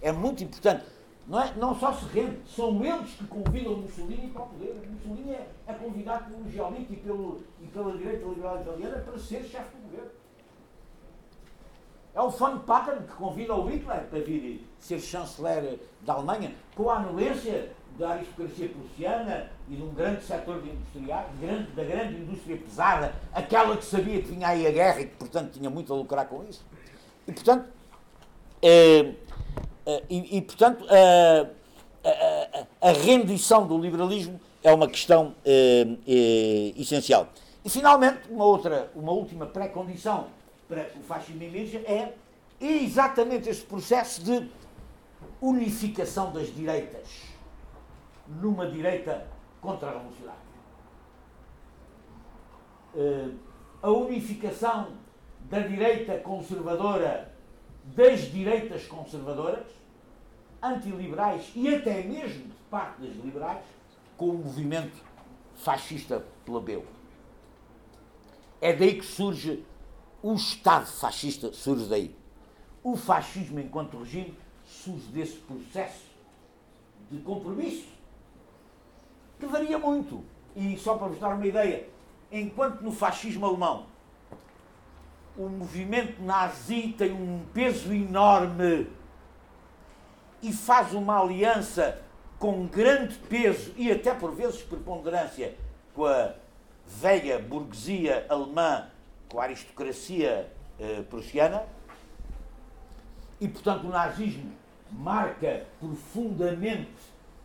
É 0.00 0.10
muito 0.10 0.42
importante. 0.42 0.86
Não, 1.28 1.40
é, 1.40 1.54
não 1.54 1.78
só 1.78 1.92
se 1.92 2.06
rende, 2.06 2.40
são 2.48 2.82
eles 2.84 3.10
que 3.12 3.26
convidam 3.26 3.76
Mussolini 3.76 4.28
para 4.28 4.42
o 4.42 4.48
poder. 4.48 4.74
Mussolini 4.90 5.32
é, 5.32 5.48
é 5.66 5.74
convidado 5.74 6.30
pelo 6.30 6.50
Giolitti 6.50 6.94
e, 6.94 7.64
e 7.64 7.66
pela 7.68 7.96
direita 7.96 8.26
liberal 8.26 8.60
italiana 8.60 8.98
para 9.00 9.18
ser 9.18 9.44
chefe 9.44 9.76
do 9.76 9.82
governo. 9.90 10.21
É 12.14 12.20
o 12.20 12.28
von 12.28 12.58
Patten 12.58 13.02
que 13.06 13.14
convida 13.14 13.54
o 13.54 13.66
Hitler 13.66 14.04
para 14.10 14.20
vir 14.20 14.66
ser 14.78 15.00
chanceler 15.00 15.78
da 16.02 16.12
Alemanha, 16.14 16.52
com 16.74 16.90
a 16.90 16.96
anuência 16.96 17.70
da 17.98 18.10
aristocracia 18.10 18.68
prussiana 18.68 19.50
e 19.68 19.76
de 19.76 19.82
um 19.82 19.94
grande 19.94 20.22
setor 20.22 20.60
de 20.60 20.70
industriais, 20.70 21.26
grande, 21.40 21.70
da 21.72 21.84
grande 21.84 22.14
indústria 22.14 22.56
pesada, 22.56 23.14
aquela 23.32 23.76
que 23.76 23.84
sabia 23.84 24.20
que 24.20 24.28
vinha 24.28 24.48
aí 24.48 24.66
a 24.66 24.70
guerra 24.70 25.00
e 25.00 25.06
que, 25.06 25.16
portanto, 25.16 25.52
tinha 25.52 25.70
muito 25.70 25.92
a 25.92 25.96
lucrar 25.96 26.26
com 26.26 26.44
isso. 26.44 26.64
E, 27.26 27.32
portanto, 27.32 27.68
eh, 28.60 29.14
eh, 29.86 30.02
e, 30.08 30.38
e, 30.38 30.42
portanto 30.42 30.84
a, 30.88 31.46
a, 32.08 32.88
a, 32.88 32.92
rendição 32.92 33.66
do 33.66 33.78
liberalismo 33.78 34.40
é 34.62 34.72
uma 34.72 34.88
questão 34.88 35.34
eh, 35.44 35.96
eh, 36.06 36.72
essencial. 36.76 37.28
E, 37.64 37.70
finalmente, 37.70 38.20
uma, 38.30 38.44
outra, 38.44 38.90
uma 38.94 39.12
última 39.12 39.46
pré-condição 39.46 40.26
para 40.72 40.88
o 40.98 41.02
fascismo 41.02 41.42
emerja 41.42 41.78
é 41.80 42.14
exatamente 42.58 43.46
esse 43.46 43.62
processo 43.62 44.24
de 44.24 44.50
unificação 45.38 46.32
das 46.32 46.46
direitas 46.54 47.24
numa 48.40 48.66
direita 48.66 49.26
contra-revolucionária. 49.60 50.40
a 53.82 53.90
unificação 53.90 54.92
da 55.50 55.58
direita 55.58 56.16
conservadora 56.18 57.34
das 57.84 58.20
direitas 58.30 58.86
conservadoras, 58.86 59.66
antiliberais 60.62 61.50
e 61.54 61.74
até 61.74 62.02
mesmo 62.02 62.44
de 62.44 62.54
parte 62.70 63.02
das 63.02 63.14
liberais, 63.16 63.64
com 64.16 64.30
o 64.30 64.38
movimento 64.38 65.02
fascista 65.56 66.24
plebeu. 66.46 66.86
É 68.60 68.72
daí 68.72 68.94
que 68.94 69.04
surge 69.04 69.64
o 70.22 70.34
Estado 70.34 70.86
fascista, 70.86 71.52
surge 71.52 71.86
daí. 71.86 72.14
O 72.82 72.96
fascismo 72.96 73.60
enquanto 73.60 73.98
regime 73.98 74.36
surge 74.64 75.06
desse 75.08 75.36
processo 75.36 76.04
de 77.10 77.18
compromisso, 77.18 77.88
que 79.38 79.46
varia 79.46 79.78
muito. 79.78 80.24
E 80.54 80.76
só 80.78 80.96
para 80.96 81.08
vos 81.08 81.18
dar 81.18 81.34
uma 81.34 81.46
ideia, 81.46 81.88
enquanto 82.30 82.80
no 82.80 82.92
fascismo 82.92 83.46
alemão 83.46 83.86
o 85.36 85.48
movimento 85.48 86.20
nazi 86.22 86.94
tem 86.96 87.10
um 87.12 87.42
peso 87.54 87.92
enorme 87.92 88.86
e 90.42 90.52
faz 90.52 90.92
uma 90.92 91.20
aliança 91.20 92.02
com 92.38 92.66
grande 92.66 93.14
peso 93.14 93.72
e 93.76 93.90
até 93.90 94.12
por 94.12 94.32
vezes 94.32 94.60
preponderância 94.62 95.56
com 95.94 96.04
a 96.04 96.34
velha 96.86 97.38
burguesia 97.38 98.26
alemã, 98.28 98.88
com 99.32 99.40
a 99.40 99.44
aristocracia 99.44 100.52
eh, 100.78 101.02
prussiana. 101.08 101.64
E, 103.40 103.48
portanto, 103.48 103.86
o 103.86 103.88
nazismo 103.88 104.52
marca 104.90 105.66
profundamente 105.80 106.92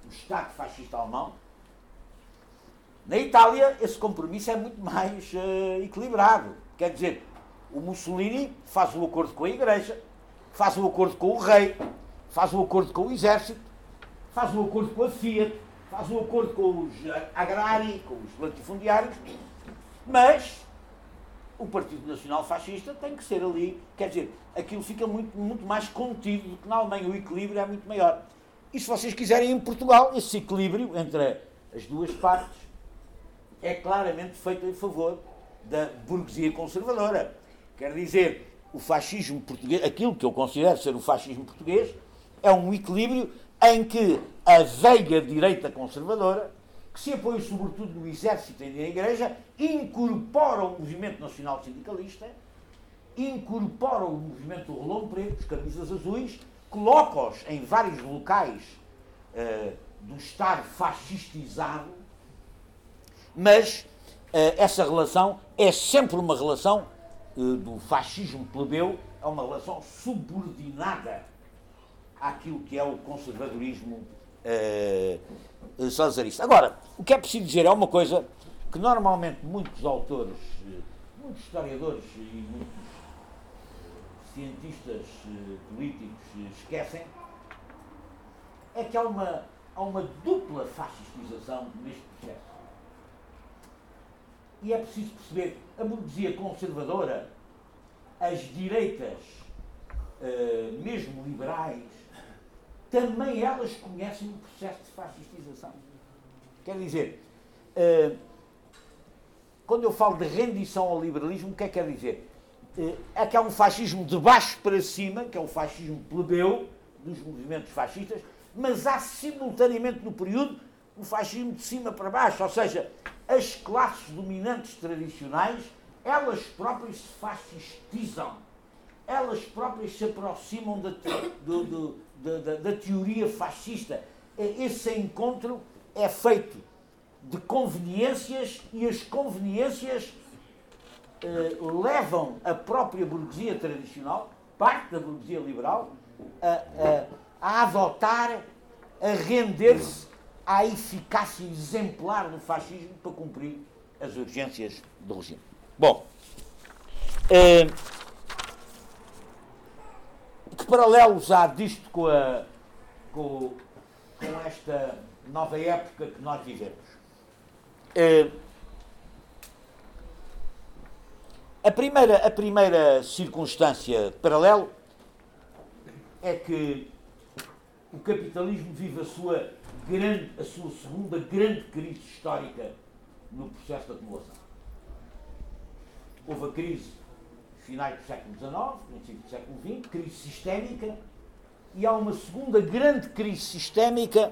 o 0.06 0.10
Estado 0.10 0.54
fascista 0.54 0.98
alemão. 0.98 1.32
Na 3.06 3.18
Itália, 3.18 3.78
esse 3.80 3.98
compromisso 3.98 4.52
é 4.52 4.58
muito 4.58 4.80
mais 4.82 5.32
uh, 5.34 5.82
equilibrado. 5.82 6.56
Quer 6.78 6.92
dizer, 6.92 7.26
o 7.72 7.80
Mussolini 7.80 8.54
faz 8.66 8.94
o 8.94 9.06
acordo 9.06 9.34
com 9.34 9.46
a 9.46 9.50
Igreja, 9.50 9.98
faz 10.52 10.76
o 10.76 10.86
acordo 10.86 11.16
com 11.16 11.30
o 11.30 11.38
rei, 11.38 11.76
faz 12.30 12.52
o 12.54 12.62
acordo 12.62 12.92
com 12.92 13.08
o 13.08 13.12
exército, 13.14 13.60
faz 14.34 14.54
o 14.54 14.62
acordo 14.62 14.94
com 14.94 15.04
a 15.04 15.10
Fiat, 15.10 15.58
faz 15.90 16.12
o 16.12 16.20
acordo 16.20 16.54
com 16.54 16.84
os 16.84 16.94
agrários, 17.34 18.02
com 18.04 18.16
os 18.16 18.40
latifundiários, 18.40 19.16
mas 20.06 20.67
o 21.60 21.66
Partido 21.66 22.08
Nacional 22.08 22.44
Fascista 22.44 22.94
tem 22.94 23.16
que 23.16 23.24
ser 23.24 23.44
ali, 23.44 23.80
quer 23.96 24.10
dizer, 24.10 24.34
aquilo 24.56 24.84
fica 24.84 25.08
muito, 25.08 25.36
muito 25.38 25.66
mais 25.66 25.88
contido 25.88 26.50
do 26.50 26.58
que 26.58 26.68
na 26.68 26.78
Alemanha, 26.78 27.10
o 27.10 27.16
equilíbrio 27.16 27.60
é 27.60 27.66
muito 27.66 27.88
maior. 27.88 28.22
E 28.74 28.80
se 28.80 28.88
vocês 28.88 29.14
quiserem, 29.14 29.52
em 29.52 29.60
Portugal, 29.60 30.12
esse 30.16 30.38
equilíbrio 30.38 30.96
entre 30.98 31.38
as 31.76 31.86
duas 31.86 32.12
partes 32.12 32.56
é 33.62 33.74
claramente 33.74 34.36
feito 34.36 34.66
em 34.66 34.74
favor 34.74 35.20
da 35.64 35.90
burguesia 36.08 36.52
conservadora. 36.52 37.36
Quer 37.78 37.94
dizer, 37.94 38.54
o 38.74 38.80
fascismo 38.80 39.42
português, 39.42 39.84
aquilo 39.84 40.16
que 40.16 40.26
eu 40.26 40.32
considero 40.32 40.78
ser 40.78 40.96
o 40.96 41.00
fascismo 41.00 41.46
português, 41.46 41.94
é 42.44 42.52
um 42.52 42.74
equilíbrio 42.74 43.32
em 43.64 43.84
que 43.84 44.20
a 44.46 44.62
veiga 44.62 45.22
direita 45.22 45.72
conservadora, 45.72 46.52
que 46.98 47.04
se 47.04 47.14
apoia 47.14 47.40
sobretudo 47.40 48.00
no 48.00 48.08
exército 48.08 48.64
e 48.64 48.70
na 48.72 48.88
igreja, 48.88 49.38
incorpora 49.60 50.64
o 50.64 50.80
movimento 50.80 51.22
nacional 51.22 51.64
sindicalista, 51.64 52.28
incorpora 53.16 54.04
o 54.04 54.18
movimento 54.18 54.72
do 54.72 54.74
rolão 54.74 55.08
preto, 55.08 55.40
os 55.40 55.46
camisas 55.46 55.92
azuis, 55.92 56.40
coloca-os 56.72 57.46
em 57.48 57.64
vários 57.64 58.02
locais 58.02 58.64
uh, 59.36 59.78
do 60.02 60.16
Estado 60.18 60.64
fascistizado, 60.64 61.92
mas 63.36 63.82
uh, 64.34 64.58
essa 64.58 64.84
relação 64.84 65.40
é 65.56 65.72
sempre 65.72 66.16
uma 66.16 66.36
relação 66.36 66.88
eh, 67.38 67.58
do 67.58 67.80
fascismo 67.80 68.44
plebeu 68.48 68.98
é 69.22 69.28
uma 69.28 69.44
relação 69.44 69.84
subordinada 69.84 71.24
àquilo 72.20 72.62
que 72.62 72.80
é 72.80 72.84
o 72.84 72.98
conservadorismo 72.98 74.17
eh, 74.48 75.20
salazarista. 75.92 76.44
Agora, 76.46 76.78
o 76.98 77.04
que 77.04 77.14
é 77.14 77.18
preciso 77.18 77.46
dizer 77.46 77.66
é 77.66 77.70
uma 77.70 77.88
coisa 77.88 78.26
que 78.72 78.80
normalmente 78.80 79.46
muitos 79.46 79.84
autores, 79.84 80.38
eh, 80.66 80.80
muitos 81.22 81.44
historiadores 81.44 82.04
e 82.16 82.48
muitos 82.50 82.88
cientistas 84.34 85.06
políticos 85.70 86.16
esquecem, 86.62 87.02
é 88.74 88.84
que 88.86 88.96
há 88.96 89.02
uma, 89.02 89.44
há 89.76 89.82
uma 89.82 90.04
dupla 90.24 90.66
fascistização 90.68 91.68
neste 91.84 92.02
processo. 92.20 92.48
E 94.64 94.72
é 94.72 94.78
preciso 94.78 95.12
perceber, 95.12 95.58
a 95.78 95.84
burguesia 95.84 96.34
conservadora, 96.38 97.30
as 98.20 98.40
direitas, 98.40 99.18
mesmo 100.84 101.24
liberais, 101.24 101.84
também 102.90 103.42
elas 103.42 103.74
conhecem 103.74 104.30
o 104.30 104.34
processo 104.34 104.84
de 104.84 104.92
fascistização. 104.92 105.74
Quer 106.64 106.78
dizer, 106.78 107.24
uh, 107.76 108.18
quando 109.66 109.84
eu 109.84 109.92
falo 109.92 110.18
de 110.18 110.26
rendição 110.26 110.84
ao 110.86 111.02
liberalismo, 111.02 111.52
o 111.52 111.56
que 111.56 111.64
é 111.64 111.68
que 111.68 111.74
quer 111.74 111.92
dizer? 111.92 112.30
Uh, 112.78 112.98
é 113.16 113.26
que 113.26 113.36
há 113.36 113.42
um 113.42 113.52
fascismo 113.52 114.06
de 114.06 114.18
baixo 114.18 114.58
para 114.62 114.82
cima, 114.82 115.26
que 115.26 115.38
é 115.38 115.42
o 115.42 115.48
fascismo 115.48 116.04
plebeu 116.10 116.70
dos 117.04 117.20
movimentos 117.20 117.70
fascistas, 117.70 118.22
mas 118.56 118.88
há 118.88 119.00
simultaneamente 119.00 120.00
no 120.00 120.12
período 120.12 120.60
um 120.98 121.04
fascismo 121.04 121.52
de 121.52 121.62
cima 121.62 121.92
para 121.92 122.10
baixo, 122.10 122.42
ou 122.42 122.50
seja, 122.50 122.92
as 123.28 123.56
classes 123.56 124.10
dominantes 124.10 124.76
tradicionais, 124.76 125.64
elas 126.04 126.42
próprias 126.58 126.98
se 126.98 127.08
fascistizam, 127.20 128.38
elas 129.08 129.40
próprias 129.46 129.98
se 129.98 130.04
aproximam 130.04 130.80
da, 130.80 130.90
do, 131.46 131.64
do, 131.64 131.96
da, 132.18 132.56
da, 132.56 132.76
teoria 132.76 133.28
fascista. 133.30 134.04
esse 134.38 134.92
encontro 134.92 135.62
é 135.96 136.10
feito 136.10 136.58
de 137.24 137.38
conveniências 137.38 138.62
e 138.74 138.86
as 138.86 139.02
conveniências 139.04 140.14
eh, 141.24 141.58
levam 141.60 142.38
a 142.44 142.54
própria 142.54 143.06
burguesia 143.06 143.56
tradicional, 143.56 144.30
parte 144.58 144.92
da 144.92 145.00
burguesia 145.00 145.40
liberal, 145.40 145.92
a, 146.42 146.48
a, 146.52 147.08
a 147.42 147.64
adotar, 147.64 148.44
a 149.02 149.08
render-se 149.14 150.08
à 150.46 150.66
eficácia 150.66 151.46
exemplar 151.46 152.30
do 152.30 152.40
fascismo 152.40 152.94
para 153.02 153.12
cumprir 153.12 153.58
as 154.00 154.16
urgências 154.16 154.82
do 155.00 155.16
regime. 155.16 155.42
Bom, 155.78 156.06
eh, 157.30 157.68
que 160.58 160.66
paralelos 160.66 161.32
há 161.32 161.48
disto 161.48 161.90
com, 161.92 162.08
a, 162.08 162.44
com, 163.12 163.54
com 164.20 164.40
esta 164.46 164.98
nova 165.28 165.60
época 165.60 166.08
que 166.08 166.22
nós 166.22 166.44
vivemos? 166.44 166.74
Eh, 167.96 168.30
a, 171.64 171.72
primeira, 171.72 172.18
a 172.18 172.32
primeira 172.32 173.04
circunstância 173.04 174.12
paralelo 174.22 174.70
é 176.22 176.34
que 176.36 176.92
o 177.94 178.00
capitalismo 178.00 178.74
vive 178.74 179.02
a 179.02 179.06
sua, 179.06 179.54
grande, 179.88 180.32
a 180.40 180.44
sua 180.44 180.72
segunda 180.72 181.20
grande 181.20 181.62
crise 181.72 182.00
histórica 182.00 182.72
no 183.32 183.50
processo 183.50 183.88
de 183.88 183.92
acumulação. 183.94 184.36
Houve 186.28 186.46
a 186.46 186.52
crise 186.52 186.92
finais 187.68 188.00
do 188.00 188.06
século 188.06 188.34
XIX, 188.38 188.88
princípio 188.88 189.22
do 189.24 189.30
século 189.30 189.58
XX, 189.62 189.92
crise 189.92 190.16
sistémica, 190.16 190.98
e 191.76 191.86
há 191.86 191.92
uma 191.92 192.14
segunda 192.14 192.62
grande 192.62 193.10
crise 193.10 193.42
sistémica 193.42 194.32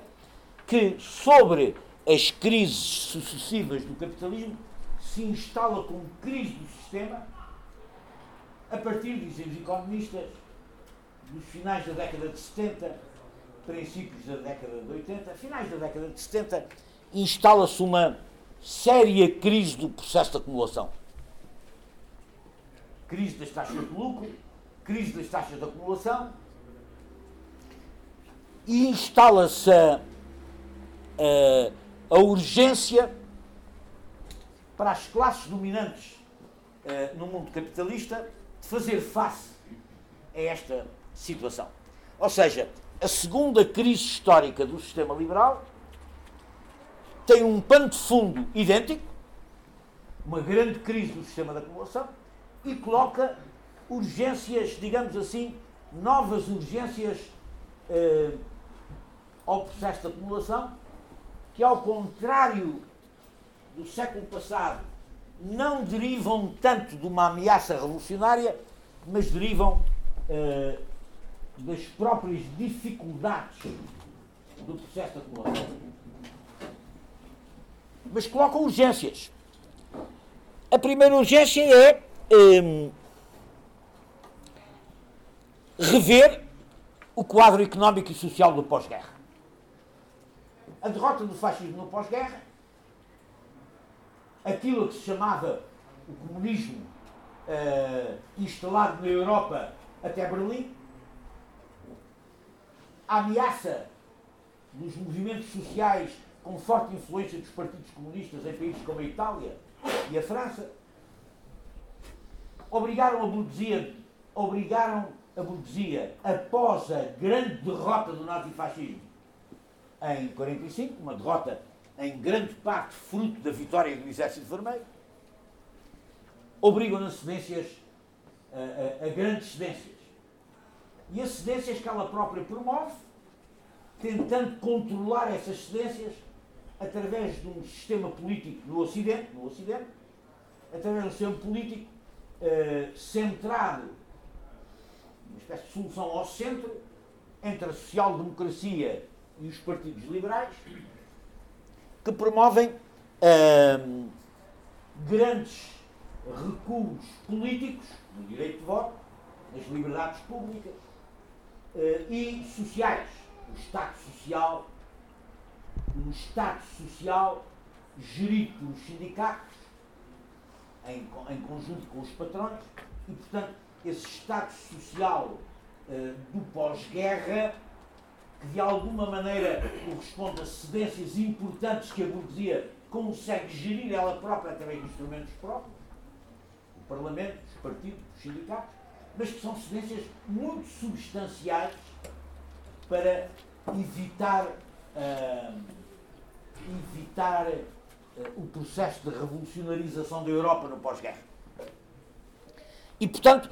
que, 0.65 0.95
sobre 0.99 1.75
as 2.07 2.31
crises 2.31 2.77
sucessivas 2.77 3.83
do 3.83 3.93
capitalismo, 3.95 4.57
se 5.01 5.23
instala 5.23 5.83
como 5.83 6.05
crise 6.21 6.53
do 6.53 6.67
sistema 6.81 7.27
a 8.71 8.77
partir, 8.77 9.19
dizem 9.19 9.47
os 9.47 9.57
economistas, 9.57 10.23
dos 11.29 11.45
finais 11.45 11.86
da 11.86 11.93
década 11.93 12.29
de 12.29 12.39
70, 12.39 12.99
princípios 13.65 14.25
da 14.25 14.36
década 14.38 14.81
de 14.81 14.91
80, 14.91 15.31
finais 15.36 15.69
da 15.69 15.77
década 15.77 16.07
de 16.07 16.19
70, 16.19 16.67
instala-se 17.13 17.83
uma 17.83 18.17
séria 18.61 19.29
crise 19.29 19.75
do 19.75 19.89
processo 19.89 20.31
de 20.31 20.38
acumulação. 20.38 20.89
Crise 23.07 23.37
das 23.37 23.49
taxas 23.49 23.75
de 23.75 23.93
lucro, 23.93 24.29
crise 24.83 25.13
das 25.13 25.27
taxas 25.27 25.57
de 25.57 25.63
acumulação, 25.63 26.33
e 28.67 28.87
instala-se 28.87 29.71
a, 29.71 30.01
a, 31.19 31.71
a, 32.09 32.19
urgência 32.19 33.13
para 34.75 34.91
as 34.91 35.07
classes 35.07 35.47
dominantes 35.47 36.13
uh, 36.83 37.17
no 37.17 37.27
mundo 37.27 37.51
capitalista 37.51 38.27
de 38.61 38.67
fazer 38.67 38.99
face 38.99 39.51
a 40.33 40.41
esta 40.41 40.87
situação. 41.13 41.67
Ou 42.19 42.29
seja, 42.29 42.69
a 42.99 43.07
segunda 43.07 43.63
crise 43.63 44.03
histórica 44.03 44.65
do 44.65 44.79
sistema 44.79 45.13
liberal 45.13 45.63
tem 47.25 47.43
um 47.43 47.59
pano 47.59 47.89
de 47.89 47.97
fundo 47.97 48.47
idêntico, 48.53 49.01
uma 50.25 50.41
grande 50.41 50.79
crise 50.79 51.13
do 51.13 51.23
sistema 51.23 51.53
da 51.53 51.59
acumulação, 51.59 52.07
e 52.66 52.76
coloca 52.76 53.38
urgências, 53.89 54.78
digamos 54.80 55.16
assim, 55.16 55.55
novas 55.91 56.47
urgências 56.47 57.20
eh, 57.89 58.32
ao 59.45 59.66
processo 59.66 60.01
de 60.01 60.07
acumulação, 60.07 60.72
que 61.53 61.63
ao 61.63 61.82
contrário 61.82 62.82
do 63.78 63.86
século 63.86 64.26
passado, 64.26 64.84
não 65.39 65.84
derivam 65.84 66.53
tanto 66.61 66.95
de 66.95 67.05
uma 67.05 67.28
ameaça 67.28 67.74
revolucionária, 67.76 68.57
mas 69.05 69.30
derivam 69.30 69.84
eh, 70.30 70.80
das 71.57 71.82
próprias 71.97 72.41
dificuldades 72.57 73.57
do 74.66 74.74
processo 74.74 75.13
de 75.13 75.20
acumulação 75.20 75.86
mas 78.11 78.28
colocam 78.28 78.63
urgências. 78.63 79.32
A 80.72 80.80
primeira 80.80 81.16
urgência 81.16 81.61
é 81.61 82.01
hum, 82.32 82.91
rever 85.80 86.43
o 87.15 87.23
quadro 87.23 87.63
económico 87.63 88.11
e 88.11 88.15
social 88.15 88.53
do 88.53 88.63
pós-guerra. 88.63 89.13
A 90.82 90.89
derrota 90.89 91.26
do 91.26 91.34
fascismo 91.34 91.78
no 91.78 91.88
pós-guerra, 91.88 92.41
aquilo 94.43 94.88
que 94.88 94.95
se 94.95 95.01
chamava 95.01 95.63
o 96.07 96.13
comunismo 96.28 96.86
uh, 97.47 98.17
instalado 98.38 99.01
na 99.01 99.07
Europa 99.07 99.73
até 100.03 100.28
Berlim, 100.28 100.76
a 103.07 103.19
ameaça 103.19 103.88
dos 104.73 104.95
movimentos 104.95 105.51
sociais 105.51 106.11
com 106.43 106.59
forte 106.59 106.95
influência 106.95 107.39
dos 107.39 107.49
partidos 107.49 107.89
comunistas 107.91 108.45
em 108.45 108.53
países 108.53 108.82
como 108.86 108.99
a 108.99 109.03
Itália 109.03 109.57
e 110.11 110.17
a 110.17 110.21
França, 110.21 110.69
obrigaram 112.70 113.24
a 113.24 113.28
burguesia, 113.28 113.93
obrigaram 114.34 115.09
a 115.36 115.41
burguesia, 115.41 116.16
após 116.24 116.91
a 116.91 117.01
grande 117.20 117.55
derrota 117.55 118.13
do 118.13 118.24
nazifascismo 118.24 119.01
em 120.01 120.28
45, 120.30 121.01
uma 121.01 121.16
derrota 121.16 121.61
em 121.97 122.18
grande 122.20 122.53
parte 122.55 122.93
fruto 122.93 123.39
da 123.41 123.51
vitória 123.51 123.95
do 123.95 124.07
Exército 124.07 124.45
Vermelho, 124.45 124.86
obrigam 126.61 127.03
a 127.03 127.09
cedências, 127.09 127.68
a, 128.53 129.03
a, 129.03 129.07
a 129.07 129.09
grandes 129.09 129.51
cedências. 129.53 129.95
E 131.13 131.22
as 131.22 131.30
cedências 131.30 131.80
que 131.80 131.88
ela 131.88 132.07
própria 132.07 132.43
promove, 132.43 132.93
tentando 134.01 134.59
controlar 134.59 135.34
essas 135.34 135.66
cedências 135.66 136.13
através 136.80 137.41
de 137.41 137.47
um 137.47 137.63
sistema 137.63 138.09
político 138.09 138.61
no 138.68 138.80
Ocidente, 138.80 139.30
no 139.34 139.45
Ocidente 139.45 139.86
através 140.74 141.03
de 141.03 141.07
um 141.07 141.11
sistema 141.11 141.36
político 141.38 141.94
uh, 142.41 142.97
centrado, 142.97 143.89
uma 145.29 145.38
espécie 145.39 145.65
de 145.67 145.71
solução 145.71 146.03
ao 146.03 146.25
centro, 146.25 146.81
entre 147.43 147.69
a 147.69 147.73
social-democracia 147.73 149.07
e 149.39 149.47
os 149.47 149.57
partidos 149.59 150.03
liberais, 150.05 150.55
que 152.03 152.11
promovem 152.11 152.69
uh, 152.69 154.09
grandes 155.07 155.71
recuos 156.25 157.05
políticos 157.27 157.88
no 158.17 158.27
direito 158.27 158.59
de 158.59 158.65
voto, 158.65 158.93
nas 159.55 159.67
liberdades 159.67 160.19
públicas 160.21 160.73
uh, 161.75 162.13
e 162.13 162.43
sociais, 162.55 163.07
o 163.53 163.59
Estado 163.59 163.95
Social 163.97 164.67
um 165.95 166.09
Estado 166.09 166.61
social 166.77 167.45
gerido 167.99 168.53
pelos 168.59 168.79
sindicatos, 168.86 169.54
em, 170.88 171.07
em 171.29 171.41
conjunto 171.41 171.86
com 171.88 171.99
os 171.99 172.09
patrões, 172.11 172.59
e, 173.07 173.13
portanto, 173.13 173.53
esse 173.83 174.05
Estado 174.05 174.51
social 174.51 175.38
uh, 175.88 176.15
do 176.33 176.51
pós-guerra, 176.51 177.55
que 178.41 178.47
de 178.47 178.59
alguma 178.59 179.09
maneira 179.09 179.61
corresponde 179.86 180.41
a 180.41 180.45
cedências 180.45 181.17
importantes 181.17 181.91
que 181.91 182.03
a 182.03 182.07
burguesia 182.07 182.71
consegue 182.89 183.49
gerir 183.49 183.93
ela 183.93 184.17
própria 184.17 184.51
através 184.51 184.79
de 184.79 184.86
instrumentos 184.86 185.33
próprios, 185.41 185.75
o 186.77 186.88
Parlamento, 186.88 187.38
os 187.47 187.61
partidos, 187.61 187.99
os 188.15 188.21
sindicatos, 188.21 188.69
mas 189.17 189.31
que 189.31 189.39
são 189.39 189.55
cedências 189.55 190.03
muito 190.27 190.67
substanciais 190.67 191.73
para 192.88 193.29
evitar. 193.73 194.45
Uh, 194.95 195.75
evitar 196.67 197.47
o 198.36 198.47
processo 198.47 199.09
de 199.09 199.18
revolucionarização 199.18 200.24
da 200.24 200.30
Europa 200.30 200.68
no 200.68 200.78
pós-guerra. 200.78 201.20
E, 202.99 203.07
portanto, 203.07 203.49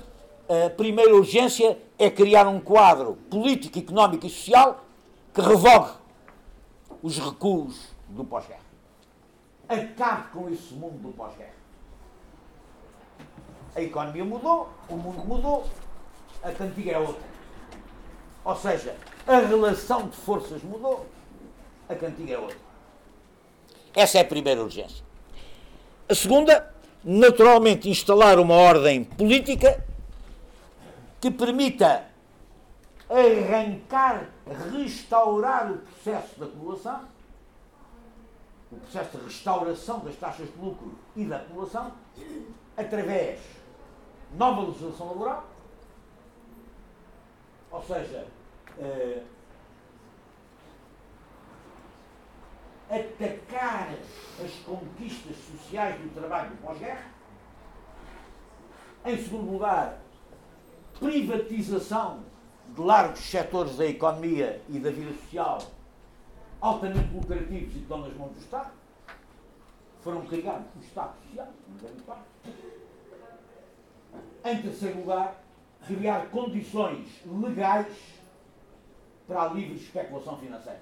a 0.48 0.70
primeira 0.70 1.14
urgência 1.16 1.78
é 1.98 2.10
criar 2.10 2.48
um 2.48 2.60
quadro 2.60 3.16
político, 3.30 3.78
económico 3.78 4.26
e 4.26 4.30
social 4.30 4.86
que 5.34 5.42
revogue 5.42 5.92
os 7.02 7.18
recuos 7.18 7.90
do 8.08 8.24
pós-guerra. 8.24 8.62
Acabe 9.68 10.30
com 10.32 10.50
esse 10.50 10.74
mundo 10.74 10.98
do 11.02 11.14
pós-guerra. 11.14 11.54
A 13.76 13.82
economia 13.82 14.24
mudou, 14.24 14.70
o 14.88 14.96
mundo 14.96 15.26
mudou, 15.26 15.66
a 16.42 16.52
cantiga 16.52 16.92
é 16.92 17.00
outra. 17.00 17.24
Ou 18.46 18.56
seja, 18.56 18.96
a 19.26 19.38
relação 19.38 20.08
de 20.08 20.16
forças 20.16 20.62
mudou, 20.64 21.06
a 21.90 21.96
cantiga 21.96 22.34
é 22.34 22.38
outra. 22.38 22.63
Essa 23.96 24.18
é 24.18 24.22
a 24.22 24.26
primeira 24.26 24.62
urgência. 24.64 25.04
A 26.10 26.16
segunda, 26.16 26.74
naturalmente, 27.04 27.90
instalar 27.90 28.40
uma 28.40 28.56
ordem 28.56 29.04
política 29.04 29.84
que 31.22 31.30
permita 31.32 32.06
arrancar, 33.10 34.30
restaurar 34.72 35.72
o 35.72 35.78
processo 35.78 36.36
de 36.36 36.44
acumulação, 36.44 37.02
o 38.72 38.76
processo 38.78 39.18
de 39.18 39.24
restauração 39.26 40.00
das 40.00 40.16
taxas 40.16 40.48
de 40.52 40.60
lucro 40.60 40.98
e 41.16 41.26
da 41.26 41.38
acumulação, 41.38 41.92
através 42.76 43.40
de 44.32 44.38
nova 44.38 44.62
legislação 44.62 45.08
laboral, 45.10 45.48
ou 47.72 47.84
seja, 47.84 48.26
atacar 52.96 53.90
as 54.44 54.52
conquistas 54.66 55.36
sociais 55.38 56.00
do 56.02 56.14
trabalho 56.14 56.52
pós-guerra. 56.62 57.12
Em 59.06 59.18
segundo 59.18 59.52
lugar, 59.52 60.00
privatização 61.00 62.24
de 62.70 62.82
largos 62.82 63.20
setores 63.20 63.78
da 63.78 63.86
economia 63.86 64.62
e 64.70 64.80
da 64.80 64.90
vida 64.90 65.14
social 65.14 65.60
altamente 66.64 67.14
lucrativos 67.14 67.52
e 67.52 67.66
que 67.66 67.80
estão 67.80 67.98
nas 67.98 68.14
mãos 68.16 68.32
do 68.32 68.40
Estado. 68.40 68.72
Foram 70.02 70.26
criados 70.26 70.66
o 70.78 70.80
Estado 70.80 71.14
Social, 71.22 71.48
em 71.68 71.78
grande 71.78 72.02
parte. 72.04 72.24
Em 74.46 74.62
terceiro 74.62 75.00
lugar, 75.00 75.44
criar 75.86 76.30
condições 76.30 77.22
legais 77.26 77.94
para 79.28 79.44
a 79.44 79.48
livre 79.50 79.76
especulação 79.76 80.38
financeira, 80.38 80.82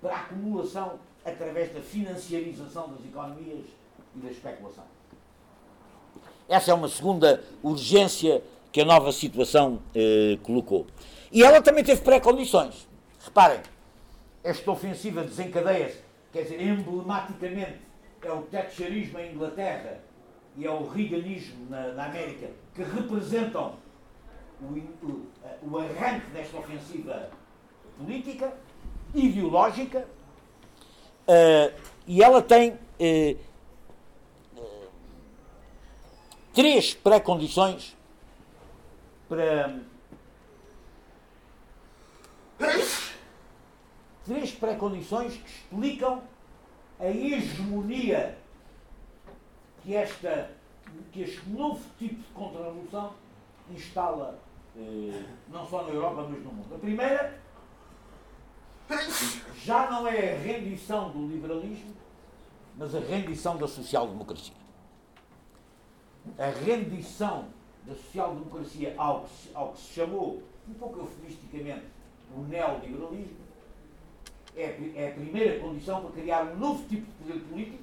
para 0.00 0.14
a 0.14 0.20
acumulação 0.20 0.98
através 1.24 1.72
da 1.72 1.80
financiarização 1.80 2.90
das 2.90 3.04
economias 3.04 3.64
e 4.14 4.18
da 4.18 4.30
especulação. 4.30 4.84
Essa 6.48 6.72
é 6.72 6.74
uma 6.74 6.88
segunda 6.88 7.42
urgência 7.62 8.42
que 8.70 8.80
a 8.80 8.84
nova 8.84 9.12
situação 9.12 9.80
eh, 9.94 10.38
colocou. 10.42 10.86
E 11.32 11.42
ela 11.42 11.62
também 11.62 11.82
teve 11.82 12.02
pré-condições. 12.02 12.86
Reparem, 13.24 13.60
esta 14.42 14.70
ofensiva 14.70 15.22
desencadeia-se, 15.22 16.00
quer 16.32 16.42
dizer, 16.42 16.60
emblematicamente 16.60 17.78
é 18.26 18.32
o 18.32 18.42
Thatcherismo 18.42 19.18
em 19.18 19.32
Inglaterra 19.34 20.00
e 20.56 20.66
é 20.66 20.70
o 20.70 20.86
Reaganismo 20.88 21.66
na, 21.68 21.88
na 21.88 22.06
América 22.06 22.48
que 22.74 22.82
representam 22.82 23.74
o, 24.60 24.64
o, 25.06 25.26
o 25.62 25.78
arranque 25.78 26.30
desta 26.30 26.56
ofensiva 26.56 27.30
política, 27.98 28.52
ideológica, 29.14 30.06
Uh, 31.26 31.72
e 32.06 32.22
ela 32.22 32.42
tem 32.42 32.72
uh, 32.72 33.38
três 36.52 36.92
pré-condições 36.94 37.96
para. 39.28 39.80
Três 44.26 44.52
pré-condições 44.52 45.34
que 45.34 45.50
explicam 45.50 46.22
a 46.98 47.06
hegemonia 47.08 48.38
que, 49.82 49.94
esta, 49.94 50.50
que 51.12 51.22
este 51.22 51.46
novo 51.50 51.82
tipo 51.98 52.14
de 52.14 52.28
contra-revolução 52.32 53.12
instala 53.70 54.38
não 55.48 55.66
só 55.68 55.82
na 55.82 55.90
Europa, 55.90 56.26
mas 56.30 56.42
no 56.42 56.52
mundo. 56.52 56.74
A 56.74 56.78
primeira 56.78 57.38
já 59.64 59.90
não 59.90 60.06
é 60.06 60.34
a 60.34 60.38
rendição 60.38 61.10
do 61.10 61.26
liberalismo, 61.26 61.94
mas 62.76 62.94
a 62.94 63.00
rendição 63.00 63.56
da 63.56 63.66
social-democracia. 63.66 64.54
A 66.38 66.46
rendição 66.64 67.46
da 67.86 67.94
social-democracia 67.94 68.94
ao, 68.96 69.26
ao 69.54 69.72
que 69.72 69.80
se 69.80 69.94
chamou, 69.94 70.42
um 70.68 70.74
pouco 70.74 71.00
eufemisticamente, 71.00 71.84
o 72.36 72.40
neoliberalismo, 72.40 73.44
é, 74.56 74.92
é 74.94 75.08
a 75.08 75.12
primeira 75.12 75.60
condição 75.60 76.00
para 76.02 76.10
criar 76.12 76.44
um 76.44 76.56
novo 76.56 76.86
tipo 76.88 77.06
de 77.06 77.12
poder 77.12 77.40
político, 77.48 77.82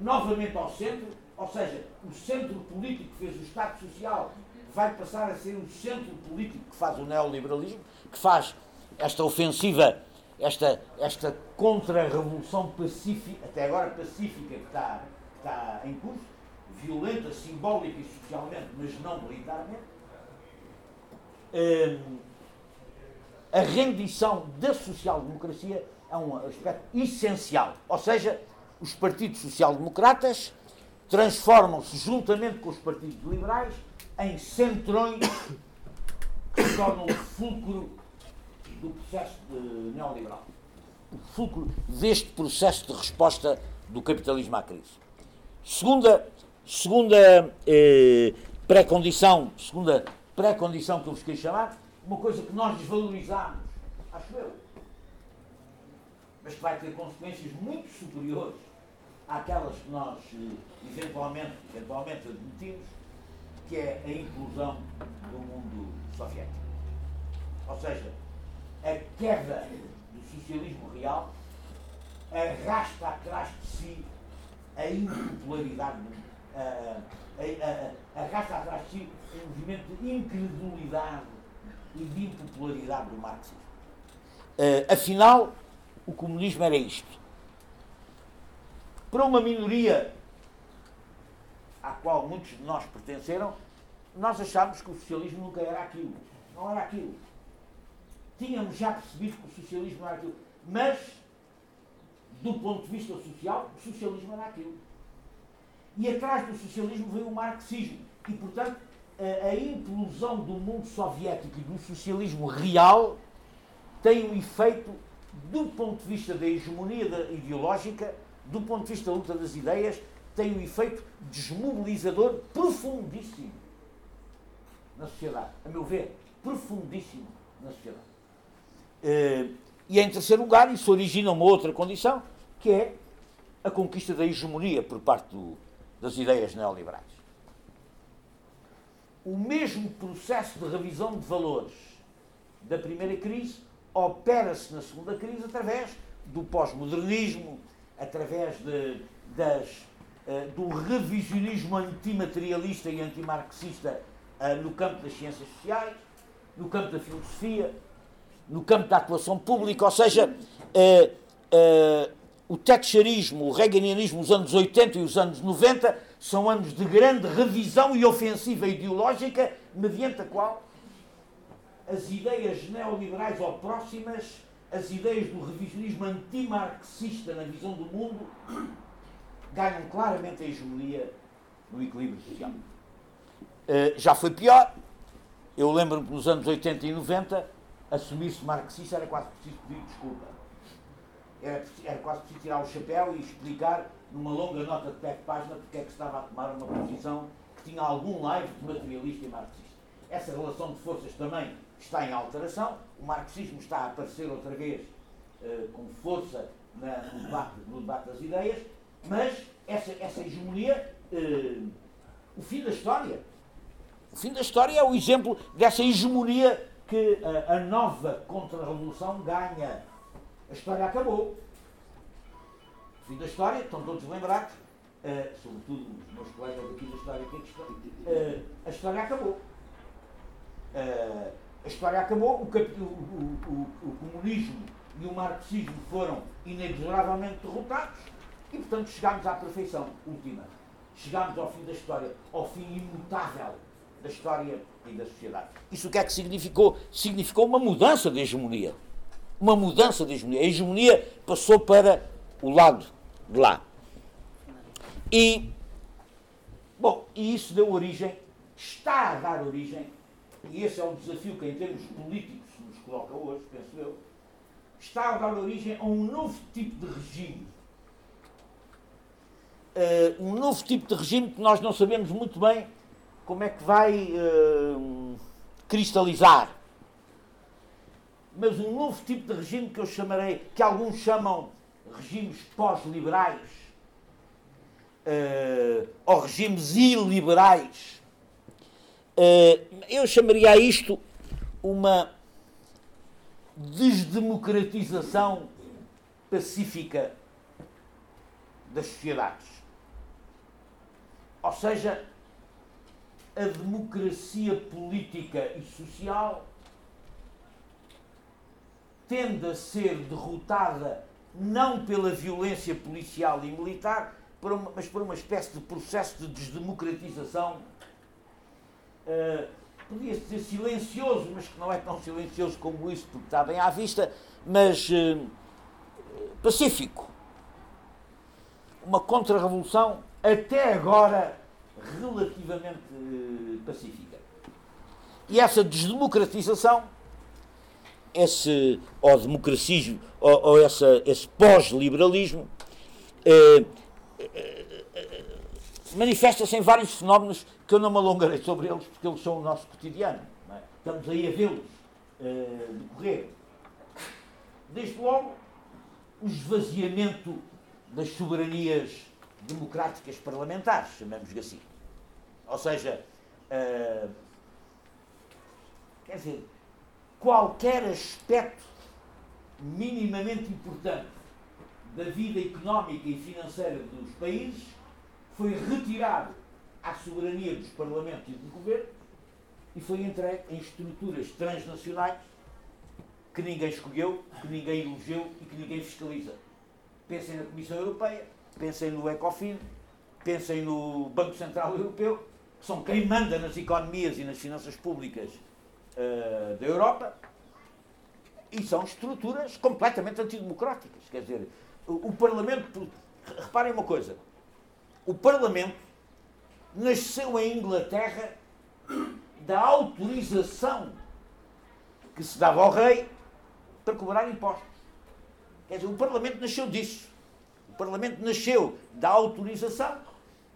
novamente 0.00 0.56
ao 0.56 0.70
centro, 0.70 1.08
ou 1.36 1.48
seja, 1.48 1.84
o 2.04 2.12
centro 2.12 2.54
político 2.60 3.10
que 3.10 3.26
fez 3.26 3.36
o 3.36 3.42
Estado 3.42 3.80
Social 3.80 4.32
vai 4.74 4.94
passar 4.94 5.30
a 5.30 5.36
ser 5.36 5.54
o 5.54 5.68
centro 5.68 6.14
político 6.28 6.64
que 6.70 6.76
faz 6.76 6.98
o 6.98 7.04
neoliberalismo, 7.04 7.80
que 8.10 8.18
faz 8.18 8.54
esta 8.98 9.22
ofensiva 9.24 10.05
esta, 10.38 10.80
esta 10.98 11.36
contra-revolução 11.56 12.68
pacífica, 12.72 13.46
até 13.46 13.66
agora 13.66 13.90
pacífica, 13.90 14.54
que 14.54 14.64
está, 14.64 15.02
que 15.32 15.38
está 15.38 15.80
em 15.84 15.94
curso, 15.94 16.20
violenta, 16.82 17.32
simbólica 17.32 17.98
e 17.98 18.04
socialmente, 18.20 18.68
mas 18.76 19.00
não 19.00 19.22
militarmente, 19.22 19.82
hum, 21.54 22.18
a 23.52 23.60
rendição 23.60 24.46
da 24.58 24.74
social-democracia 24.74 25.82
é 26.10 26.16
um 26.16 26.36
aspecto 26.36 26.82
essencial. 26.94 27.74
Ou 27.88 27.98
seja, 27.98 28.40
os 28.80 28.94
partidos 28.94 29.38
social-democratas 29.38 30.52
transformam-se, 31.08 31.96
juntamente 31.96 32.58
com 32.58 32.68
os 32.68 32.78
partidos 32.78 33.16
liberais, 33.24 33.72
em 34.18 34.36
centrões 34.36 35.20
que 36.54 36.62
se 36.62 36.76
tornam 36.76 37.06
o 37.06 37.14
fulcro 37.14 37.90
do 38.80 38.90
processo 38.90 39.36
neoliberal. 39.94 40.44
O 41.12 41.18
fulcro 41.34 41.68
deste 41.88 42.30
processo 42.30 42.86
de 42.86 42.92
resposta 42.92 43.60
do 43.88 44.02
capitalismo 44.02 44.56
à 44.56 44.62
crise. 44.62 44.90
Segunda, 45.64 46.26
segunda 46.64 47.54
eh, 47.66 48.34
pré-condição, 48.66 49.50
segunda 49.56 50.04
pré-condição 50.34 51.00
que 51.00 51.08
eu 51.08 51.14
vos 51.14 51.22
queria 51.22 51.40
chamar, 51.40 51.78
uma 52.06 52.16
coisa 52.18 52.42
que 52.42 52.52
nós 52.52 52.78
desvalorizamos, 52.78 53.58
acho 54.12 54.34
eu, 54.36 54.52
mas 56.44 56.54
que 56.54 56.60
vai 56.60 56.78
ter 56.78 56.92
consequências 56.94 57.52
muito 57.60 57.88
superiores 57.88 58.54
àquelas 59.28 59.74
que 59.74 59.90
nós 59.90 60.18
eh, 60.34 60.56
eventualmente, 60.90 61.52
eventualmente 61.74 62.28
admitimos, 62.28 62.86
que 63.68 63.76
é 63.76 64.02
a 64.04 64.10
inclusão 64.10 64.76
do 65.30 65.38
mundo 65.38 65.92
soviético. 66.16 66.54
Ou 67.68 67.76
seja, 67.80 68.12
a 68.86 69.00
queda 69.18 69.68
do 70.12 70.40
socialismo 70.40 70.88
real 70.94 71.34
arrasta 72.32 73.08
atrás 73.08 73.48
de 73.60 73.66
si 73.66 74.04
a 74.76 74.86
impopularidade, 74.88 75.98
arrasta 78.14 78.56
atrás 78.56 78.82
de 78.84 78.90
si 78.90 79.08
um 79.34 79.48
movimento 79.48 79.96
de 80.00 80.10
incredulidade 80.16 81.26
e 81.96 82.04
de 82.04 82.26
impopularidade 82.26 83.10
do 83.10 83.16
marxismo. 83.16 83.58
Uh, 84.58 84.92
afinal, 84.92 85.52
o 86.06 86.12
comunismo 86.12 86.62
era 86.62 86.76
isto. 86.76 87.18
Para 89.10 89.24
uma 89.24 89.40
minoria 89.40 90.14
à 91.82 91.92
qual 91.92 92.26
muitos 92.28 92.50
de 92.50 92.62
nós 92.62 92.84
pertenceram, 92.86 93.54
nós 94.14 94.40
achámos 94.40 94.80
que 94.80 94.90
o 94.90 94.94
socialismo 94.94 95.46
nunca 95.46 95.60
era 95.60 95.82
aquilo. 95.82 96.14
Não 96.54 96.70
era 96.70 96.80
aquilo 96.80 97.14
tínhamos 98.38 98.76
já 98.76 98.92
percebido 98.92 99.36
que 99.36 99.48
o 99.48 99.62
socialismo 99.62 100.06
era 100.06 100.16
aquilo. 100.16 100.34
Mas, 100.68 100.98
do 102.42 102.54
ponto 102.54 102.86
de 102.86 102.96
vista 102.96 103.14
social, 103.14 103.70
o 103.76 103.80
socialismo 103.80 104.32
era 104.32 104.46
aquilo. 104.46 104.74
E 105.96 106.08
atrás 106.08 106.46
do 106.46 106.56
socialismo 106.56 107.08
veio 107.12 107.28
o 107.28 107.34
marxismo. 107.34 107.98
E, 108.28 108.32
portanto, 108.32 108.76
a, 109.18 109.46
a 109.46 109.54
implosão 109.54 110.44
do 110.44 110.52
mundo 110.54 110.86
soviético 110.86 111.58
e 111.58 111.62
do 111.62 111.78
socialismo 111.78 112.46
real 112.46 113.16
tem 114.02 114.30
um 114.30 114.36
efeito, 114.36 114.94
do 115.50 115.66
ponto 115.66 116.02
de 116.02 116.08
vista 116.08 116.34
da 116.34 116.46
hegemonia 116.46 117.08
da 117.08 117.30
ideológica, 117.30 118.14
do 118.46 118.60
ponto 118.60 118.84
de 118.86 118.92
vista 118.92 119.10
da 119.10 119.16
luta 119.16 119.34
das 119.34 119.56
ideias, 119.56 120.00
tem 120.34 120.56
um 120.56 120.60
efeito 120.60 121.02
desmobilizador 121.30 122.34
profundíssimo 122.52 123.52
na 124.98 125.06
sociedade. 125.06 125.50
A 125.64 125.68
meu 125.68 125.82
ver, 125.82 126.14
profundíssimo 126.42 127.26
na 127.62 127.70
sociedade. 127.70 128.05
Eh, 129.02 129.46
e 129.88 130.00
em 130.00 130.10
terceiro 130.10 130.42
lugar, 130.42 130.72
isso 130.72 130.90
origina 130.90 131.30
uma 131.30 131.44
outra 131.44 131.72
condição, 131.72 132.22
que 132.60 132.70
é 132.70 132.94
a 133.62 133.70
conquista 133.70 134.14
da 134.14 134.24
hegemonia 134.24 134.82
por 134.82 134.98
parte 135.00 135.34
do, 135.34 135.56
das 136.00 136.16
ideias 136.16 136.54
neoliberais. 136.54 137.04
O 139.24 139.36
mesmo 139.36 139.90
processo 139.90 140.58
de 140.58 140.68
revisão 140.68 141.18
de 141.18 141.26
valores 141.26 141.72
da 142.62 142.78
primeira 142.78 143.16
crise 143.16 143.56
opera-se 143.92 144.74
na 144.74 144.82
segunda 144.82 145.16
crise 145.16 145.44
através 145.44 145.90
do 146.26 146.42
pós-modernismo, 146.42 147.58
através 147.98 148.58
de, 148.58 149.02
das, 149.36 149.68
uh, 150.26 150.50
do 150.54 150.68
revisionismo 150.68 151.76
antimaterialista 151.76 152.90
e 152.90 153.00
antimarxista 153.00 154.00
uh, 154.40 154.62
no 154.62 154.72
campo 154.72 155.02
das 155.02 155.12
ciências 155.12 155.48
sociais, 155.48 155.96
no 156.56 156.68
campo 156.68 156.92
da 156.92 156.98
filosofia, 156.98 157.74
no 158.48 158.62
campo 158.62 158.88
da 158.88 158.98
atuação 158.98 159.38
pública, 159.38 159.84
ou 159.84 159.90
seja, 159.90 160.34
eh, 160.72 161.10
eh, 161.50 162.10
o 162.48 162.56
Thatcherismo, 162.56 163.46
o 163.46 163.50
Reaganianismo, 163.50 164.20
os 164.20 164.30
anos 164.30 164.54
80 164.54 164.98
e 164.98 165.02
os 165.02 165.18
anos 165.18 165.40
90 165.40 165.98
são 166.18 166.48
anos 166.48 166.72
de 166.72 166.84
grande 166.84 167.26
revisão 167.26 167.96
e 167.96 168.04
ofensiva 168.04 168.66
ideológica, 168.66 169.52
mediante 169.74 170.22
a 170.22 170.24
qual 170.24 170.62
as 171.88 172.10
ideias 172.10 172.68
neoliberais 172.68 173.40
ou 173.40 173.54
próximas, 173.54 174.24
as 174.72 174.90
ideias 174.90 175.28
do 175.28 175.44
revisionismo 175.44 176.04
antimarxista 176.04 177.34
na 177.34 177.44
visão 177.44 177.72
do 177.72 177.84
mundo, 177.84 178.26
ganham 179.52 179.82
claramente 179.90 180.42
a 180.42 180.46
hegemonia 180.46 181.12
no 181.72 181.82
equilíbrio 181.82 182.20
social. 182.22 182.50
Uh, 182.50 183.98
já 183.98 184.14
foi 184.14 184.30
pior. 184.30 184.74
Eu 185.56 185.72
lembro-me 185.72 186.06
que 186.06 186.12
nos 186.12 186.28
anos 186.28 186.46
80 186.46 186.86
e 186.86 186.92
90, 186.92 187.46
assumir-se 187.90 188.44
marxista 188.44 188.96
era 188.96 189.06
quase 189.06 189.28
preciso 189.28 189.56
pedir 189.68 189.80
desculpa. 189.82 190.26
Era, 191.42 191.64
era, 191.84 191.98
quase 191.98 192.20
preciso 192.20 192.40
tirar 192.40 192.62
o 192.62 192.66
chapéu 192.66 193.14
e 193.14 193.20
explicar 193.20 193.90
numa 194.10 194.30
longa 194.30 194.62
nota 194.64 194.90
de 194.90 194.98
10 194.98 195.20
páginas 195.26 195.58
porque 195.58 195.78
é 195.78 195.82
que 195.82 195.90
estava 195.90 196.20
a 196.20 196.22
tomar 196.22 196.50
uma 196.50 196.66
posição 196.66 197.28
que 197.56 197.70
tinha 197.70 197.82
algum 197.82 198.22
live 198.22 198.48
de 198.48 198.66
materialista 198.66 199.26
e 199.26 199.28
marxista. 199.28 199.76
Essa 200.08 200.32
relação 200.32 200.72
de 200.72 200.80
forças 200.80 201.12
também 201.12 201.56
está 201.78 202.06
em 202.06 202.12
alteração. 202.12 202.78
O 202.98 203.04
marxismo 203.04 203.58
está 203.58 203.78
a 203.78 203.86
aparecer 203.86 204.30
outra 204.30 204.50
vez 204.52 204.82
uh, 205.42 205.68
com 205.72 205.86
força 206.02 206.48
na, 206.76 207.02
no, 207.12 207.20
debate, 207.20 207.52
no, 207.68 207.80
debate, 207.80 208.06
das 208.06 208.20
ideias, 208.20 208.62
mas 209.08 209.46
essa, 209.66 209.92
essa 210.00 210.20
hegemonia, 210.20 210.94
uh, 211.12 211.68
o 212.36 212.42
fim 212.42 212.62
da 212.62 212.70
história. 212.70 213.20
O 214.12 214.16
fim 214.16 214.32
da 214.32 214.40
história 214.40 214.78
é 214.78 214.82
o 214.82 214.94
exemplo 214.94 215.36
dessa 215.54 215.82
hegemonia 215.82 216.70
que 216.86 217.18
uh, 217.22 217.52
a 217.52 217.60
nova 217.60 218.24
contra-revolução 218.26 219.22
ganha. 219.22 219.82
A 220.48 220.52
história 220.52 220.86
acabou. 220.86 221.36
Fim 223.06 223.16
da 223.18 223.26
história, 223.26 223.60
estão 223.60 223.82
todos 223.82 224.08
lembrados, 224.08 224.52
sobretudo 225.40 225.86
os 226.08 226.14
meus 226.14 226.28
colegas 226.30 226.64
aqui 226.72 226.86
da 226.86 226.96
história, 226.96 227.24
que 227.26 227.36
a 228.64 228.70
história 228.70 229.02
acabou. 229.02 229.40
Uh, 230.74 231.32
a 231.64 231.68
história 231.68 232.00
acabou, 232.00 232.42
o, 232.42 232.44
o, 232.44 232.84
o, 233.48 233.88
o, 233.88 233.96
comunismo 233.98 234.62
e 235.00 235.06
o 235.06 235.12
marxismo 235.12 235.74
foram 235.90 236.22
inexoravelmente 236.44 237.38
derrotados 237.44 237.98
e, 238.52 238.58
portanto, 238.58 238.88
chegámos 238.88 239.26
à 239.26 239.34
perfeição 239.34 239.88
última. 240.06 240.44
Chegámos 240.94 241.36
ao 241.36 241.52
fim 241.52 241.64
da 241.64 241.72
história, 241.72 242.14
ao 242.32 242.48
fim 242.48 242.62
imutável 242.76 243.54
da 244.02 244.08
história 244.08 244.60
e 244.86 244.92
da 244.92 245.04
sociedade. 245.04 245.48
Isso 245.70 245.88
o 245.88 245.90
que 245.90 245.98
é 245.98 246.04
que 246.04 246.12
significou? 246.12 246.76
Significou 246.92 247.46
uma 247.46 247.58
mudança 247.58 248.10
de 248.10 248.20
hegemonia. 248.20 248.74
Uma 249.40 249.56
mudança 249.56 250.04
de 250.04 250.14
hegemonia. 250.14 250.40
A 250.40 250.44
hegemonia 250.44 251.08
passou 251.26 251.58
para 251.58 252.08
o 252.40 252.50
lado 252.50 252.86
de 253.28 253.38
lá. 253.38 253.62
E, 255.10 255.50
bom, 256.78 257.06
e 257.14 257.34
isso 257.34 257.54
deu 257.54 257.72
origem, 257.72 258.16
está 258.56 259.12
a 259.12 259.14
dar 259.16 259.46
origem 259.46 259.86
e 260.52 260.64
esse 260.64 260.80
é 260.80 260.84
um 260.84 260.94
desafio 260.94 261.36
que, 261.36 261.46
em 261.46 261.54
termos 261.54 261.82
políticos, 261.82 262.50
nos 262.66 262.78
coloca 262.78 263.14
hoje, 263.14 263.44
penso 263.50 263.68
eu, 263.76 263.96
está 264.78 265.14
a 265.14 265.18
dar 265.18 265.34
origem 265.34 265.76
a 265.76 265.84
um 265.84 266.04
novo 266.04 266.38
tipo 266.52 266.86
de 266.86 266.92
regime. 266.92 267.46
Uh, 269.74 270.24
um 270.24 270.34
novo 270.34 270.64
tipo 270.64 270.86
de 270.86 270.94
regime 270.94 271.30
que 271.30 271.40
nós 271.40 271.60
não 271.60 271.72
sabemos 271.72 272.10
muito 272.10 272.38
bem 272.38 272.66
como 273.26 273.42
é 273.42 273.50
que 273.50 273.62
vai 273.62 274.12
uh, 274.12 275.16
cristalizar. 275.68 276.48
Mas 278.36 278.58
um 278.60 278.72
novo 278.72 279.02
tipo 279.04 279.32
de 279.32 279.40
regime 279.40 279.68
que 279.68 279.80
eu 279.80 279.86
chamarei, 279.86 280.46
que 280.54 280.62
alguns 280.62 280.98
chamam 280.98 281.50
regimes 281.96 282.38
pós-liberais, 282.56 283.50
uh, 285.06 285.88
ou 286.06 286.20
regimes 286.20 286.76
iliberais, 286.76 288.00
eh, 289.16 289.62
eu 289.88 290.06
chamaria 290.06 290.50
a 290.50 290.56
isto 290.58 291.00
uma 291.62 292.12
desdemocratização 293.56 295.48
pacífica 296.30 297.14
das 298.74 298.86
sociedades. 298.86 299.46
Ou 301.42 301.52
seja, 301.52 302.04
a 303.36 303.44
democracia 303.44 304.56
política 304.56 305.52
e 305.56 305.62
social 305.62 306.46
tende 309.06 309.46
a 309.46 309.54
ser 309.54 309.96
derrotada 310.04 311.04
não 311.34 311.84
pela 311.84 312.10
violência 312.10 312.74
policial 312.74 313.44
e 313.44 313.52
militar, 313.52 314.16
mas 314.74 314.88
por 314.88 315.02
uma 315.02 315.12
espécie 315.12 315.52
de 315.52 315.60
processo 315.60 316.16
de 316.18 316.28
desdemocratização 316.28 317.58
uh, 319.06 319.46
podia 319.86 320.14
dizer 320.14 320.38
silencioso, 320.38 321.30
mas 321.34 321.46
que 321.46 321.58
não 321.58 321.70
é 321.70 321.78
tão 321.78 322.00
silencioso 322.00 322.56
como 322.58 322.90
isso, 322.90 323.06
porque 323.12 323.26
está 323.26 323.44
bem 323.44 323.60
à 323.60 323.68
vista, 323.68 324.10
mas 324.46 324.88
uh, 324.88 325.28
pacífico. 326.42 327.10
Uma 328.82 329.00
contra-revolução 329.00 330.02
até 330.22 330.72
agora 330.72 331.36
relativamente 332.00 332.78
uh, 332.92 333.60
pacífica. 333.64 334.16
E 335.28 335.40
essa 335.40 335.64
desdemocratização, 335.64 336.84
esse 338.14 338.80
ou 339.00 339.18
democracismo, 339.18 340.00
ou, 340.20 340.40
ou 340.42 340.62
essa, 340.62 341.02
esse 341.04 341.28
pós-liberalismo, 341.28 342.48
manifesta-se 345.96 346.56
em 346.56 346.60
vários 346.60 346.94
fenómenos 346.94 347.44
que 347.66 347.74
eu 347.74 347.78
não 347.78 347.90
me 347.90 347.96
alongarei 347.96 348.38
sobre 348.38 348.68
eles, 348.68 348.84
porque 348.84 349.06
eles 349.08 349.20
são 349.20 349.38
o 349.38 349.42
nosso 349.42 349.66
cotidiano. 349.66 350.20
É? 350.50 350.60
Estamos 350.78 351.08
aí 351.08 351.26
a 351.26 351.30
vê-los 351.32 351.64
decorrer. 352.18 353.28
Desde 354.68 354.98
logo, 355.00 355.34
o 356.22 356.26
esvaziamento 356.26 357.36
das 357.88 358.10
soberanias 358.10 358.90
democráticas 359.42 360.16
parlamentares, 360.16 360.90
chamemos-lhe 360.98 361.40
assim. 361.40 361.60
Ou 362.46 362.58
seja, 362.58 363.04
uh, 363.50 364.10
quer 366.04 366.16
dizer, 366.16 366.48
qualquer 367.18 367.84
aspecto 367.84 368.62
minimamente 369.58 370.44
importante 370.44 371.08
da 371.96 372.04
vida 372.04 372.40
económica 372.40 373.08
e 373.08 373.18
financeira 373.18 373.78
dos 373.78 374.14
países 374.16 374.64
foi 375.36 375.54
retirado 375.54 376.34
à 376.82 376.94
soberania 376.94 377.54
dos 377.54 377.68
parlamentos 377.70 378.28
e 378.28 378.32
do 378.32 378.50
governo 378.52 378.86
e 379.74 379.80
foi 379.80 380.02
entregue 380.02 380.42
em 380.50 380.58
estruturas 380.58 381.28
transnacionais 381.32 382.18
que 383.34 383.42
ninguém 383.42 383.68
escolheu, 383.68 384.24
que 384.40 384.48
ninguém 384.48 384.80
elegeu 384.80 385.30
e 385.40 385.44
que 385.44 385.56
ninguém 385.56 385.82
fiscaliza. 385.82 386.32
Pensem 387.06 387.36
na 387.36 387.44
Comissão 387.44 387.76
Europeia, 387.76 388.26
pensem 388.58 388.90
no 388.90 389.08
ECOFIN, 389.08 389.58
pensem 390.24 390.62
no 390.62 391.10
Banco 391.10 391.34
Central 391.34 391.72
Europeu, 391.72 392.26
são 392.66 392.82
quem 392.82 393.06
manda 393.06 393.38
nas 393.38 393.56
economias 393.56 394.18
e 394.18 394.24
nas 394.24 394.38
finanças 394.38 394.74
públicas 394.74 395.30
uh, 395.30 396.56
da 396.58 396.66
Europa, 396.66 397.14
e 398.50 398.62
são 398.62 398.82
estruturas 398.82 399.56
completamente 399.56 400.20
antidemocráticas. 400.20 401.02
Quer 401.10 401.20
dizer, 401.22 401.48
o, 401.86 402.08
o 402.08 402.12
Parlamento. 402.12 402.88
Reparem 403.38 403.72
uma 403.72 403.84
coisa: 403.84 404.16
o 405.04 405.14
Parlamento 405.14 405.76
nasceu 406.74 407.38
em 407.38 407.58
Inglaterra 407.58 408.36
da 409.40 409.60
autorização 409.60 410.92
que 412.14 412.22
se 412.22 412.38
dava 412.38 412.62
ao 412.62 412.70
rei 412.70 413.08
para 413.84 413.94
cobrar 413.94 414.28
impostos. 414.28 414.66
Quer 415.68 415.76
dizer, 415.76 415.88
o 415.88 415.96
Parlamento 415.96 416.40
nasceu 416.40 416.68
disso. 416.68 417.08
O 417.68 417.74
Parlamento 417.74 418.24
nasceu 418.24 418.78
da 418.92 419.10
autorização 419.10 419.98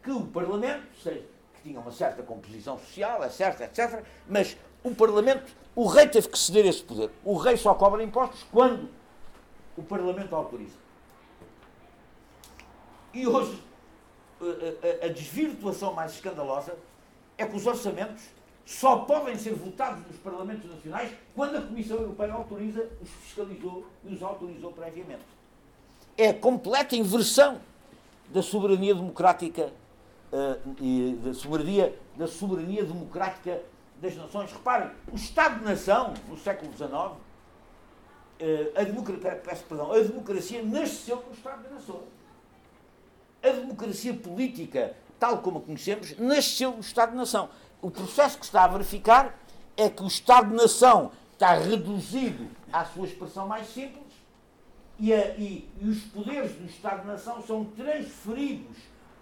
que 0.03 0.11
o 0.11 0.27
Parlamento, 0.27 0.87
que 1.63 1.69
tinha 1.69 1.81
uma 1.81 1.93
certa 1.93 2.23
composição 2.23 2.79
social, 2.79 3.23
etc, 3.25 3.61
etc, 3.61 4.03
mas 4.29 4.57
o 4.83 4.95
Parlamento, 4.95 5.53
o 5.75 5.87
rei 5.87 6.09
teve 6.09 6.29
que 6.29 6.39
ceder 6.39 6.67
esse 6.67 6.83
poder. 6.83 7.11
O 7.25 7.37
rei 7.37 7.57
só 7.57 7.75
cobra 7.75 8.03
impostos 8.03 8.45
quando 8.51 8.89
o 9.77 9.83
Parlamento 9.83 10.35
autoriza. 10.35 10.77
E 13.13 13.27
hoje 13.27 13.63
a, 14.41 15.07
a, 15.07 15.09
desvirtuação 15.09 15.93
mais 15.93 16.13
escandalosa 16.13 16.77
é 17.37 17.45
que 17.45 17.57
os 17.57 17.67
orçamentos 17.67 18.25
só 18.65 18.99
podem 18.99 19.37
ser 19.37 19.55
votados 19.55 20.07
nos 20.07 20.17
Parlamentos 20.19 20.71
Nacionais 20.71 21.13
quando 21.35 21.57
a 21.57 21.63
Comissão 21.63 21.97
Europeia 21.97 22.33
autoriza, 22.33 22.89
os 23.03 23.11
fiscalizou 23.11 23.85
e 24.05 24.15
os 24.15 24.23
autorizou 24.23 24.73
previamente. 24.73 25.25
É 26.17 26.29
a 26.29 26.35
completa 26.35 26.95
inversão 26.95 27.61
da 28.29 28.43
soberania 28.43 28.95
democrática 28.95 29.73
e 30.81 31.19
da 31.23 31.35
soberania, 31.35 31.99
da 32.17 32.27
soberania 32.27 32.85
democrática 32.85 33.61
das 34.01 34.17
nações. 34.17 34.53
Reparem, 34.53 34.91
o 35.13 35.17
Estado-nação, 35.17 36.15
no 36.29 36.39
século 36.39 36.73
XIX, 36.73 36.93
uh, 36.93 37.19
a, 38.75 38.85
democracia, 38.85 39.41
peço 39.45 39.65
perdão, 39.65 39.93
a 39.93 39.99
democracia 39.99 40.63
nasceu 40.63 41.17
no 41.27 41.33
Estado-nação 41.33 42.03
a 43.43 43.49
democracia 43.49 44.15
política, 44.15 44.95
tal 45.19 45.39
como 45.39 45.59
a 45.59 45.63
conhecemos, 45.63 46.17
nasceu 46.19 46.73
do 46.73 46.81
Estado-nação. 46.81 47.49
O 47.81 47.91
processo 47.91 48.39
que 48.39 48.45
está 48.45 48.65
a 48.65 48.69
verificar 48.69 49.39
é 49.77 49.89
que 49.89 50.03
o 50.03 50.07
Estado-nação 50.07 51.13
está 51.33 51.55
reduzido 51.55 52.49
à 52.73 52.85
sua 52.85 53.07
expressão 53.07 53.47
mais 53.47 53.67
simples 53.69 54.05
e, 54.99 55.13
a, 55.13 55.29
e, 55.37 55.69
e 55.81 55.89
os 55.89 56.03
poderes 56.05 56.53
do 56.53 56.67
Estado-nação 56.67 57.43
são 57.43 57.65
transferidos 57.65 58.77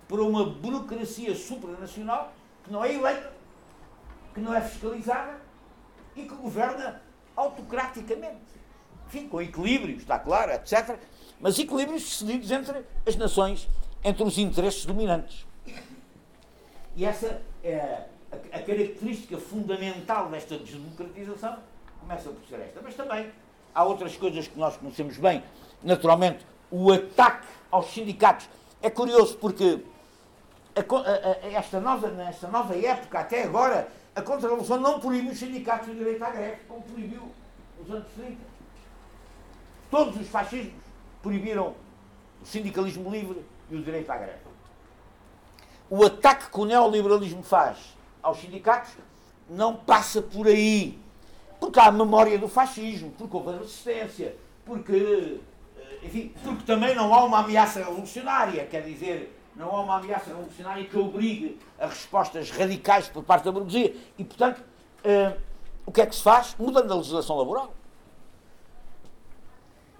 para 0.09 0.23
uma 0.23 0.45
burocracia 0.45 1.35
supranacional 1.35 2.33
que 2.65 2.73
não 2.73 2.85
é 2.85 2.95
eleita, 2.95 3.33
que 4.35 4.41
não 4.41 4.55
é 4.55 4.61
fiscalizada 4.61 5.39
e 6.17 6.23
que 6.23 6.35
governa 6.35 7.03
autocraticamente. 7.37 8.59
Enfim, 9.07 9.29
com 9.29 9.41
equilíbrios, 9.41 10.01
está 10.01 10.19
claro, 10.19 10.53
etc. 10.53 10.99
Mas 11.41 11.59
equilíbrios 11.59 12.19
cedidos 12.19 12.51
entre 12.51 12.85
as 13.07 13.17
nações, 13.17 13.69
entre 14.03 14.23
os 14.23 14.39
interesses 14.39 14.85
dominantes. 14.85 15.47
E 16.97 17.05
essa 17.05 17.41
é 17.63 17.79
a, 17.79 18.57
a 18.57 18.63
característica 18.63 19.39
fundamental 19.39 20.29
desta 20.29 20.59
desdemocratização, 20.59 21.59
começa 22.01 22.31
por 22.31 22.45
ser 22.49 22.61
esta. 22.61 22.81
Mas 22.83 22.95
também 22.95 23.31
há 23.75 23.85
outras 23.85 24.17
coisas 24.17 24.49
que 24.49 24.59
nós 24.59 24.77
conhecemos 24.77 25.17
bem. 25.17 25.43
Naturalmente, 25.83 26.45
o 26.71 26.93
ataque 26.93 27.47
aos 27.71 27.87
sindicatos. 27.93 28.49
É 28.83 28.91
curioso 28.91 29.37
porque 29.37 29.83
a, 30.79 31.47
a, 31.47 31.51
esta, 31.53 31.81
nova, 31.81 32.09
nesta 32.09 32.49
nova 32.49 32.77
época, 32.77 33.21
até 33.21 33.45
agora, 33.45 33.89
a 34.15 34.23
Contra-Revolução 34.23 34.79
não 34.81 35.01
proibiu 35.01 35.33
os 35.33 35.39
sindicatos 35.39 35.89
de 35.89 35.95
direito 35.95 36.23
à 36.23 36.31
greve, 36.31 36.59
como 36.67 36.83
proibiu 36.83 37.23
os 37.81 37.91
anos 37.91 38.07
30. 38.17 38.37
Todos 39.91 40.21
os 40.21 40.29
fascismos 40.29 40.83
proibiram 41.23 41.75
o 42.43 42.47
sindicalismo 42.47 43.11
livre 43.11 43.45
e 43.71 43.77
o 43.77 43.83
direito 43.83 44.11
à 44.11 44.17
greve. 44.17 44.49
O 45.91 46.05
ataque 46.05 46.51
que 46.51 46.61
o 46.61 46.65
neoliberalismo 46.65 47.43
faz 47.43 47.97
aos 48.23 48.39
sindicatos 48.39 48.93
não 49.49 49.75
passa 49.75 50.21
por 50.21 50.47
aí. 50.47 50.99
Porque 51.59 51.81
há 51.81 51.87
a 51.87 51.93
memória 51.93 52.39
do 52.39 52.49
fascismo, 52.49 53.11
porque 53.19 53.37
houve 53.37 53.51
a 53.51 53.59
resistência, 53.59 54.37
porque, 54.65 55.41
eh, 55.77 56.07
enfim, 56.07 56.33
porque 56.45 56.63
também 56.65 56.95
não 56.95 57.13
há 57.13 57.25
uma 57.25 57.41
ameaça 57.41 57.81
revolucionária, 57.81 58.65
quer 58.67 58.83
dizer, 58.83 59.38
não 59.59 59.75
há 59.75 59.83
uma 59.83 59.97
ameaça 59.97 60.27
revolucionária 60.27 60.85
que 60.85 60.97
obrigue 60.97 61.59
a 61.79 61.89
respostas 61.89 62.49
radicais 62.51 63.09
por 63.09 63.25
parte 63.25 63.45
da 63.45 63.53
burguesia. 63.53 63.95
E, 64.17 64.25
portanto, 64.25 64.61
uh, 64.61 65.39
o 65.85 65.91
que 65.91 66.01
é 66.01 66.07
que 66.07 66.15
se 66.15 66.23
faz? 66.23 66.55
Mudando 66.57 66.93
a 66.93 66.97
legislação 66.97 67.37
laboral. 67.37 67.75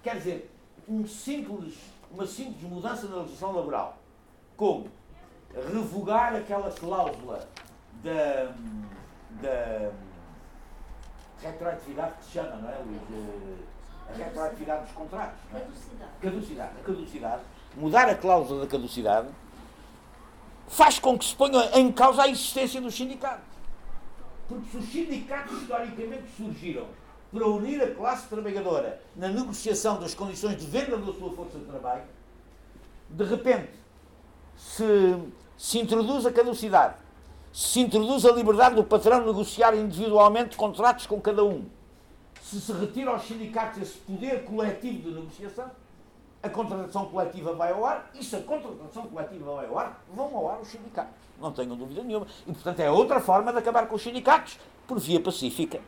Quer 0.03 0.17
dizer, 0.17 0.51
um 0.89 1.05
simples, 1.07 1.75
uma 2.11 2.25
simples 2.25 2.63
mudança 2.63 3.09
na 3.09 3.17
legislação 3.17 3.53
laboral, 3.53 3.99
como 4.57 4.89
revogar 5.73 6.37
aquela 6.37 6.71
cláusula 6.71 7.49
da, 8.05 8.53
da 9.43 9.91
retroatividade 11.43 12.15
que 12.19 12.25
se 12.27 12.31
chama, 12.31 12.57
não 12.57 12.71
é, 12.71 12.79
Luís? 12.79 13.59
A 14.09 14.17
retroatividade 14.17 14.85
dos 14.85 14.93
contratos. 14.93 15.39
É? 15.53 15.59
Caducidade. 15.59 16.11
Caducidade. 16.21 16.71
A 16.81 16.85
caducidade. 16.85 17.43
Mudar 17.77 18.09
a 18.09 18.15
cláusula 18.15 18.65
da 18.65 18.67
caducidade 18.67 19.29
faz 20.69 20.99
com 20.99 21.19
que 21.19 21.25
se 21.25 21.35
ponha 21.35 21.71
em 21.75 21.91
causa 21.91 22.23
a 22.23 22.29
existência 22.29 22.81
dos 22.81 22.95
sindicatos. 22.95 23.45
Porque 24.49 24.71
se 24.71 24.77
os 24.77 24.89
sindicatos 24.91 25.61
historicamente 25.61 26.25
surgiram 26.37 26.87
para 27.33 27.47
unir 27.47 27.83
a 27.83 27.95
classe 27.95 28.29
trabalhadora 28.29 29.03
na 29.15 29.29
negociação 29.29 29.99
das 30.01 30.15
condições 30.15 30.57
de 30.57 30.67
venda 30.67 30.97
da 30.97 31.13
sua 31.13 31.31
força 31.33 31.59
de 31.59 31.65
trabalho, 31.65 32.05
de 33.11 33.25
repente 33.25 33.73
se, 34.57 34.85
se 35.57 35.79
introduz 35.79 36.25
a 36.25 36.33
caducidade, 36.33 36.95
se 37.53 37.81
introduz 37.81 38.25
a 38.25 38.33
liberdade 38.33 38.75
do 38.75 38.85
patrão 38.85 39.27
negociar 39.27 39.75
individualmente 39.75 40.57
contratos 40.57 41.07
com 41.07 41.21
cada 41.21 41.45
um, 41.45 41.67
se 42.43 42.61
se 42.61 42.73
retira 42.73 43.11
aos 43.11 43.25
sindicatos 43.25 43.83
esse 43.83 43.99
poder 43.99 44.45
coletivo 44.45 45.11
de 45.11 45.17
negociação, 45.17 45.71
a 46.43 46.49
contratação 46.49 47.07
coletiva 47.07 47.53
vai 47.55 47.73
ao 47.73 47.85
ar 47.85 48.11
e 48.15 48.25
se 48.25 48.37
a 48.37 48.43
contratação 48.43 49.07
coletiva 49.07 49.55
vai 49.55 49.67
ao 49.67 49.79
ar, 49.79 50.05
vão 50.13 50.37
ao 50.37 50.51
ar 50.51 50.61
os 50.61 50.69
sindicatos. 50.69 51.15
Não 51.41 51.53
tenho 51.53 51.75
dúvida 51.75 52.03
nenhuma. 52.03 52.27
E, 52.47 52.53
portanto, 52.53 52.81
é 52.81 52.91
outra 52.91 53.21
forma 53.21 53.53
de 53.53 53.59
acabar 53.59 53.87
com 53.87 53.97
os 53.97 54.03
sindicatos 54.03 54.59
por 54.87 54.99
via 54.99 55.21
pacífica 55.21 55.81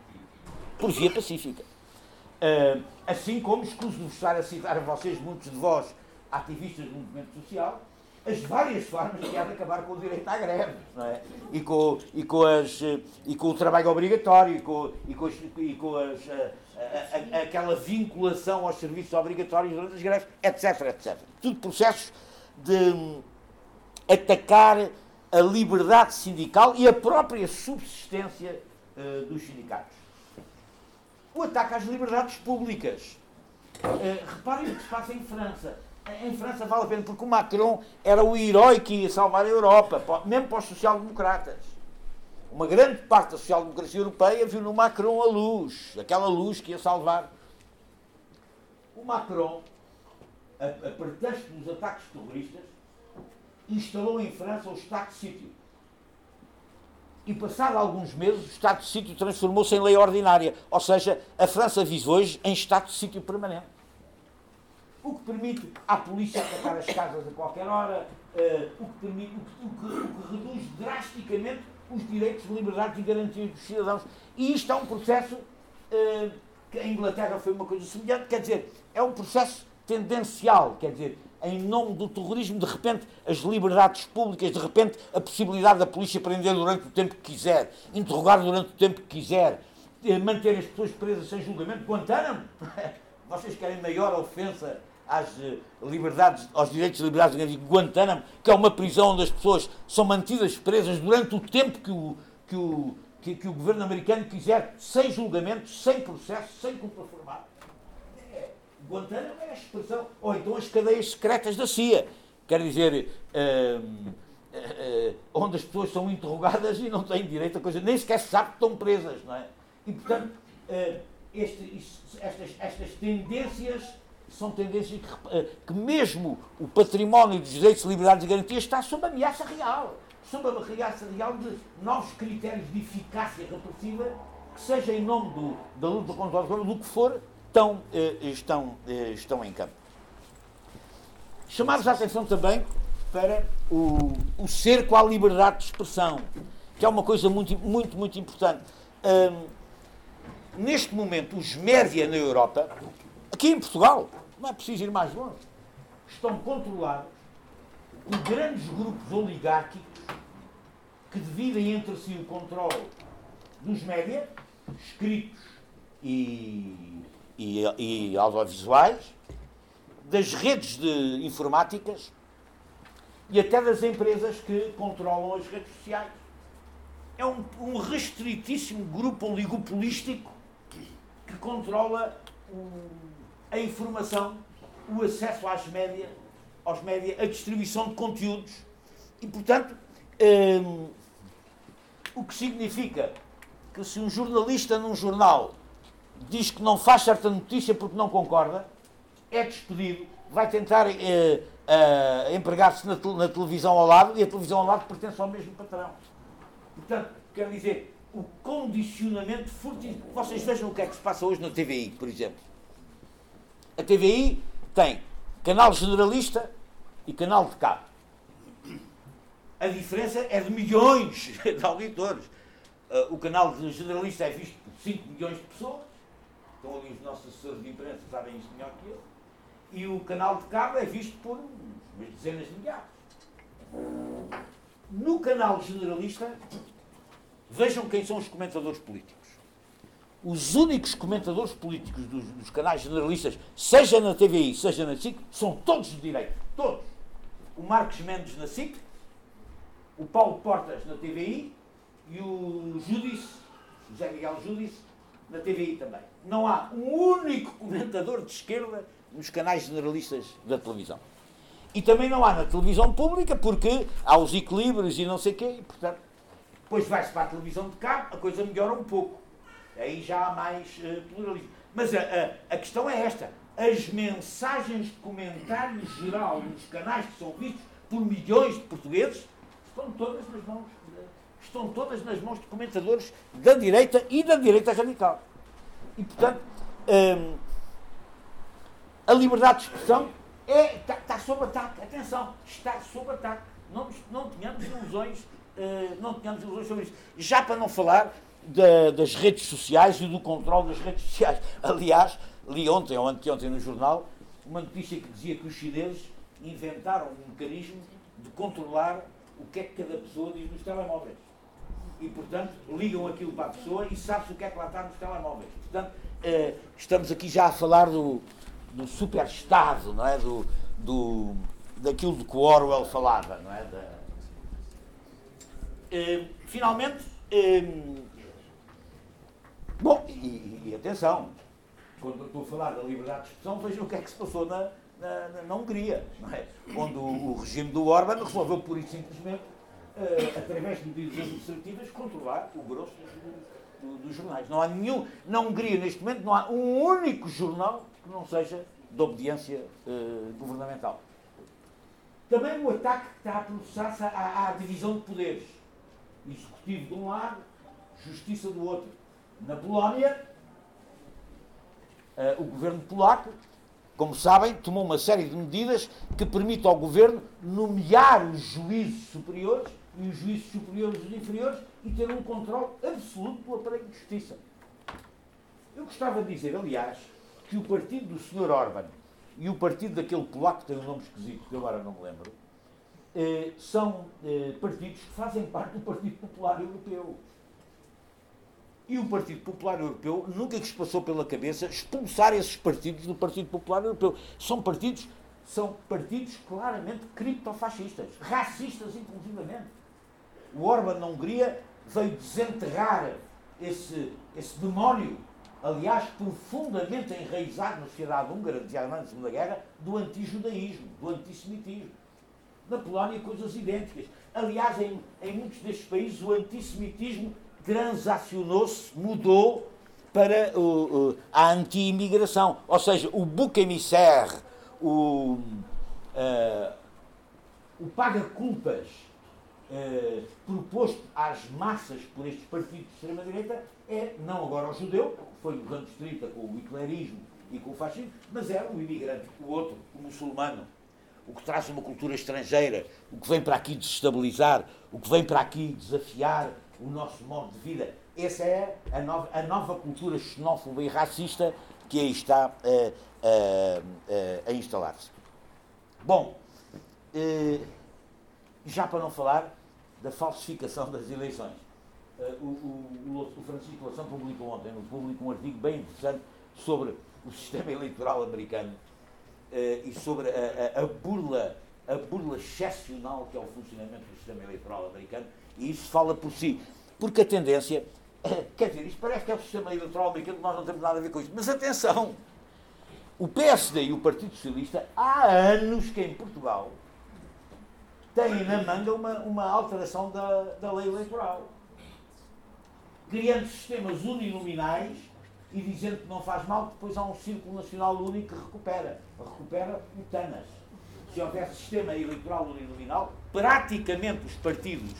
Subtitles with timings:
[0.81, 1.63] por via pacífica.
[1.63, 5.95] Uh, assim como, escuso-me estar a citar a vocês, muitos de vós,
[6.33, 7.83] ativistas do movimento social,
[8.25, 11.23] as várias formas que há de acabar com o direito à greve, não é?
[11.53, 12.81] E com, e com, as,
[13.27, 16.21] e com o trabalho obrigatório, e com, e com, as, e com as,
[16.81, 21.19] a, a, aquela vinculação aos serviços obrigatórios durante as greves, etc, etc.
[21.41, 22.13] Tudo processos
[22.59, 23.21] de
[24.09, 24.89] atacar
[25.33, 28.61] a liberdade sindical e a própria subsistência
[28.97, 30.01] uh, dos sindicatos
[31.35, 33.17] o ataque às liberdades públicas.
[33.83, 35.79] Uh, reparem o que se passa em França.
[36.23, 39.49] Em França vale a pena, porque o Macron era o herói que ia salvar a
[39.49, 41.57] Europa, mesmo para os social-democratas.
[42.53, 46.79] Uma grande parte da social-democracia europeia viu no Macron a luz, aquela luz que ia
[46.79, 47.33] salvar.
[48.97, 49.63] O Macron,
[50.59, 52.63] a, a pretexto dos ataques terroristas,
[53.69, 55.61] instalou em França o estado de sítio
[57.27, 61.47] e passado alguns meses o estado de sítio transformou-se em lei ordinária, ou seja, a
[61.47, 63.67] França vive hoje em estado de sítio permanente.
[65.03, 69.33] O que permite à polícia atacar as casas a qualquer hora, uh, o, que permite,
[69.35, 74.03] o, que, o, que, o que reduz drasticamente os direitos, liberdades e garantias dos cidadãos.
[74.37, 76.31] E isto é um processo uh,
[76.71, 81.19] que a Inglaterra foi uma coisa semelhante, quer dizer, é um processo tendencial, quer dizer,
[81.43, 86.21] em nome do terrorismo, de repente, as liberdades públicas, de repente, a possibilidade da polícia
[86.21, 89.63] prender durante o tempo que quiser, interrogar durante o tempo que quiser,
[90.05, 91.85] eh, manter as pessoas presas sem julgamento.
[91.85, 92.43] Guantánamo?
[93.29, 94.81] Vocês querem maior ofensa
[95.11, 99.31] às eh, liberdades, aos direitos de liberdade de Guantánamo, que é uma prisão onde as
[99.31, 103.83] pessoas são mantidas presas durante o tempo que o, que o, que, que o governo
[103.83, 107.51] americano quiser, sem julgamento, sem processo, sem culpa formada.
[108.89, 110.07] Guantánamo é a expressão.
[110.23, 112.07] Ou então as cadeias secretas da CIA.
[112.47, 117.81] Quer dizer, uh, uh, onde as pessoas são interrogadas e não têm direito a coisa,
[117.81, 119.47] nem sequer se sabe que estão presas, não é?
[119.87, 120.33] E, portanto,
[120.69, 121.01] uh,
[121.33, 121.85] este,
[122.21, 124.00] estas, estas tendências
[124.31, 129.45] são tendências que, que, mesmo o património dos direitos, liberdades e garantias está sob ameaça
[129.45, 129.97] real.
[130.31, 134.11] Sob a ameaça real de novos critérios de eficácia repressiva
[134.55, 138.77] que seja em nome do, da luta contra o do que for, estão, eh, estão,
[138.87, 139.73] eh, estão em campo.
[141.49, 142.65] Chamados a atenção também
[143.13, 146.21] para o, o cerco à liberdade de expressão,
[146.79, 148.63] que é uma coisa muito, muito, muito importante.
[149.05, 149.47] Um,
[150.57, 152.69] neste momento, os média na Europa,
[153.33, 154.09] aqui em Portugal,
[154.41, 155.37] não é preciso ir mais longe,
[156.09, 157.13] estão controlados
[158.05, 160.05] por grandes grupos oligárquicos
[161.11, 162.83] que dividem entre si o controle
[163.61, 164.29] dos média,
[164.79, 165.43] escritos
[166.03, 167.03] e,
[167.37, 167.65] e,
[168.13, 169.13] e audiovisuais,
[170.05, 172.11] das redes de informáticas
[173.29, 176.11] e até das empresas que controlam as redes sociais.
[177.19, 180.33] É um, um restritíssimo grupo oligopolístico
[181.27, 182.19] que controla
[182.51, 182.89] um,
[183.51, 184.37] a informação,
[184.89, 186.09] o acesso às médias,
[186.65, 188.53] aos média, a distribuição de conteúdos
[189.21, 189.77] e, portanto,
[190.21, 190.89] um,
[192.15, 193.13] o que significa
[193.73, 195.55] que se um jornalista num jornal
[196.29, 198.67] diz que não faz certa notícia porque não concorda,
[199.31, 204.67] é despedido, vai tentar uh, empregar-se na, na, televisão ao lado e a televisão ao
[204.67, 205.91] lado pertence ao mesmo patrão.
[206.75, 210.03] Portanto, quer dizer, o condicionamento fortíssimo.
[210.15, 212.50] Vocês vejam o que é que se passa hoje na TVI, por exemplo.
[213.81, 214.39] A TVI
[214.75, 215.01] tem
[215.43, 216.51] canal generalista
[217.07, 217.81] e canal de cabo.
[219.59, 222.27] A diferença é de milhões de auditores.
[222.27, 225.81] Uh, o canal generalista é visto por 5 milhões de pessoas.
[226.57, 229.01] Estão ali os nossos assessores de imprensa, sabem isto melhor que eu.
[229.73, 232.85] E o canal de cabo é visto por umas dezenas de milhares.
[234.91, 236.31] No canal generalista,
[237.49, 239.20] vejam quem são os comentadores políticos.
[240.23, 245.57] Os únicos comentadores políticos dos, dos canais generalistas, seja na TVI, seja na SIC, são
[245.57, 246.35] todos de direito.
[246.57, 246.85] Todos.
[247.57, 248.77] O Marcos Mendes na SIC,
[249.97, 251.53] o Paulo Portas na TVI
[252.11, 253.29] e o Judice,
[253.91, 254.79] José Miguel Judice,
[255.31, 256.01] na TVI também.
[256.25, 260.99] Não há um único comentador de esquerda nos canais generalistas da televisão.
[261.75, 265.37] E também não há na televisão pública, porque há os equilíbrios e não sei o
[265.37, 265.99] quê, e, portanto,
[266.63, 269.19] depois vai-se para a televisão de cabo, a coisa melhora um pouco.
[269.81, 271.49] Aí já há mais uh, pluralismo.
[271.75, 277.19] Mas a, a, a questão é esta: as mensagens de comentário geral nos canais que
[277.19, 279.27] são vistos por milhões de portugueses
[279.69, 280.67] estão todas nas mãos,
[281.43, 285.23] estão todas nas mãos de comentadores da direita e da direita radical.
[285.97, 286.41] E, portanto,
[286.89, 287.37] hum,
[289.07, 290.09] a liberdade de expressão
[290.47, 291.83] é, está, está sob ataque.
[291.83, 293.43] Atenção, está sob ataque.
[293.73, 296.95] Não, não tenhamos ilusões, uh, não tenhamos ilusões sobre isso.
[297.17, 298.13] Já para não falar
[298.47, 301.41] da, das redes sociais e do controle das redes sociais.
[301.63, 302.19] Aliás,
[302.49, 304.09] li ontem ou anteontem no jornal
[304.47, 306.11] uma notícia que dizia que os chineses
[306.43, 307.81] inventaram um mecanismo
[308.19, 309.05] de controlar
[309.39, 311.17] o que é que cada pessoa diz nos telemóveis.
[312.01, 314.83] E, portanto, ligam aquilo para a pessoa e sabe-se o que é que lá está
[314.83, 315.49] nos telemóveis.
[315.71, 318.21] Portanto, eh, estamos aqui já a falar do,
[318.73, 320.19] do super-estado, não é?
[320.19, 320.47] Do,
[320.79, 321.37] do,
[321.77, 323.65] daquilo de que o Orwell falava, não é?
[323.65, 323.85] Da...
[325.93, 327.63] Eh, finalmente, eh,
[329.81, 331.31] bom, e, e atenção,
[332.01, 334.47] quando estou a falar da liberdade de expressão, vejam o que é que se passou
[334.47, 336.47] na, na, na Hungria, é?
[336.77, 339.43] onde o, o, regime do Orban resolveu, por e simplesmente,
[339.97, 344.49] uh, através de medidas administrativas, controlar o grosso dos, do, dos jornais.
[344.49, 348.65] Não há nenhum, na Hungria, neste momento, não há um único jornal que não seja
[348.91, 351.01] de obediência uh, governamental.
[352.29, 355.49] Também o ataque que está a processar-se à, à divisão de poderes.
[356.29, 357.39] Executivo de um lado,
[358.05, 359.00] justiça do outro.
[359.47, 360.29] Na Polónia,
[362.17, 363.31] uh, o governo polaco,
[363.97, 369.73] como sabem, tomou uma série de medidas que permitem ao governo nomear os juízes superiores
[369.99, 373.99] e os juízes superiores e os inferiores e ter um controle absoluto do aparelho de
[373.99, 374.39] justiça.
[375.77, 376.99] Eu gostava de dizer, aliás,
[377.49, 378.51] que o partido do Sr.
[378.51, 378.85] Orban
[379.39, 382.31] e o partido daquele polaco que tem um nome esquisito, que agora não me lembro,
[383.15, 387.17] eh, são eh, partidos que fazem parte do Partido Popular Europeu.
[388.91, 393.49] E o Partido Popular Europeu nunca lhes passou pela cabeça expulsar esses partidos do Partido
[393.49, 394.17] Popular Europeu.
[394.37, 395.09] São partidos,
[395.45, 399.69] são partidos claramente criptofascistas, racistas inclusivamente.
[400.53, 403.13] O Orban na Hungria veio desenterrar
[403.61, 405.19] esse, esse demónio,
[405.63, 411.91] aliás, profundamente enraizado na sociedade húngara de a Segunda Guerra, do antijudaísmo, do antissemitismo.
[412.69, 414.07] Na Polónia, coisas idênticas.
[414.35, 417.33] Aliás, em, em muitos destes países, o antissemitismo
[417.65, 419.71] transacionou-se, mudou
[420.13, 420.53] para
[421.33, 422.59] a anti-imigração.
[422.67, 424.35] Ou seja, o bouc émissaire,
[424.81, 425.39] o,
[426.15, 426.73] uh,
[427.79, 428.87] o paga-culpas
[429.71, 435.57] uh, proposto às massas por estes partidos de extrema-direita é não agora o judeu, foi
[435.57, 437.21] nos anos 30 com o hitlerismo
[437.51, 440.67] e com o fascismo, mas era o imigrante, o outro, o muçulmano,
[441.27, 445.25] o que traz uma cultura estrangeira, o que vem para aqui desestabilizar, o que vem
[445.25, 446.51] para aqui desafiar
[446.81, 447.95] o nosso modo de vida.
[448.17, 451.55] Essa é a nova, a nova cultura xenófoba e racista
[451.89, 455.11] que aí está a, a, a, a instalar-se.
[456.05, 456.37] Bom,
[457.15, 457.61] eh,
[458.65, 459.55] já para não falar
[460.03, 461.53] da falsificação das eleições.
[462.41, 466.21] O, o, o, Francisco Lação publicou ontem, publicou um artigo bem interessante
[466.55, 466.95] sobre
[467.25, 468.73] o sistema eleitoral americano
[469.51, 471.57] e sobre a, a, a, burla,
[471.89, 475.27] a burla excepcional que é o funcionamento do sistema eleitoral americano,
[475.61, 476.61] e isso fala por si.
[476.99, 477.85] Porque a tendência,
[478.57, 481.03] quer dizer, isto parece que é o sistema eleitoral americano, nós não temos nada a
[481.03, 481.31] ver com isso.
[481.35, 482.15] Mas atenção,
[483.19, 486.73] o PSD e o Partido Socialista, há anos que em Portugal
[488.15, 491.47] têm na manga uma, uma alteração da, da lei eleitoral
[493.11, 494.97] criando sistemas uninominais
[495.53, 499.01] e dizendo que não faz mal, depois há um círculo nacional único que recupera.
[499.19, 500.47] Recupera o TANAS.
[501.13, 504.93] Se houvesse sistema eleitoral uninominal, praticamente os partidos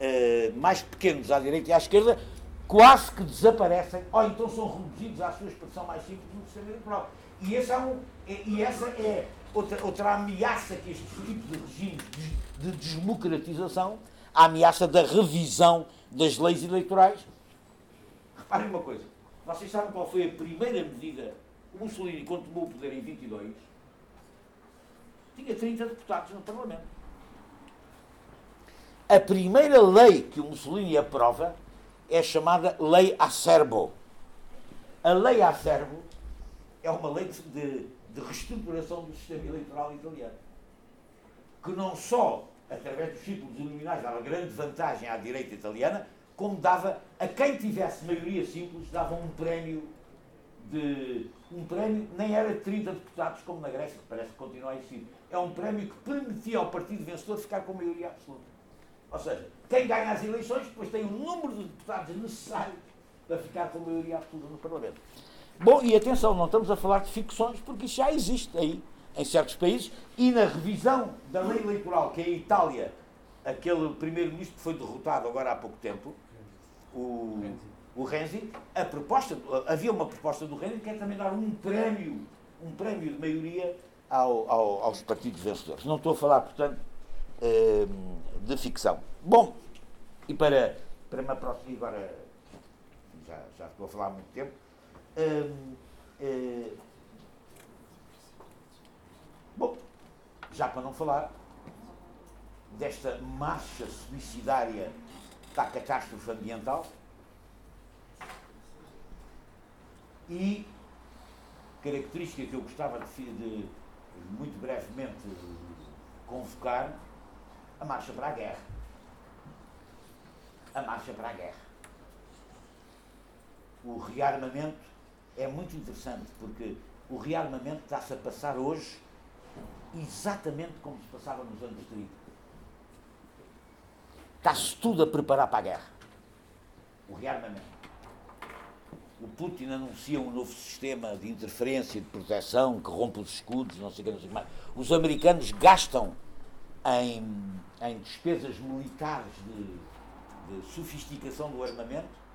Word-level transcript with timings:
uh, 0.00 0.58
mais 0.58 0.82
pequenos 0.82 1.30
à 1.30 1.38
direita 1.38 1.70
e 1.70 1.72
à 1.72 1.78
esquerda 1.78 2.18
quase 2.66 3.12
que 3.12 3.22
desaparecem, 3.22 4.02
ou 4.10 4.24
então 4.24 4.48
são 4.48 4.72
reduzidos 4.72 5.20
à 5.20 5.30
sua 5.30 5.46
expressão 5.46 5.86
mais 5.86 6.02
simples 6.04 6.26
no 6.34 6.44
sistema 6.44 6.68
eleitoral. 6.68 7.10
E, 7.40 7.54
esse 7.54 7.70
é 7.70 7.78
um, 7.78 8.00
e 8.26 8.62
essa 8.62 8.86
é 8.86 9.28
outra, 9.54 9.84
outra 9.84 10.14
ameaça 10.14 10.74
que 10.76 10.90
este 10.90 11.04
tipo 11.04 11.46
de 11.46 11.58
regimes 11.58 12.04
de, 12.58 12.70
de 12.70 12.76
desmocratização, 12.76 13.98
a 14.34 14.46
ameaça 14.46 14.88
da 14.88 15.02
revisão 15.02 15.86
das 16.10 16.38
leis 16.38 16.64
eleitorais, 16.64 17.24
Reparem 18.46 18.68
uma 18.68 18.80
coisa. 18.80 19.04
Vocês 19.44 19.70
sabem 19.70 19.90
qual 19.90 20.08
foi 20.08 20.28
a 20.28 20.32
primeira 20.32 20.84
medida? 20.84 21.34
O 21.74 21.84
Mussolini, 21.84 22.24
quando 22.24 22.44
tomou 22.44 22.64
o 22.64 22.70
poder 22.70 22.92
em 22.92 23.00
22, 23.00 23.52
tinha 25.36 25.54
30 25.54 25.86
deputados 25.86 26.32
no 26.32 26.40
Parlamento. 26.40 26.84
A 29.08 29.20
primeira 29.20 29.80
lei 29.80 30.22
que 30.22 30.40
o 30.40 30.44
Mussolini 30.44 30.98
aprova 30.98 31.54
é 32.10 32.20
chamada 32.24 32.76
Lei 32.80 33.14
Acerbo. 33.16 33.92
A 35.04 35.12
Lei 35.12 35.40
Acerbo 35.40 36.02
é 36.82 36.90
uma 36.90 37.12
lei 37.12 37.26
de, 37.26 37.86
de 37.86 38.20
reestruturação 38.20 39.04
do 39.04 39.12
sistema 39.14 39.46
eleitoral 39.46 39.94
italiano. 39.94 40.34
Que 41.62 41.70
não 41.70 41.94
só, 41.94 42.48
através 42.68 43.12
dos 43.12 43.22
círculos 43.22 43.56
nominais, 43.56 44.02
dava 44.02 44.20
grande 44.20 44.48
vantagem 44.48 45.08
à 45.08 45.16
direita 45.16 45.54
italiana, 45.54 46.08
como 46.34 46.56
dava 46.56 47.00
a 47.20 47.28
quem 47.28 47.58
tivesse 47.58 48.04
maioria 48.04 48.44
simples, 48.44 48.90
dava 48.90 49.14
um 49.14 49.28
prémio 49.28 49.88
de. 50.64 51.30
Um 51.52 51.64
prémio, 51.64 52.08
nem 52.18 52.34
era 52.34 52.52
de 52.52 52.58
30 52.58 52.90
deputados 52.90 53.40
como 53.42 53.60
na 53.60 53.68
Grécia, 53.68 53.98
que 53.98 54.04
parece 54.08 54.30
que 54.30 54.36
continua 54.36 54.72
a 54.72 54.74
existir. 54.74 55.06
É 55.30 55.38
um 55.38 55.52
prémio 55.52 55.88
que 55.88 55.96
permitia 55.98 56.58
ao 56.58 56.72
partido 56.72 57.04
vencedor 57.04 57.38
ficar 57.38 57.60
com 57.60 57.72
maioria 57.72 58.08
absoluta. 58.08 58.55
Ou 59.16 59.22
seja, 59.22 59.48
quem 59.68 59.86
ganha 59.86 60.12
as 60.12 60.22
eleições 60.22 60.66
depois 60.66 60.90
tem 60.90 61.02
o 61.02 61.10
número 61.10 61.54
de 61.54 61.64
deputados 61.64 62.16
necessário 62.16 62.74
para 63.26 63.38
ficar 63.38 63.70
com 63.70 63.78
maioria 63.78 64.18
absoluta 64.18 64.48
no 64.48 64.58
Parlamento. 64.58 65.00
Bom, 65.58 65.82
e 65.82 65.96
atenção, 65.96 66.34
não 66.34 66.44
estamos 66.44 66.70
a 66.70 66.76
falar 66.76 66.98
de 66.98 67.10
ficções, 67.10 67.58
porque 67.60 67.86
isso 67.86 67.96
já 67.96 68.12
existe 68.12 68.56
aí, 68.56 68.82
em 69.16 69.24
certos 69.24 69.56
países, 69.56 69.90
e 70.18 70.30
na 70.30 70.44
revisão 70.44 71.14
da 71.32 71.40
lei 71.40 71.58
eleitoral 71.62 72.10
que 72.10 72.20
é 72.20 72.24
a 72.24 72.28
Itália, 72.28 72.92
aquele 73.42 73.88
primeiro-ministro 73.94 74.54
que 74.54 74.60
foi 74.60 74.74
derrotado 74.74 75.26
agora 75.28 75.52
há 75.52 75.56
pouco 75.56 75.76
tempo, 75.78 76.12
o, 76.94 77.54
o 77.96 78.04
Renzi, 78.04 78.50
a 78.74 78.84
proposta, 78.84 79.38
havia 79.66 79.90
uma 79.90 80.04
proposta 80.04 80.46
do 80.46 80.56
Renzi 80.56 80.80
que 80.80 80.90
é 80.90 80.94
também 80.94 81.16
dar 81.16 81.32
um 81.32 81.50
prémio, 81.50 82.20
um 82.62 82.70
prémio 82.72 83.14
de 83.14 83.18
maioria 83.18 83.74
ao, 84.10 84.50
ao, 84.50 84.82
aos 84.84 85.00
partidos 85.00 85.40
vencedores. 85.40 85.86
Não 85.86 85.96
estou 85.96 86.12
a 86.12 86.16
falar, 86.16 86.42
portanto, 86.42 86.78
ehm, 87.40 87.88
de 88.46 88.56
ficção. 88.56 89.00
Bom, 89.22 89.56
e 90.28 90.34
para, 90.34 90.76
para 91.10 91.20
me 91.20 91.30
aproximar 91.30 91.88
agora, 91.88 92.18
já, 93.26 93.42
já 93.58 93.66
estou 93.66 93.86
a 93.86 93.88
falar 93.88 94.06
há 94.06 94.10
muito 94.10 94.32
tempo, 94.32 94.52
ehm, 95.16 95.74
eh, 96.20 96.72
bom, 99.56 99.76
já 100.52 100.68
para 100.68 100.82
não 100.82 100.92
falar 100.92 101.32
desta 102.78 103.18
marcha 103.18 103.86
suicidária 103.86 104.92
da 105.54 105.64
catástrofe 105.64 106.30
ambiental 106.30 106.86
e 110.30 110.66
característica 111.82 112.46
que 112.46 112.54
eu 112.54 112.60
gostava 112.60 113.00
de, 113.00 113.24
de 113.24 113.68
muito 114.30 114.60
brevemente 114.60 115.16
convocar 116.26 116.92
a 117.80 117.84
marcha 117.84 118.12
para 118.12 118.28
a 118.28 118.32
guerra. 118.32 118.60
A 120.74 120.82
marcha 120.82 121.12
para 121.12 121.30
a 121.30 121.32
guerra. 121.32 121.66
O 123.84 123.98
rearmamento 123.98 124.78
é 125.36 125.46
muito 125.46 125.76
interessante 125.76 126.26
porque 126.40 126.76
o 127.08 127.16
rearmamento 127.16 127.82
está-se 127.84 128.12
a 128.12 128.16
passar 128.16 128.56
hoje 128.56 128.98
exatamente 129.94 130.72
como 130.82 130.98
se 130.98 131.06
passava 131.08 131.44
nos 131.44 131.62
anos 131.62 131.86
30 131.88 132.26
Está-se 134.38 134.76
tudo 134.76 135.02
a 135.02 135.06
preparar 135.06 135.48
para 135.48 135.58
a 135.58 135.62
guerra. 135.62 135.90
O 137.08 137.14
rearmamento. 137.14 137.76
O 139.20 139.26
Putin 139.26 139.66
anuncia 139.70 140.20
um 140.20 140.30
novo 140.30 140.52
sistema 140.52 141.16
de 141.16 141.28
interferência, 141.28 142.00
de 142.00 142.06
proteção, 142.06 142.78
que 142.80 142.90
rompe 142.90 143.18
os 143.18 143.34
escudos, 143.34 143.78
não 143.78 143.90
sei 143.90 144.02
o 144.02 144.04
que, 144.04 144.12
não 144.12 144.18
sei 144.18 144.26
o 144.26 144.28
que 144.28 144.34
mais. 144.34 144.46
Os 144.76 144.92
americanos 144.92 145.50
gastam 145.52 146.14
em, 146.86 147.22
em 147.82 147.98
despesas 147.98 148.58
militares 148.58 149.32
de, 149.46 150.56
de 150.56 150.66
sofisticação 150.72 151.50
do 151.50 151.62
armamento. 151.62 152.26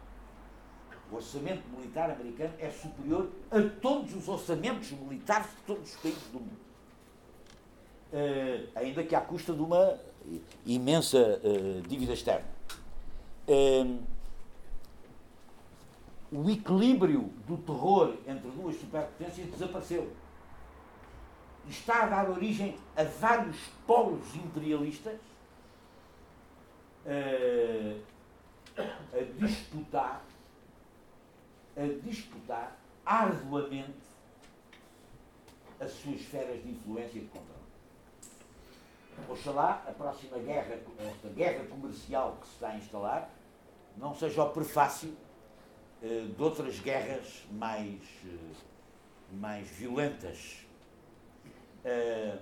O 1.12 1.16
orçamento 1.16 1.64
militar 1.70 2.10
americano 2.10 2.54
é 2.60 2.70
superior 2.70 3.30
a 3.50 3.62
todos 3.82 4.16
os 4.16 4.28
orçamentos 4.28 4.92
militares 4.92 5.48
de 5.48 5.62
todos 5.68 5.94
os 5.94 6.00
países 6.00 6.24
do 6.32 6.40
mundo. 6.40 6.62
Uh, 8.14 8.68
ainda 8.76 9.04
que 9.04 9.16
à 9.16 9.22
custa 9.22 9.54
de 9.54 9.62
uma 9.62 9.98
imensa 10.66 11.40
uh, 11.44 11.82
dívida 11.88 12.14
externa. 12.14 12.46
Um, 13.48 14.00
o 16.32 16.50
equilíbrio 16.50 17.30
do 17.48 17.58
terror 17.58 18.16
entre 18.26 18.50
duas 18.52 18.80
superpotências 18.80 19.50
desapareceu. 19.50 20.10
Está 21.70 22.04
a 22.04 22.06
dar 22.08 22.30
origem 22.30 22.78
a 22.96 23.04
vários 23.04 23.58
polos 23.86 24.36
imperialistas 24.36 25.20
uh, 27.06 28.02
a 28.78 29.46
disputar, 29.46 30.22
a 31.78 32.06
disputar 32.06 32.76
arduamente 33.06 33.94
as 35.80 35.92
suas 35.92 36.22
esferas 36.22 36.62
de 36.64 36.72
influência 36.72 37.18
e 37.18 37.22
de 37.22 37.28
controle. 37.28 37.62
Oxalá 39.30 39.84
a 39.88 39.92
próxima 39.92 40.38
guerra, 40.40 40.80
esta 41.00 41.30
guerra 41.30 41.66
comercial 41.66 42.38
que 42.40 42.48
se 42.48 42.54
está 42.54 42.70
a 42.70 42.78
instalar, 42.78 43.30
não 43.98 44.16
seja 44.16 44.44
o 44.44 44.50
prefácio 44.50 45.16
eh, 46.02 46.28
de 46.36 46.42
outras 46.42 46.80
guerras 46.80 47.44
mais, 47.52 48.02
eh, 48.26 48.56
mais 49.34 49.68
violentas. 49.68 50.66
Eh, 51.84 52.38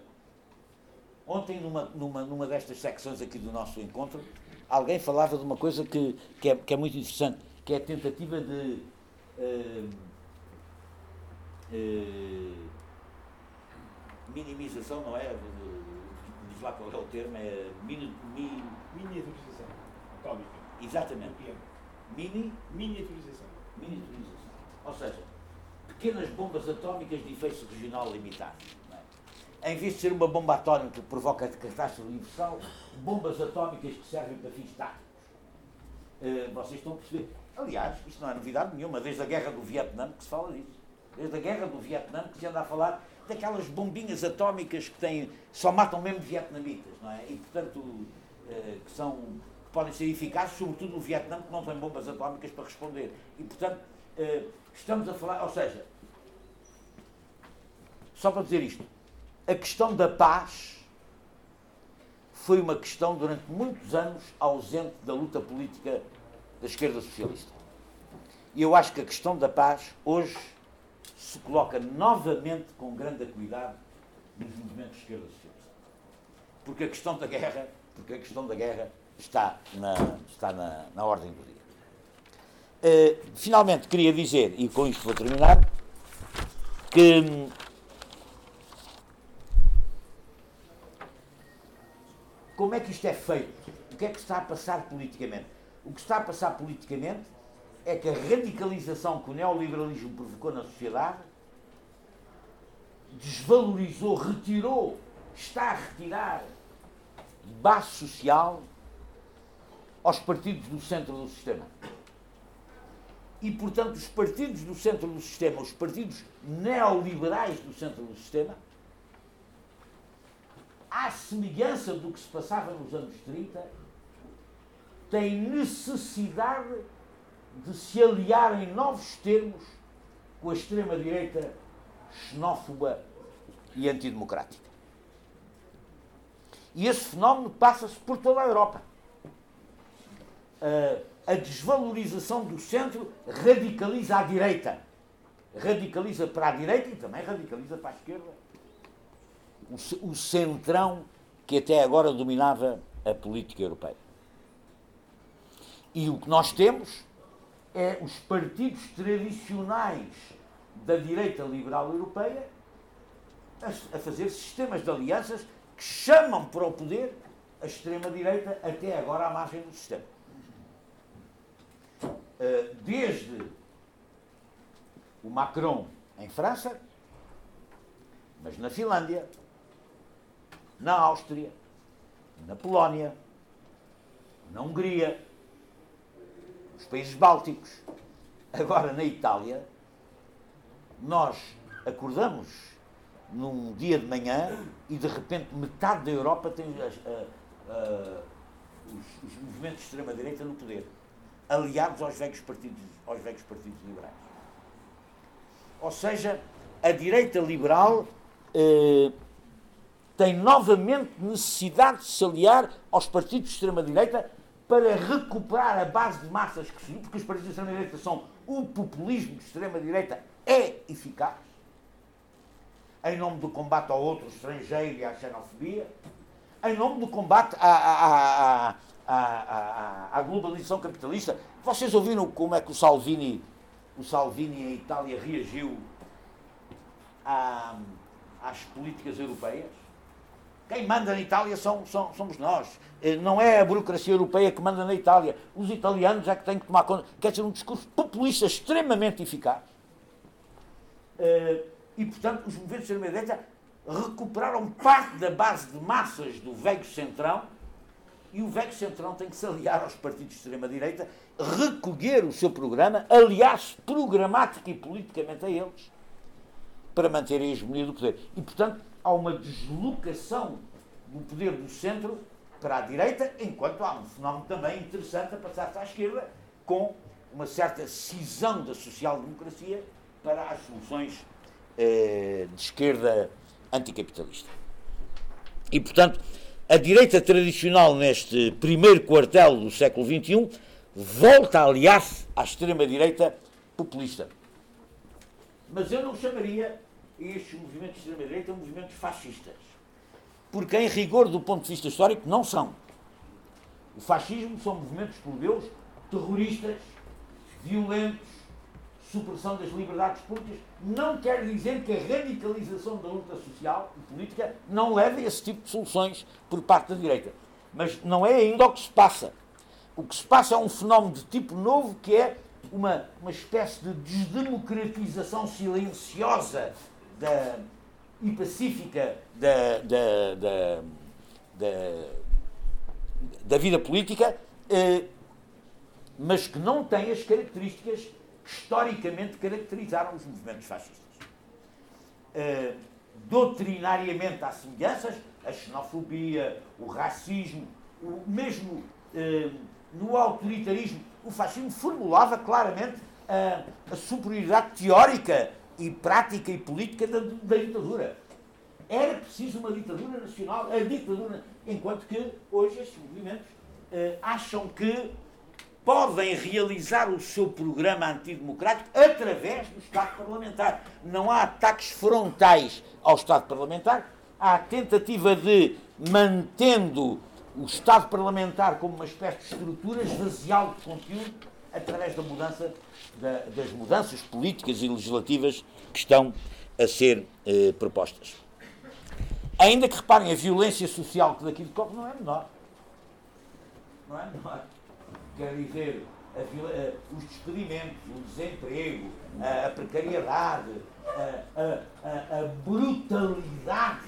ontem, 1.27 1.59
numa, 1.59 1.85
numa, 1.85 2.23
numa 2.23 2.47
destas 2.47 2.77
secções 2.77 3.21
aqui 3.21 3.37
do 3.39 3.51
nosso 3.51 3.79
encontro, 3.79 4.21
alguém 4.69 4.99
falava 4.99 5.37
de 5.37 5.43
uma 5.43 5.57
coisa 5.57 5.83
que, 5.85 6.13
que, 6.41 6.49
é, 6.49 6.55
que 6.55 6.73
é 6.73 6.77
muito 6.77 6.97
interessante, 6.97 7.39
que 7.63 7.73
é 7.73 7.77
a 7.77 7.81
tentativa 7.81 8.39
de 8.41 8.79
minimização, 14.33 15.01
não 15.01 15.15
é? 15.15 15.29
De, 15.29 16.53
diz 16.53 16.61
lá 16.61 16.71
qual 16.73 16.91
é 16.91 16.97
o 16.97 17.03
termo, 17.05 17.35
é 17.37 17.69
mini, 17.83 18.13
mi, 18.35 18.63
miniaturização 18.95 19.65
atómica. 20.19 20.49
Exatamente. 20.81 21.33
Mini? 22.15 22.51
Miniaturização. 22.71 23.47
Miniaturização. 23.77 24.49
Ou 24.85 24.93
seja, 24.93 25.19
pequenas 25.87 26.29
bombas 26.29 26.67
atómicas 26.67 27.23
de 27.23 27.33
efeito 27.33 27.65
regional 27.71 28.11
limitado. 28.11 28.57
Em 29.64 29.76
vez 29.77 29.94
de 29.94 29.99
ser 29.99 30.14
uma 30.14 30.27
bomba 30.27 30.56
atómica 30.56 31.02
que 31.02 31.02
provoca 31.02 31.48
catástrofe 31.48 32.10
universal, 32.10 32.60
bombas 33.03 33.41
atómicas 33.41 33.94
que 33.94 34.06
servem 34.06 34.38
para 34.38 34.52
fins 34.52 34.72
táticos. 34.77 35.10
Uh, 36.22 36.53
vocês 36.53 36.76
estão 36.76 36.94
a 36.94 36.95
perceber? 36.95 37.30
Aliás, 37.57 37.98
isto 38.07 38.22
não 38.22 38.30
é 38.30 38.34
novidade 38.34 38.76
nenhuma, 38.76 39.02
desde 39.02 39.22
a 39.22 39.26
guerra 39.26 39.52
do 39.52 39.61
Vietnã 39.61 40.11
que 40.18 40.23
se 40.23 40.30
fala 40.30 40.53
disso. 40.53 40.80
Desde 41.18 41.36
a 41.36 41.40
guerra 41.40 41.68
do 41.68 41.77
Vietnã 41.77 42.23
que 42.31 42.40
se 42.40 42.45
anda 42.45 42.61
a 42.61 42.64
falar 42.64 43.06
daquelas 43.27 43.68
bombinhas 43.68 44.23
atómicas 44.23 44.88
que 44.88 44.98
têm, 44.98 45.30
só 45.52 45.72
matam 45.72 46.02
mesmo 46.02 46.22
vietnamitas, 46.22 46.94
não 47.02 47.11
é? 47.11 47.26
E, 47.30 47.36
portanto, 47.36 48.06
eh, 48.49 48.77
que 48.84 48.91
são, 48.91 49.18
que 49.18 49.72
podem 49.73 49.94
ser 49.94 50.06
eficazes, 50.06 50.57
sobretudo 50.57 50.94
no 50.94 50.99
Vietnã, 50.99 51.41
que 51.41 51.52
não 51.52 51.64
tem 51.64 51.77
bombas 51.77 52.07
atómicas 52.07 52.49
para 52.52 52.64
responder. 52.64 53.14
E, 53.38 53.44
portanto, 53.44 53.80
eh, 54.18 54.45
estamos 54.73 55.07
a 55.07 55.14
falar, 55.14 55.44
ou 55.44 55.49
seja, 55.49 55.86
só 58.15 58.31
para 58.31 58.41
dizer 58.41 58.64
isto, 58.64 58.84
a 59.49 59.55
questão 59.55 59.95
da 59.95 60.07
paz 60.07 60.77
foi 62.34 62.61
uma 62.61 62.76
questão 62.76 63.15
durante 63.15 63.43
muitos 63.49 63.95
anos 63.95 64.23
ausente 64.39 64.93
da 65.03 65.13
luta 65.13 65.39
política 65.39 66.03
da 66.61 66.67
esquerda 66.67 67.01
socialista. 67.01 67.51
E 68.53 68.61
eu 68.61 68.76
acho 68.76 68.93
que 68.93 69.01
a 69.01 69.05
questão 69.05 69.35
da 69.35 69.49
paz 69.49 69.95
hoje 70.05 70.38
se 71.17 71.39
coloca 71.39 71.80
novamente 71.80 72.67
com 72.77 72.95
grande 72.95 73.26
cuidado 73.26 73.76
nos 74.38 74.55
movimentos 74.55 74.97
de 74.97 75.01
esquerda 75.01 75.26
socialista. 75.26 75.69
Porque 76.63 76.84
a 76.84 76.88
questão 76.88 77.17
da 77.17 77.26
guerra, 77.26 77.67
porque 77.95 78.13
a 78.13 78.19
questão 78.19 78.45
da 78.45 78.53
guerra 78.53 78.91
está 79.17 79.57
na, 79.73 79.95
está 80.30 80.53
na, 80.53 80.85
na 80.93 81.05
ordem 81.05 81.31
do 81.31 81.43
dia. 81.43 81.55
Uh, 82.81 83.27
finalmente 83.35 83.88
queria 83.88 84.13
dizer, 84.13 84.53
e 84.59 84.69
com 84.69 84.85
isto 84.85 85.03
vou 85.03 85.13
terminar, 85.13 85.59
que 86.91 87.49
como 92.60 92.76
é 92.76 92.81
que 92.81 92.91
isto 92.91 93.06
é 93.07 93.14
feito? 93.14 93.72
O 93.94 93.95
que 93.95 94.03
é 94.03 94.10
que 94.10 94.19
está 94.19 94.36
a 94.36 94.41
passar 94.41 94.81
politicamente? 94.90 95.45
O 95.86 95.94
que 95.94 96.02
está 96.02 96.18
a 96.18 96.22
passar 96.22 96.57
politicamente 96.57 97.23
é 97.86 97.95
que 97.95 98.10
a 98.10 98.11
radicalização 98.11 99.22
que 99.22 99.31
o 99.31 99.34
neoliberalismo 99.34 100.10
provocou 100.10 100.52
na 100.52 100.64
sociedade 100.64 101.19
desvalorizou, 103.14 104.14
retirou, 104.15 104.99
está 105.34 105.72
a 105.72 105.73
retirar 105.76 106.44
base 107.61 107.91
social 107.91 108.61
aos 110.03 110.19
partidos 110.19 110.68
do 110.68 110.81
centro 110.81 111.14
do 111.14 111.30
sistema. 111.30 111.65
E, 113.41 113.52
portanto, 113.52 113.95
os 113.95 114.07
partidos 114.10 114.64
do 114.64 114.76
centro 114.76 115.07
do 115.07 115.22
sistema, 115.22 115.61
os 115.61 115.72
partidos 115.72 116.26
neoliberais 116.44 117.57
do 117.61 117.73
centro 117.73 118.03
do 118.03 118.18
sistema, 118.18 118.53
à 120.89 121.11
semelhança 121.11 121.93
do 121.93 122.11
que 122.11 122.19
se 122.19 122.27
passava 122.27 122.71
nos 122.73 122.93
anos 122.93 123.15
30, 123.25 123.61
têm 125.09 125.41
necessidade 125.41 126.75
de 127.65 127.73
se 127.73 128.01
aliar 128.01 128.61
em 128.61 128.73
novos 128.73 129.15
termos 129.17 129.63
com 130.41 130.49
a 130.49 130.53
extrema-direita 130.53 131.53
xenófoba 132.11 133.01
e 133.75 133.89
antidemocrática. 133.89 134.69
E 136.75 136.87
esse 136.87 137.05
fenómeno 137.05 137.49
passa-se 137.49 137.95
por 137.95 138.17
toda 138.17 138.41
a 138.41 138.45
Europa. 138.45 138.81
Uh, 140.61 141.03
a 141.25 141.35
desvalorização 141.35 142.43
do 142.43 142.59
centro 142.59 143.11
radicaliza 143.27 144.17
a 144.17 144.23
direita. 144.23 144.79
Radicaliza 145.57 146.27
para 146.27 146.49
a 146.49 146.51
direita 146.51 146.89
e 146.89 146.95
também 146.95 147.23
radicaliza 147.23 147.77
para 147.77 147.91
a 147.91 147.93
esquerda. 147.93 148.31
O, 150.01 150.15
centrão 150.15 151.05
que 151.45 151.57
até 151.57 151.83
agora 151.83 152.11
dominava 152.11 152.79
a 153.05 153.13
política 153.13 153.61
europeia. 153.61 153.95
E 155.93 156.09
o 156.09 156.17
que 156.17 156.27
nós 156.27 156.51
temos 156.51 157.03
é 157.73 157.99
os 158.01 158.13
partidos 158.19 158.81
tradicionais 158.95 160.13
da 160.85 160.97
direita 160.97 161.43
liberal 161.43 161.91
europeia 161.91 162.47
a, 163.61 163.99
fazer 163.99 164.29
sistemas 164.29 164.83
de 164.83 164.89
alianças 164.89 165.45
que 165.75 165.83
chamam 165.83 166.45
para 166.45 166.65
o 166.65 166.71
poder 166.71 167.15
a 167.61 167.65
extrema-direita 167.65 168.59
até 168.63 168.97
agora 168.97 169.27
à 169.27 169.29
margem 169.29 169.61
do 169.61 169.71
sistema. 169.73 170.03
Uh, 172.03 172.73
desde 172.81 173.43
o 175.23 175.29
Macron 175.29 175.87
em 176.17 176.29
França, 176.29 176.79
mas 178.41 178.57
na 178.57 178.69
Finlândia, 178.69 179.27
na 180.80 180.93
Áustria, 180.93 181.51
na 182.47 182.56
Polónia, 182.56 183.14
na 184.51 184.61
Hungria, 184.61 185.19
nos 186.73 186.85
países 186.85 187.14
bálticos, 187.14 187.81
agora 188.53 188.93
na 188.93 189.03
Itália, 189.03 189.64
nós 191.01 191.38
acordamos 191.85 192.47
num 193.31 193.73
dia 193.73 193.99
de 193.99 194.07
manhã 194.07 194.57
e 194.89 194.97
de 194.97 195.07
repente 195.07 195.53
metade 195.53 196.06
da 196.06 196.11
Europa 196.11 196.49
tem 196.49 196.65
as, 196.81 196.93
a, 197.06 197.26
a, 197.72 198.22
os, 198.88 199.23
os, 199.23 199.41
movimentos 199.41 199.80
de 199.80 199.84
extrema-direita 199.84 200.43
no 200.43 200.56
poder, 200.56 200.88
aliados 201.47 202.01
aos 202.01 202.18
velhos 202.18 202.39
partidos, 202.41 202.81
aos 203.06 203.22
velhos 203.22 203.41
partidos 203.43 203.80
liberais. 203.85 204.14
Ou 205.81 205.91
seja, 205.91 206.41
a 206.81 206.91
direita 206.91 207.39
liberal 207.39 208.07
eh, 208.53 209.11
tem 210.19 210.35
novamente 210.35 211.13
necessidade 211.17 211.99
de 211.99 212.03
se 212.03 212.25
aliar 212.25 212.69
aos 212.91 213.07
partidos 213.07 213.47
de 213.47 213.55
extrema-direita 213.55 214.29
para 214.67 214.93
recuperar 214.97 215.79
a 215.79 215.85
base 215.85 216.19
de 216.19 216.29
massas 216.29 216.69
que 216.69 216.81
se 216.81 216.91
porque 216.91 217.19
os 217.19 217.23
partidos 217.23 217.45
de 217.45 217.51
extrema-direita 217.51 217.97
são 217.97 218.25
o 218.45 218.65
populismo 218.65 219.37
de 219.37 219.45
extrema-direita 219.45 220.21
é 220.45 220.81
eficaz, 220.89 221.37
em 223.05 223.17
nome 223.17 223.39
do 223.39 223.47
combate 223.47 223.91
ao 223.93 224.01
outro 224.01 224.27
estrangeiro 224.27 224.99
e 224.99 225.05
à 225.05 225.15
xenofobia, 225.15 225.87
em 226.65 226.75
nome 226.75 226.99
do 226.99 227.07
combate 227.07 227.55
à, 227.57 227.77
à, 228.67 228.75
à, 229.07 230.09
à, 230.11 230.21
globalização 230.21 230.81
capitalista. 230.81 231.37
Vocês 231.63 231.93
ouviram 231.93 232.29
como 232.29 232.55
é 232.55 232.59
que 232.59 232.71
o 232.71 232.75
Salvini, 232.75 233.41
o 233.97 234.03
Salvini 234.03 234.63
em 234.63 234.73
Itália 234.73 235.17
reagiu 235.17 235.77
às 237.23 238.59
políticas 238.75 239.17
europeias? 239.17 239.79
Quem 240.69 240.85
manda 240.85 241.13
na 241.13 241.19
Itália 241.19 241.57
são, 241.57 241.83
são, 241.87 242.13
somos 242.13 242.37
nós. 242.37 242.79
Eh, 243.01 243.15
não 243.15 243.41
é 243.41 243.59
a 243.59 243.65
burocracia 243.65 244.13
europeia 244.13 244.51
que 244.51 244.61
manda 244.61 244.85
na 244.85 244.93
Itália. 244.93 245.35
Os 245.55 245.67
italianos 245.71 246.27
é 246.27 246.35
que 246.35 246.45
têm 246.45 246.59
que 246.59 246.67
tomar 246.67 246.83
conta. 246.83 247.05
Quer 247.19 247.31
dizer, 247.31 247.41
um 247.41 247.49
discurso 247.49 247.87
populista 247.87 248.45
extremamente 248.45 249.23
eficaz. 249.23 249.63
Eh, 251.17 251.63
e, 251.97 252.05
portanto, 252.05 252.45
os 252.45 252.53
movimentos 252.53 252.87
de 252.87 252.93
extrema-direita 252.93 253.39
recuperaram 253.87 254.69
parte 254.69 255.17
da 255.17 255.31
base 255.31 255.71
de 255.71 255.83
massas 255.83 256.39
do 256.39 256.53
velho 256.53 256.85
centrão 256.85 257.41
e 258.31 258.43
o 258.43 258.47
velho 258.47 258.71
centrão 258.71 259.15
tem 259.15 259.27
que 259.27 259.35
se 259.35 259.47
aliar 259.47 259.81
aos 259.81 259.95
partidos 259.95 260.29
de 260.29 260.35
extrema-direita, 260.35 261.07
recolher 261.57 262.23
o 262.23 262.31
seu 262.31 262.51
programa, 262.51 263.07
aliar-se 263.09 263.75
programática 263.81 264.69
e 264.69 264.75
politicamente 264.75 265.43
a 265.43 265.49
eles, 265.49 265.91
para 266.93 267.09
manter 267.09 267.41
a 267.41 267.43
hegemonia 267.43 267.87
do 267.87 267.93
poder. 267.93 268.19
E, 268.37 268.41
portanto, 268.41 268.81
há 269.03 269.13
uma 269.13 269.38
deslocação 269.38 270.59
do 271.07 271.19
poder 271.21 271.51
do 271.51 271.69
centro 271.69 272.19
para 272.61 272.77
a 272.77 272.81
direita, 272.81 273.34
enquanto 273.39 273.81
há 273.81 273.99
um 273.99 274.03
fenómeno 274.03 274.45
também 274.47 274.80
interessante 274.80 275.34
a 275.34 275.38
passar-se 275.38 275.77
à 275.77 275.84
esquerda, 275.84 276.30
com 276.65 276.93
uma 277.34 277.45
certa 277.45 277.88
cisão 277.88 278.63
da 278.63 278.73
social-democracia 278.73 279.84
para 280.23 280.43
as 280.43 280.59
soluções 280.65 281.26
eh, 281.77 282.47
de 282.53 282.61
esquerda 282.61 283.30
anticapitalista. 283.71 284.49
E, 285.71 285.80
portanto, 285.80 286.19
a 286.67 286.77
direita 286.77 287.21
tradicional, 287.21 287.95
neste 287.95 288.51
primeiro 288.59 289.01
quartel 289.01 289.57
do 289.57 289.71
século 289.71 290.05
XXI, 290.05 290.49
volta 290.95 291.61
a 291.61 291.65
aliar-se 291.65 292.27
à 292.35 292.43
extrema-direita 292.43 293.35
populista. 293.77 294.27
Mas 295.71 295.91
eu 295.91 296.03
não 296.03 296.15
chamaria 296.15 296.81
estes 297.19 297.59
movimentos 297.59 297.95
de 297.95 298.09
extrema-direita 298.09 298.53
movimentos 298.53 298.93
fascistas. 298.95 299.55
Porque, 300.51 300.77
em 300.77 300.87
rigor, 300.87 301.27
do 301.27 301.39
ponto 301.39 301.63
de 301.63 301.69
vista 301.69 301.87
histórico, 301.87 302.27
não 302.27 302.43
são. 302.43 302.73
O 303.95 304.01
fascismo 304.01 304.59
são 304.59 304.75
movimentos 304.75 305.17
plebeus 305.17 305.65
terroristas, 306.09 306.77
violentos, 307.63 308.27
supressão 309.11 309.57
das 309.57 309.69
liberdades 309.69 310.21
públicas. 310.21 310.59
Não 310.81 311.17
quer 311.17 311.45
dizer 311.45 311.83
que 311.83 311.91
a 311.91 311.99
radicalização 311.99 312.97
da 312.97 313.09
luta 313.09 313.35
social 313.35 313.93
e 313.97 314.13
política 314.13 314.55
não 314.67 314.93
leve 314.93 315.23
a 315.23 315.27
esse 315.27 315.43
tipo 315.43 315.61
de 315.63 315.69
soluções 315.69 316.25
por 316.49 316.61
parte 316.61 316.89
da 316.89 316.95
direita. 316.95 317.31
Mas 317.73 318.03
não 318.03 318.25
é 318.25 318.35
ainda 318.35 318.65
o 318.65 318.71
que 318.71 318.81
se 318.81 318.89
passa. 318.89 319.33
O 319.95 320.03
que 320.03 320.15
se 320.15 320.23
passa 320.23 320.55
é 320.55 320.57
um 320.57 320.69
fenómeno 320.69 321.13
de 321.13 321.23
tipo 321.25 321.55
novo 321.55 321.95
que 322.01 322.15
é 322.15 322.37
uma, 322.71 323.05
uma 323.21 323.31
espécie 323.31 323.83
de 323.83 323.93
desdemocratização 323.93 325.47
silenciosa 325.47 326.73
da, 327.19 327.59
e 328.21 328.31
pacífica 328.31 329.15
da, 329.35 329.79
da, 329.79 330.35
da, 330.35 330.81
da, 331.55 332.05
da 333.43 333.57
vida 333.57 333.77
política, 333.77 334.35
eh, 334.69 335.03
mas 336.17 336.47
que 336.47 336.57
não 336.57 336.83
tem 336.83 337.11
as 337.11 337.23
características 337.23 338.01
que 338.01 338.15
historicamente 338.45 339.37
caracterizaram 339.37 340.15
os 340.15 340.25
movimentos 340.25 340.65
fascistas. 340.65 340.97
Eh, 342.33 342.73
doutrinariamente 343.25 344.43
há 344.43 344.51
semelhanças, 344.51 345.15
a 345.45 345.51
xenofobia, 345.51 346.61
o 346.79 346.85
racismo, 346.87 347.67
o 348.01 348.21
mesmo 348.25 348.83
eh, 349.13 349.49
no 349.93 350.15
autoritarismo, 350.15 351.03
o 351.23 351.31
fascismo 351.31 351.71
formulava 351.71 352.37
claramente 352.37 352.97
a, 353.27 353.63
a 353.91 353.95
superioridade 353.95 354.81
teórica 354.83 355.51
e 355.80 355.89
prática 355.89 356.51
e 356.51 356.57
política 356.57 357.07
da, 357.07 357.19
da 357.19 357.56
ditadura. 357.56 358.18
Era 358.88 359.19
preciso 359.19 359.60
uma 359.60 359.72
ditadura 359.72 360.19
nacional, 360.19 360.72
a 360.72 360.80
ditadura, 360.80 361.43
enquanto 361.65 362.06
que 362.07 362.34
hoje 362.51 362.80
estes 362.80 362.97
movimentos 362.97 363.45
eh, 363.91 364.18
acham 364.22 364.68
que 364.68 365.11
podem 365.85 366.35
realizar 366.35 367.10
o 367.10 367.19
seu 367.19 367.47
programa 367.47 368.07
antidemocrático 368.07 368.89
através 368.93 369.68
do 369.69 369.80
Estado 369.80 370.18
parlamentar. 370.18 370.84
Não 371.03 371.31
há 371.31 371.43
ataques 371.43 371.91
frontais 371.91 372.84
ao 373.01 373.15
Estado 373.15 373.47
parlamentar, 373.47 374.11
há 374.39 374.56
a 374.56 374.60
tentativa 374.60 375.35
de, 375.35 375.77
mantendo 376.11 377.19
o 377.56 377.65
Estado 377.65 378.07
parlamentar 378.10 378.80
como 378.80 378.95
uma 378.95 379.06
espécie 379.06 379.38
de 379.38 379.43
estrutura, 379.53 380.03
esvaziá-lo 380.03 380.76
de 380.76 380.81
conteúdo 380.81 381.48
através 381.73 382.15
da 382.15 382.21
mudança, 382.21 382.73
da, 383.21 383.39
das 383.55 383.71
mudanças 383.71 384.21
políticas 384.21 384.81
e 384.81 384.87
legislativas 384.87 385.63
que 385.93 385.99
estão 385.99 386.33
a 386.77 386.87
ser 386.87 387.27
eh, 387.45 387.73
propostas. 387.77 388.35
Ainda 389.57 389.89
que 389.89 389.97
reparem, 389.97 390.31
a 390.31 390.35
violência 390.35 390.87
social 390.87 391.35
que 391.35 391.43
daqui 391.43 391.63
decorre 391.63 391.93
não 391.93 392.07
é 392.07 392.13
menor. 392.13 392.49
Não 394.07 394.19
é 394.19 394.25
menor. 394.27 394.63
Quer 395.37 395.55
dizer, 395.55 396.05
a, 396.35 396.39
a, 396.39 397.17
os 397.17 397.23
despedimentos, 397.25 397.97
o 398.07 398.21
desemprego, 398.21 399.09
a, 399.41 399.67
a 399.67 399.69
precariedade, 399.69 400.71
a, 401.55 402.47
brutalidade 402.65 404.07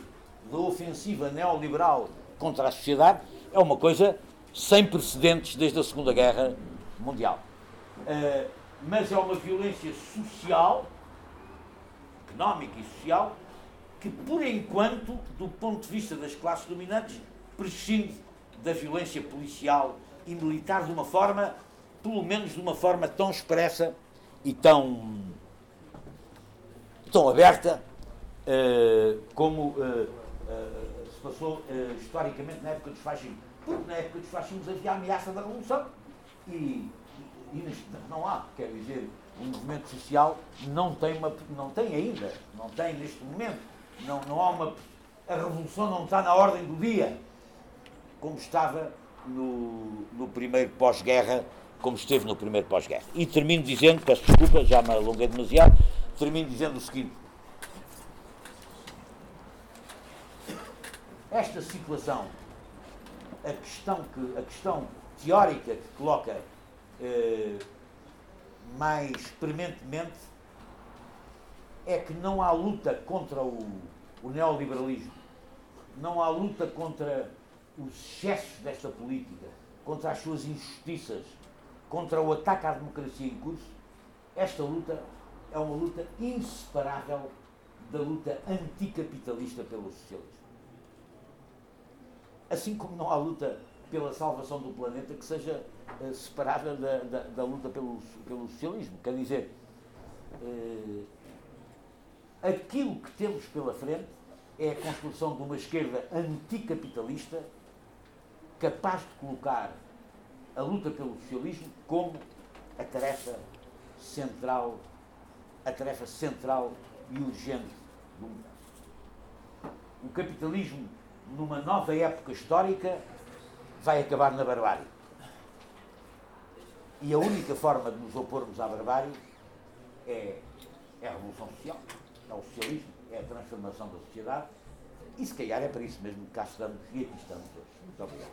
da 0.49 0.57
ofensiva 0.57 1.29
neoliberal 1.29 2.09
contra 2.37 2.67
a 2.67 2.71
sociedade 2.71 3.21
é 3.51 3.59
uma 3.59 3.77
coisa 3.77 4.17
sem 4.53 4.85
precedentes 4.85 5.55
desde 5.55 5.79
a 5.79 5.83
Segunda 5.83 6.13
Guerra 6.13 6.55
Mundial. 6.99 7.39
Uh, 8.01 8.49
mas 8.83 9.11
é 9.11 9.17
uma 9.17 9.35
violência 9.35 9.93
social, 9.93 10.87
económica 12.27 12.73
e 12.79 12.83
social, 12.83 13.35
que, 13.99 14.09
por 14.09 14.43
enquanto, 14.43 15.19
do 15.37 15.47
ponto 15.47 15.81
de 15.81 15.87
vista 15.87 16.15
das 16.15 16.33
classes 16.33 16.65
dominantes, 16.65 17.21
prescinde 17.55 18.15
da 18.63 18.73
violência 18.73 19.21
policial 19.21 19.97
e 20.25 20.33
militar 20.33 20.83
de 20.85 20.91
uma 20.91 21.05
forma, 21.05 21.55
pelo 22.01 22.23
menos 22.23 22.53
de 22.53 22.59
uma 22.59 22.73
forma 22.73 23.07
tão 23.07 23.29
expressa 23.29 23.95
e 24.43 24.53
tão, 24.53 25.21
tão 27.11 27.29
aberta 27.29 27.83
uh, 28.47 29.21
como 29.35 29.69
uh, 29.69 30.07
se 31.13 31.19
passou 31.21 31.61
historicamente 31.99 32.61
na 32.61 32.71
época 32.71 32.89
dos 32.89 32.99
fascismos. 32.99 33.37
Porque 33.63 33.87
na 33.87 33.97
época 33.97 34.19
dos 34.19 34.29
fascismos 34.29 34.67
havia 34.67 34.91
a 34.91 34.95
ameaça 34.95 35.31
da 35.31 35.41
revolução 35.41 35.85
e, 36.47 36.89
não 38.09 38.27
há, 38.27 38.45
quer 38.55 38.67
dizer, 38.67 39.09
o 39.39 39.45
movimento 39.45 39.87
social 39.89 40.37
não 40.67 40.93
tem, 40.95 41.17
uma, 41.17 41.35
não 41.55 41.69
tem 41.69 41.87
ainda, 41.95 42.33
não 42.57 42.69
tem 42.69 42.93
neste 42.93 43.23
momento, 43.23 43.59
não, 44.01 44.21
não 44.27 44.41
há 44.41 44.49
uma. 44.49 44.75
A 45.27 45.35
revolução 45.35 45.89
não 45.89 46.03
está 46.03 46.21
na 46.21 46.33
ordem 46.33 46.65
do 46.65 46.75
dia, 46.75 47.17
como 48.19 48.37
estava 48.37 48.91
no, 49.25 50.05
no 50.13 50.27
primeiro 50.27 50.69
pós-guerra, 50.71 51.45
como 51.81 51.95
esteve 51.95 52.25
no 52.25 52.35
primeiro 52.35 52.67
pós-guerra. 52.67 53.03
E 53.13 53.25
termino 53.25 53.63
dizendo, 53.63 54.01
peço 54.03 54.23
desculpa, 54.25 54.65
já 54.65 54.81
me 54.81 54.91
alonguei 54.91 55.27
demasiado, 55.27 55.77
termino 56.17 56.49
dizendo 56.49 56.77
o 56.77 56.81
seguinte. 56.81 57.11
Esta 61.31 61.61
situação, 61.61 62.25
a 63.43 63.53
questão, 63.53 64.03
que, 64.13 64.37
a 64.37 64.41
questão 64.41 64.87
teórica 65.23 65.75
que 65.75 65.87
coloca 65.97 66.37
eh, 67.01 67.57
mais 68.77 69.27
prementemente 69.39 70.19
é 71.85 71.97
que 71.97 72.13
não 72.13 72.41
há 72.41 72.51
luta 72.51 72.93
contra 72.93 73.41
o, 73.41 73.57
o 74.21 74.29
neoliberalismo, 74.29 75.11
não 75.97 76.21
há 76.21 76.29
luta 76.29 76.67
contra 76.67 77.31
os 77.77 77.93
excessos 77.93 78.59
desta 78.59 78.89
política, 78.89 79.47
contra 79.83 80.11
as 80.11 80.19
suas 80.19 80.45
injustiças, 80.45 81.23
contra 81.89 82.21
o 82.21 82.31
ataque 82.31 82.67
à 82.67 82.73
democracia 82.73 83.27
em 83.27 83.39
curso, 83.39 83.65
esta 84.35 84.63
luta 84.63 85.01
é 85.51 85.57
uma 85.57 85.75
luta 85.75 86.05
inseparável 86.19 87.29
da 87.91 87.99
luta 87.99 88.39
anticapitalista 88.47 89.63
pelo 89.63 89.91
socialismo. 89.91 90.31
Assim 92.49 92.77
como 92.77 92.95
não 92.95 93.09
há 93.09 93.15
luta 93.15 93.59
pela 93.89 94.13
salvação 94.13 94.59
do 94.59 94.69
planeta 94.73 95.13
que 95.13 95.25
seja 95.25 95.63
uh, 95.99 96.13
separável 96.13 96.77
da, 96.77 96.97
da, 96.99 97.19
da, 97.23 97.43
luta 97.43 97.69
pelo, 97.69 97.99
pelo 98.25 98.47
socialismo. 98.49 98.97
Quer 99.03 99.15
dizer, 99.15 99.55
uh, 100.41 101.05
aquilo 102.41 102.95
que 102.97 103.11
temos 103.11 103.45
pela 103.45 103.73
frente 103.73 104.07
é 104.57 104.71
a 104.71 104.75
construção 104.75 105.35
de 105.35 105.43
uma 105.43 105.55
esquerda 105.55 106.07
anticapitalista 106.13 107.43
capaz 108.59 109.01
de 109.01 109.07
colocar 109.19 109.71
a 110.55 110.61
luta 110.61 110.91
pelo 110.91 111.17
socialismo 111.21 111.67
como 111.87 112.19
a 112.77 112.83
tarefa 112.83 113.39
central, 113.99 114.79
a 115.65 115.71
tarefa 115.71 116.05
central 116.05 116.73
e 117.09 117.17
urgente 117.17 117.73
do 118.19 118.27
mundo. 118.27 118.51
O 120.03 120.09
capitalismo, 120.09 120.87
numa 121.35 121.61
nova 121.61 121.95
época 121.95 122.31
histórica, 122.31 122.99
vai 123.83 124.01
acabar 124.01 124.31
na 124.31 124.43
barbárie. 124.43 124.90
E 127.03 127.13
a 127.15 127.17
única 127.17 127.55
forma 127.55 127.89
de 127.89 127.97
nos 127.97 128.15
opormos 128.15 128.59
à 128.59 128.67
barbárie 128.67 129.11
é, 130.07 130.37
é 131.01 131.07
a 131.07 131.11
revolução 131.13 131.47
social, 131.47 131.77
é 132.29 132.33
o 132.33 132.43
socialismo, 132.43 132.89
é 133.11 133.17
a 133.17 133.23
transformação 133.23 133.87
da 133.87 133.97
sociedade. 134.05 134.45
E 135.17 135.25
se 135.25 135.33
calhar 135.33 135.63
é 135.63 135.67
para 135.67 135.81
isso 135.81 135.99
mesmo 136.03 136.25
que 136.27 136.31
cá 136.31 136.43
estamos 136.43 136.77
e 136.93 137.01
aqui 137.01 137.17
estamos 137.17 137.47
hoje. 137.55 137.71
Muito 137.85 138.03
obrigado. 138.03 138.31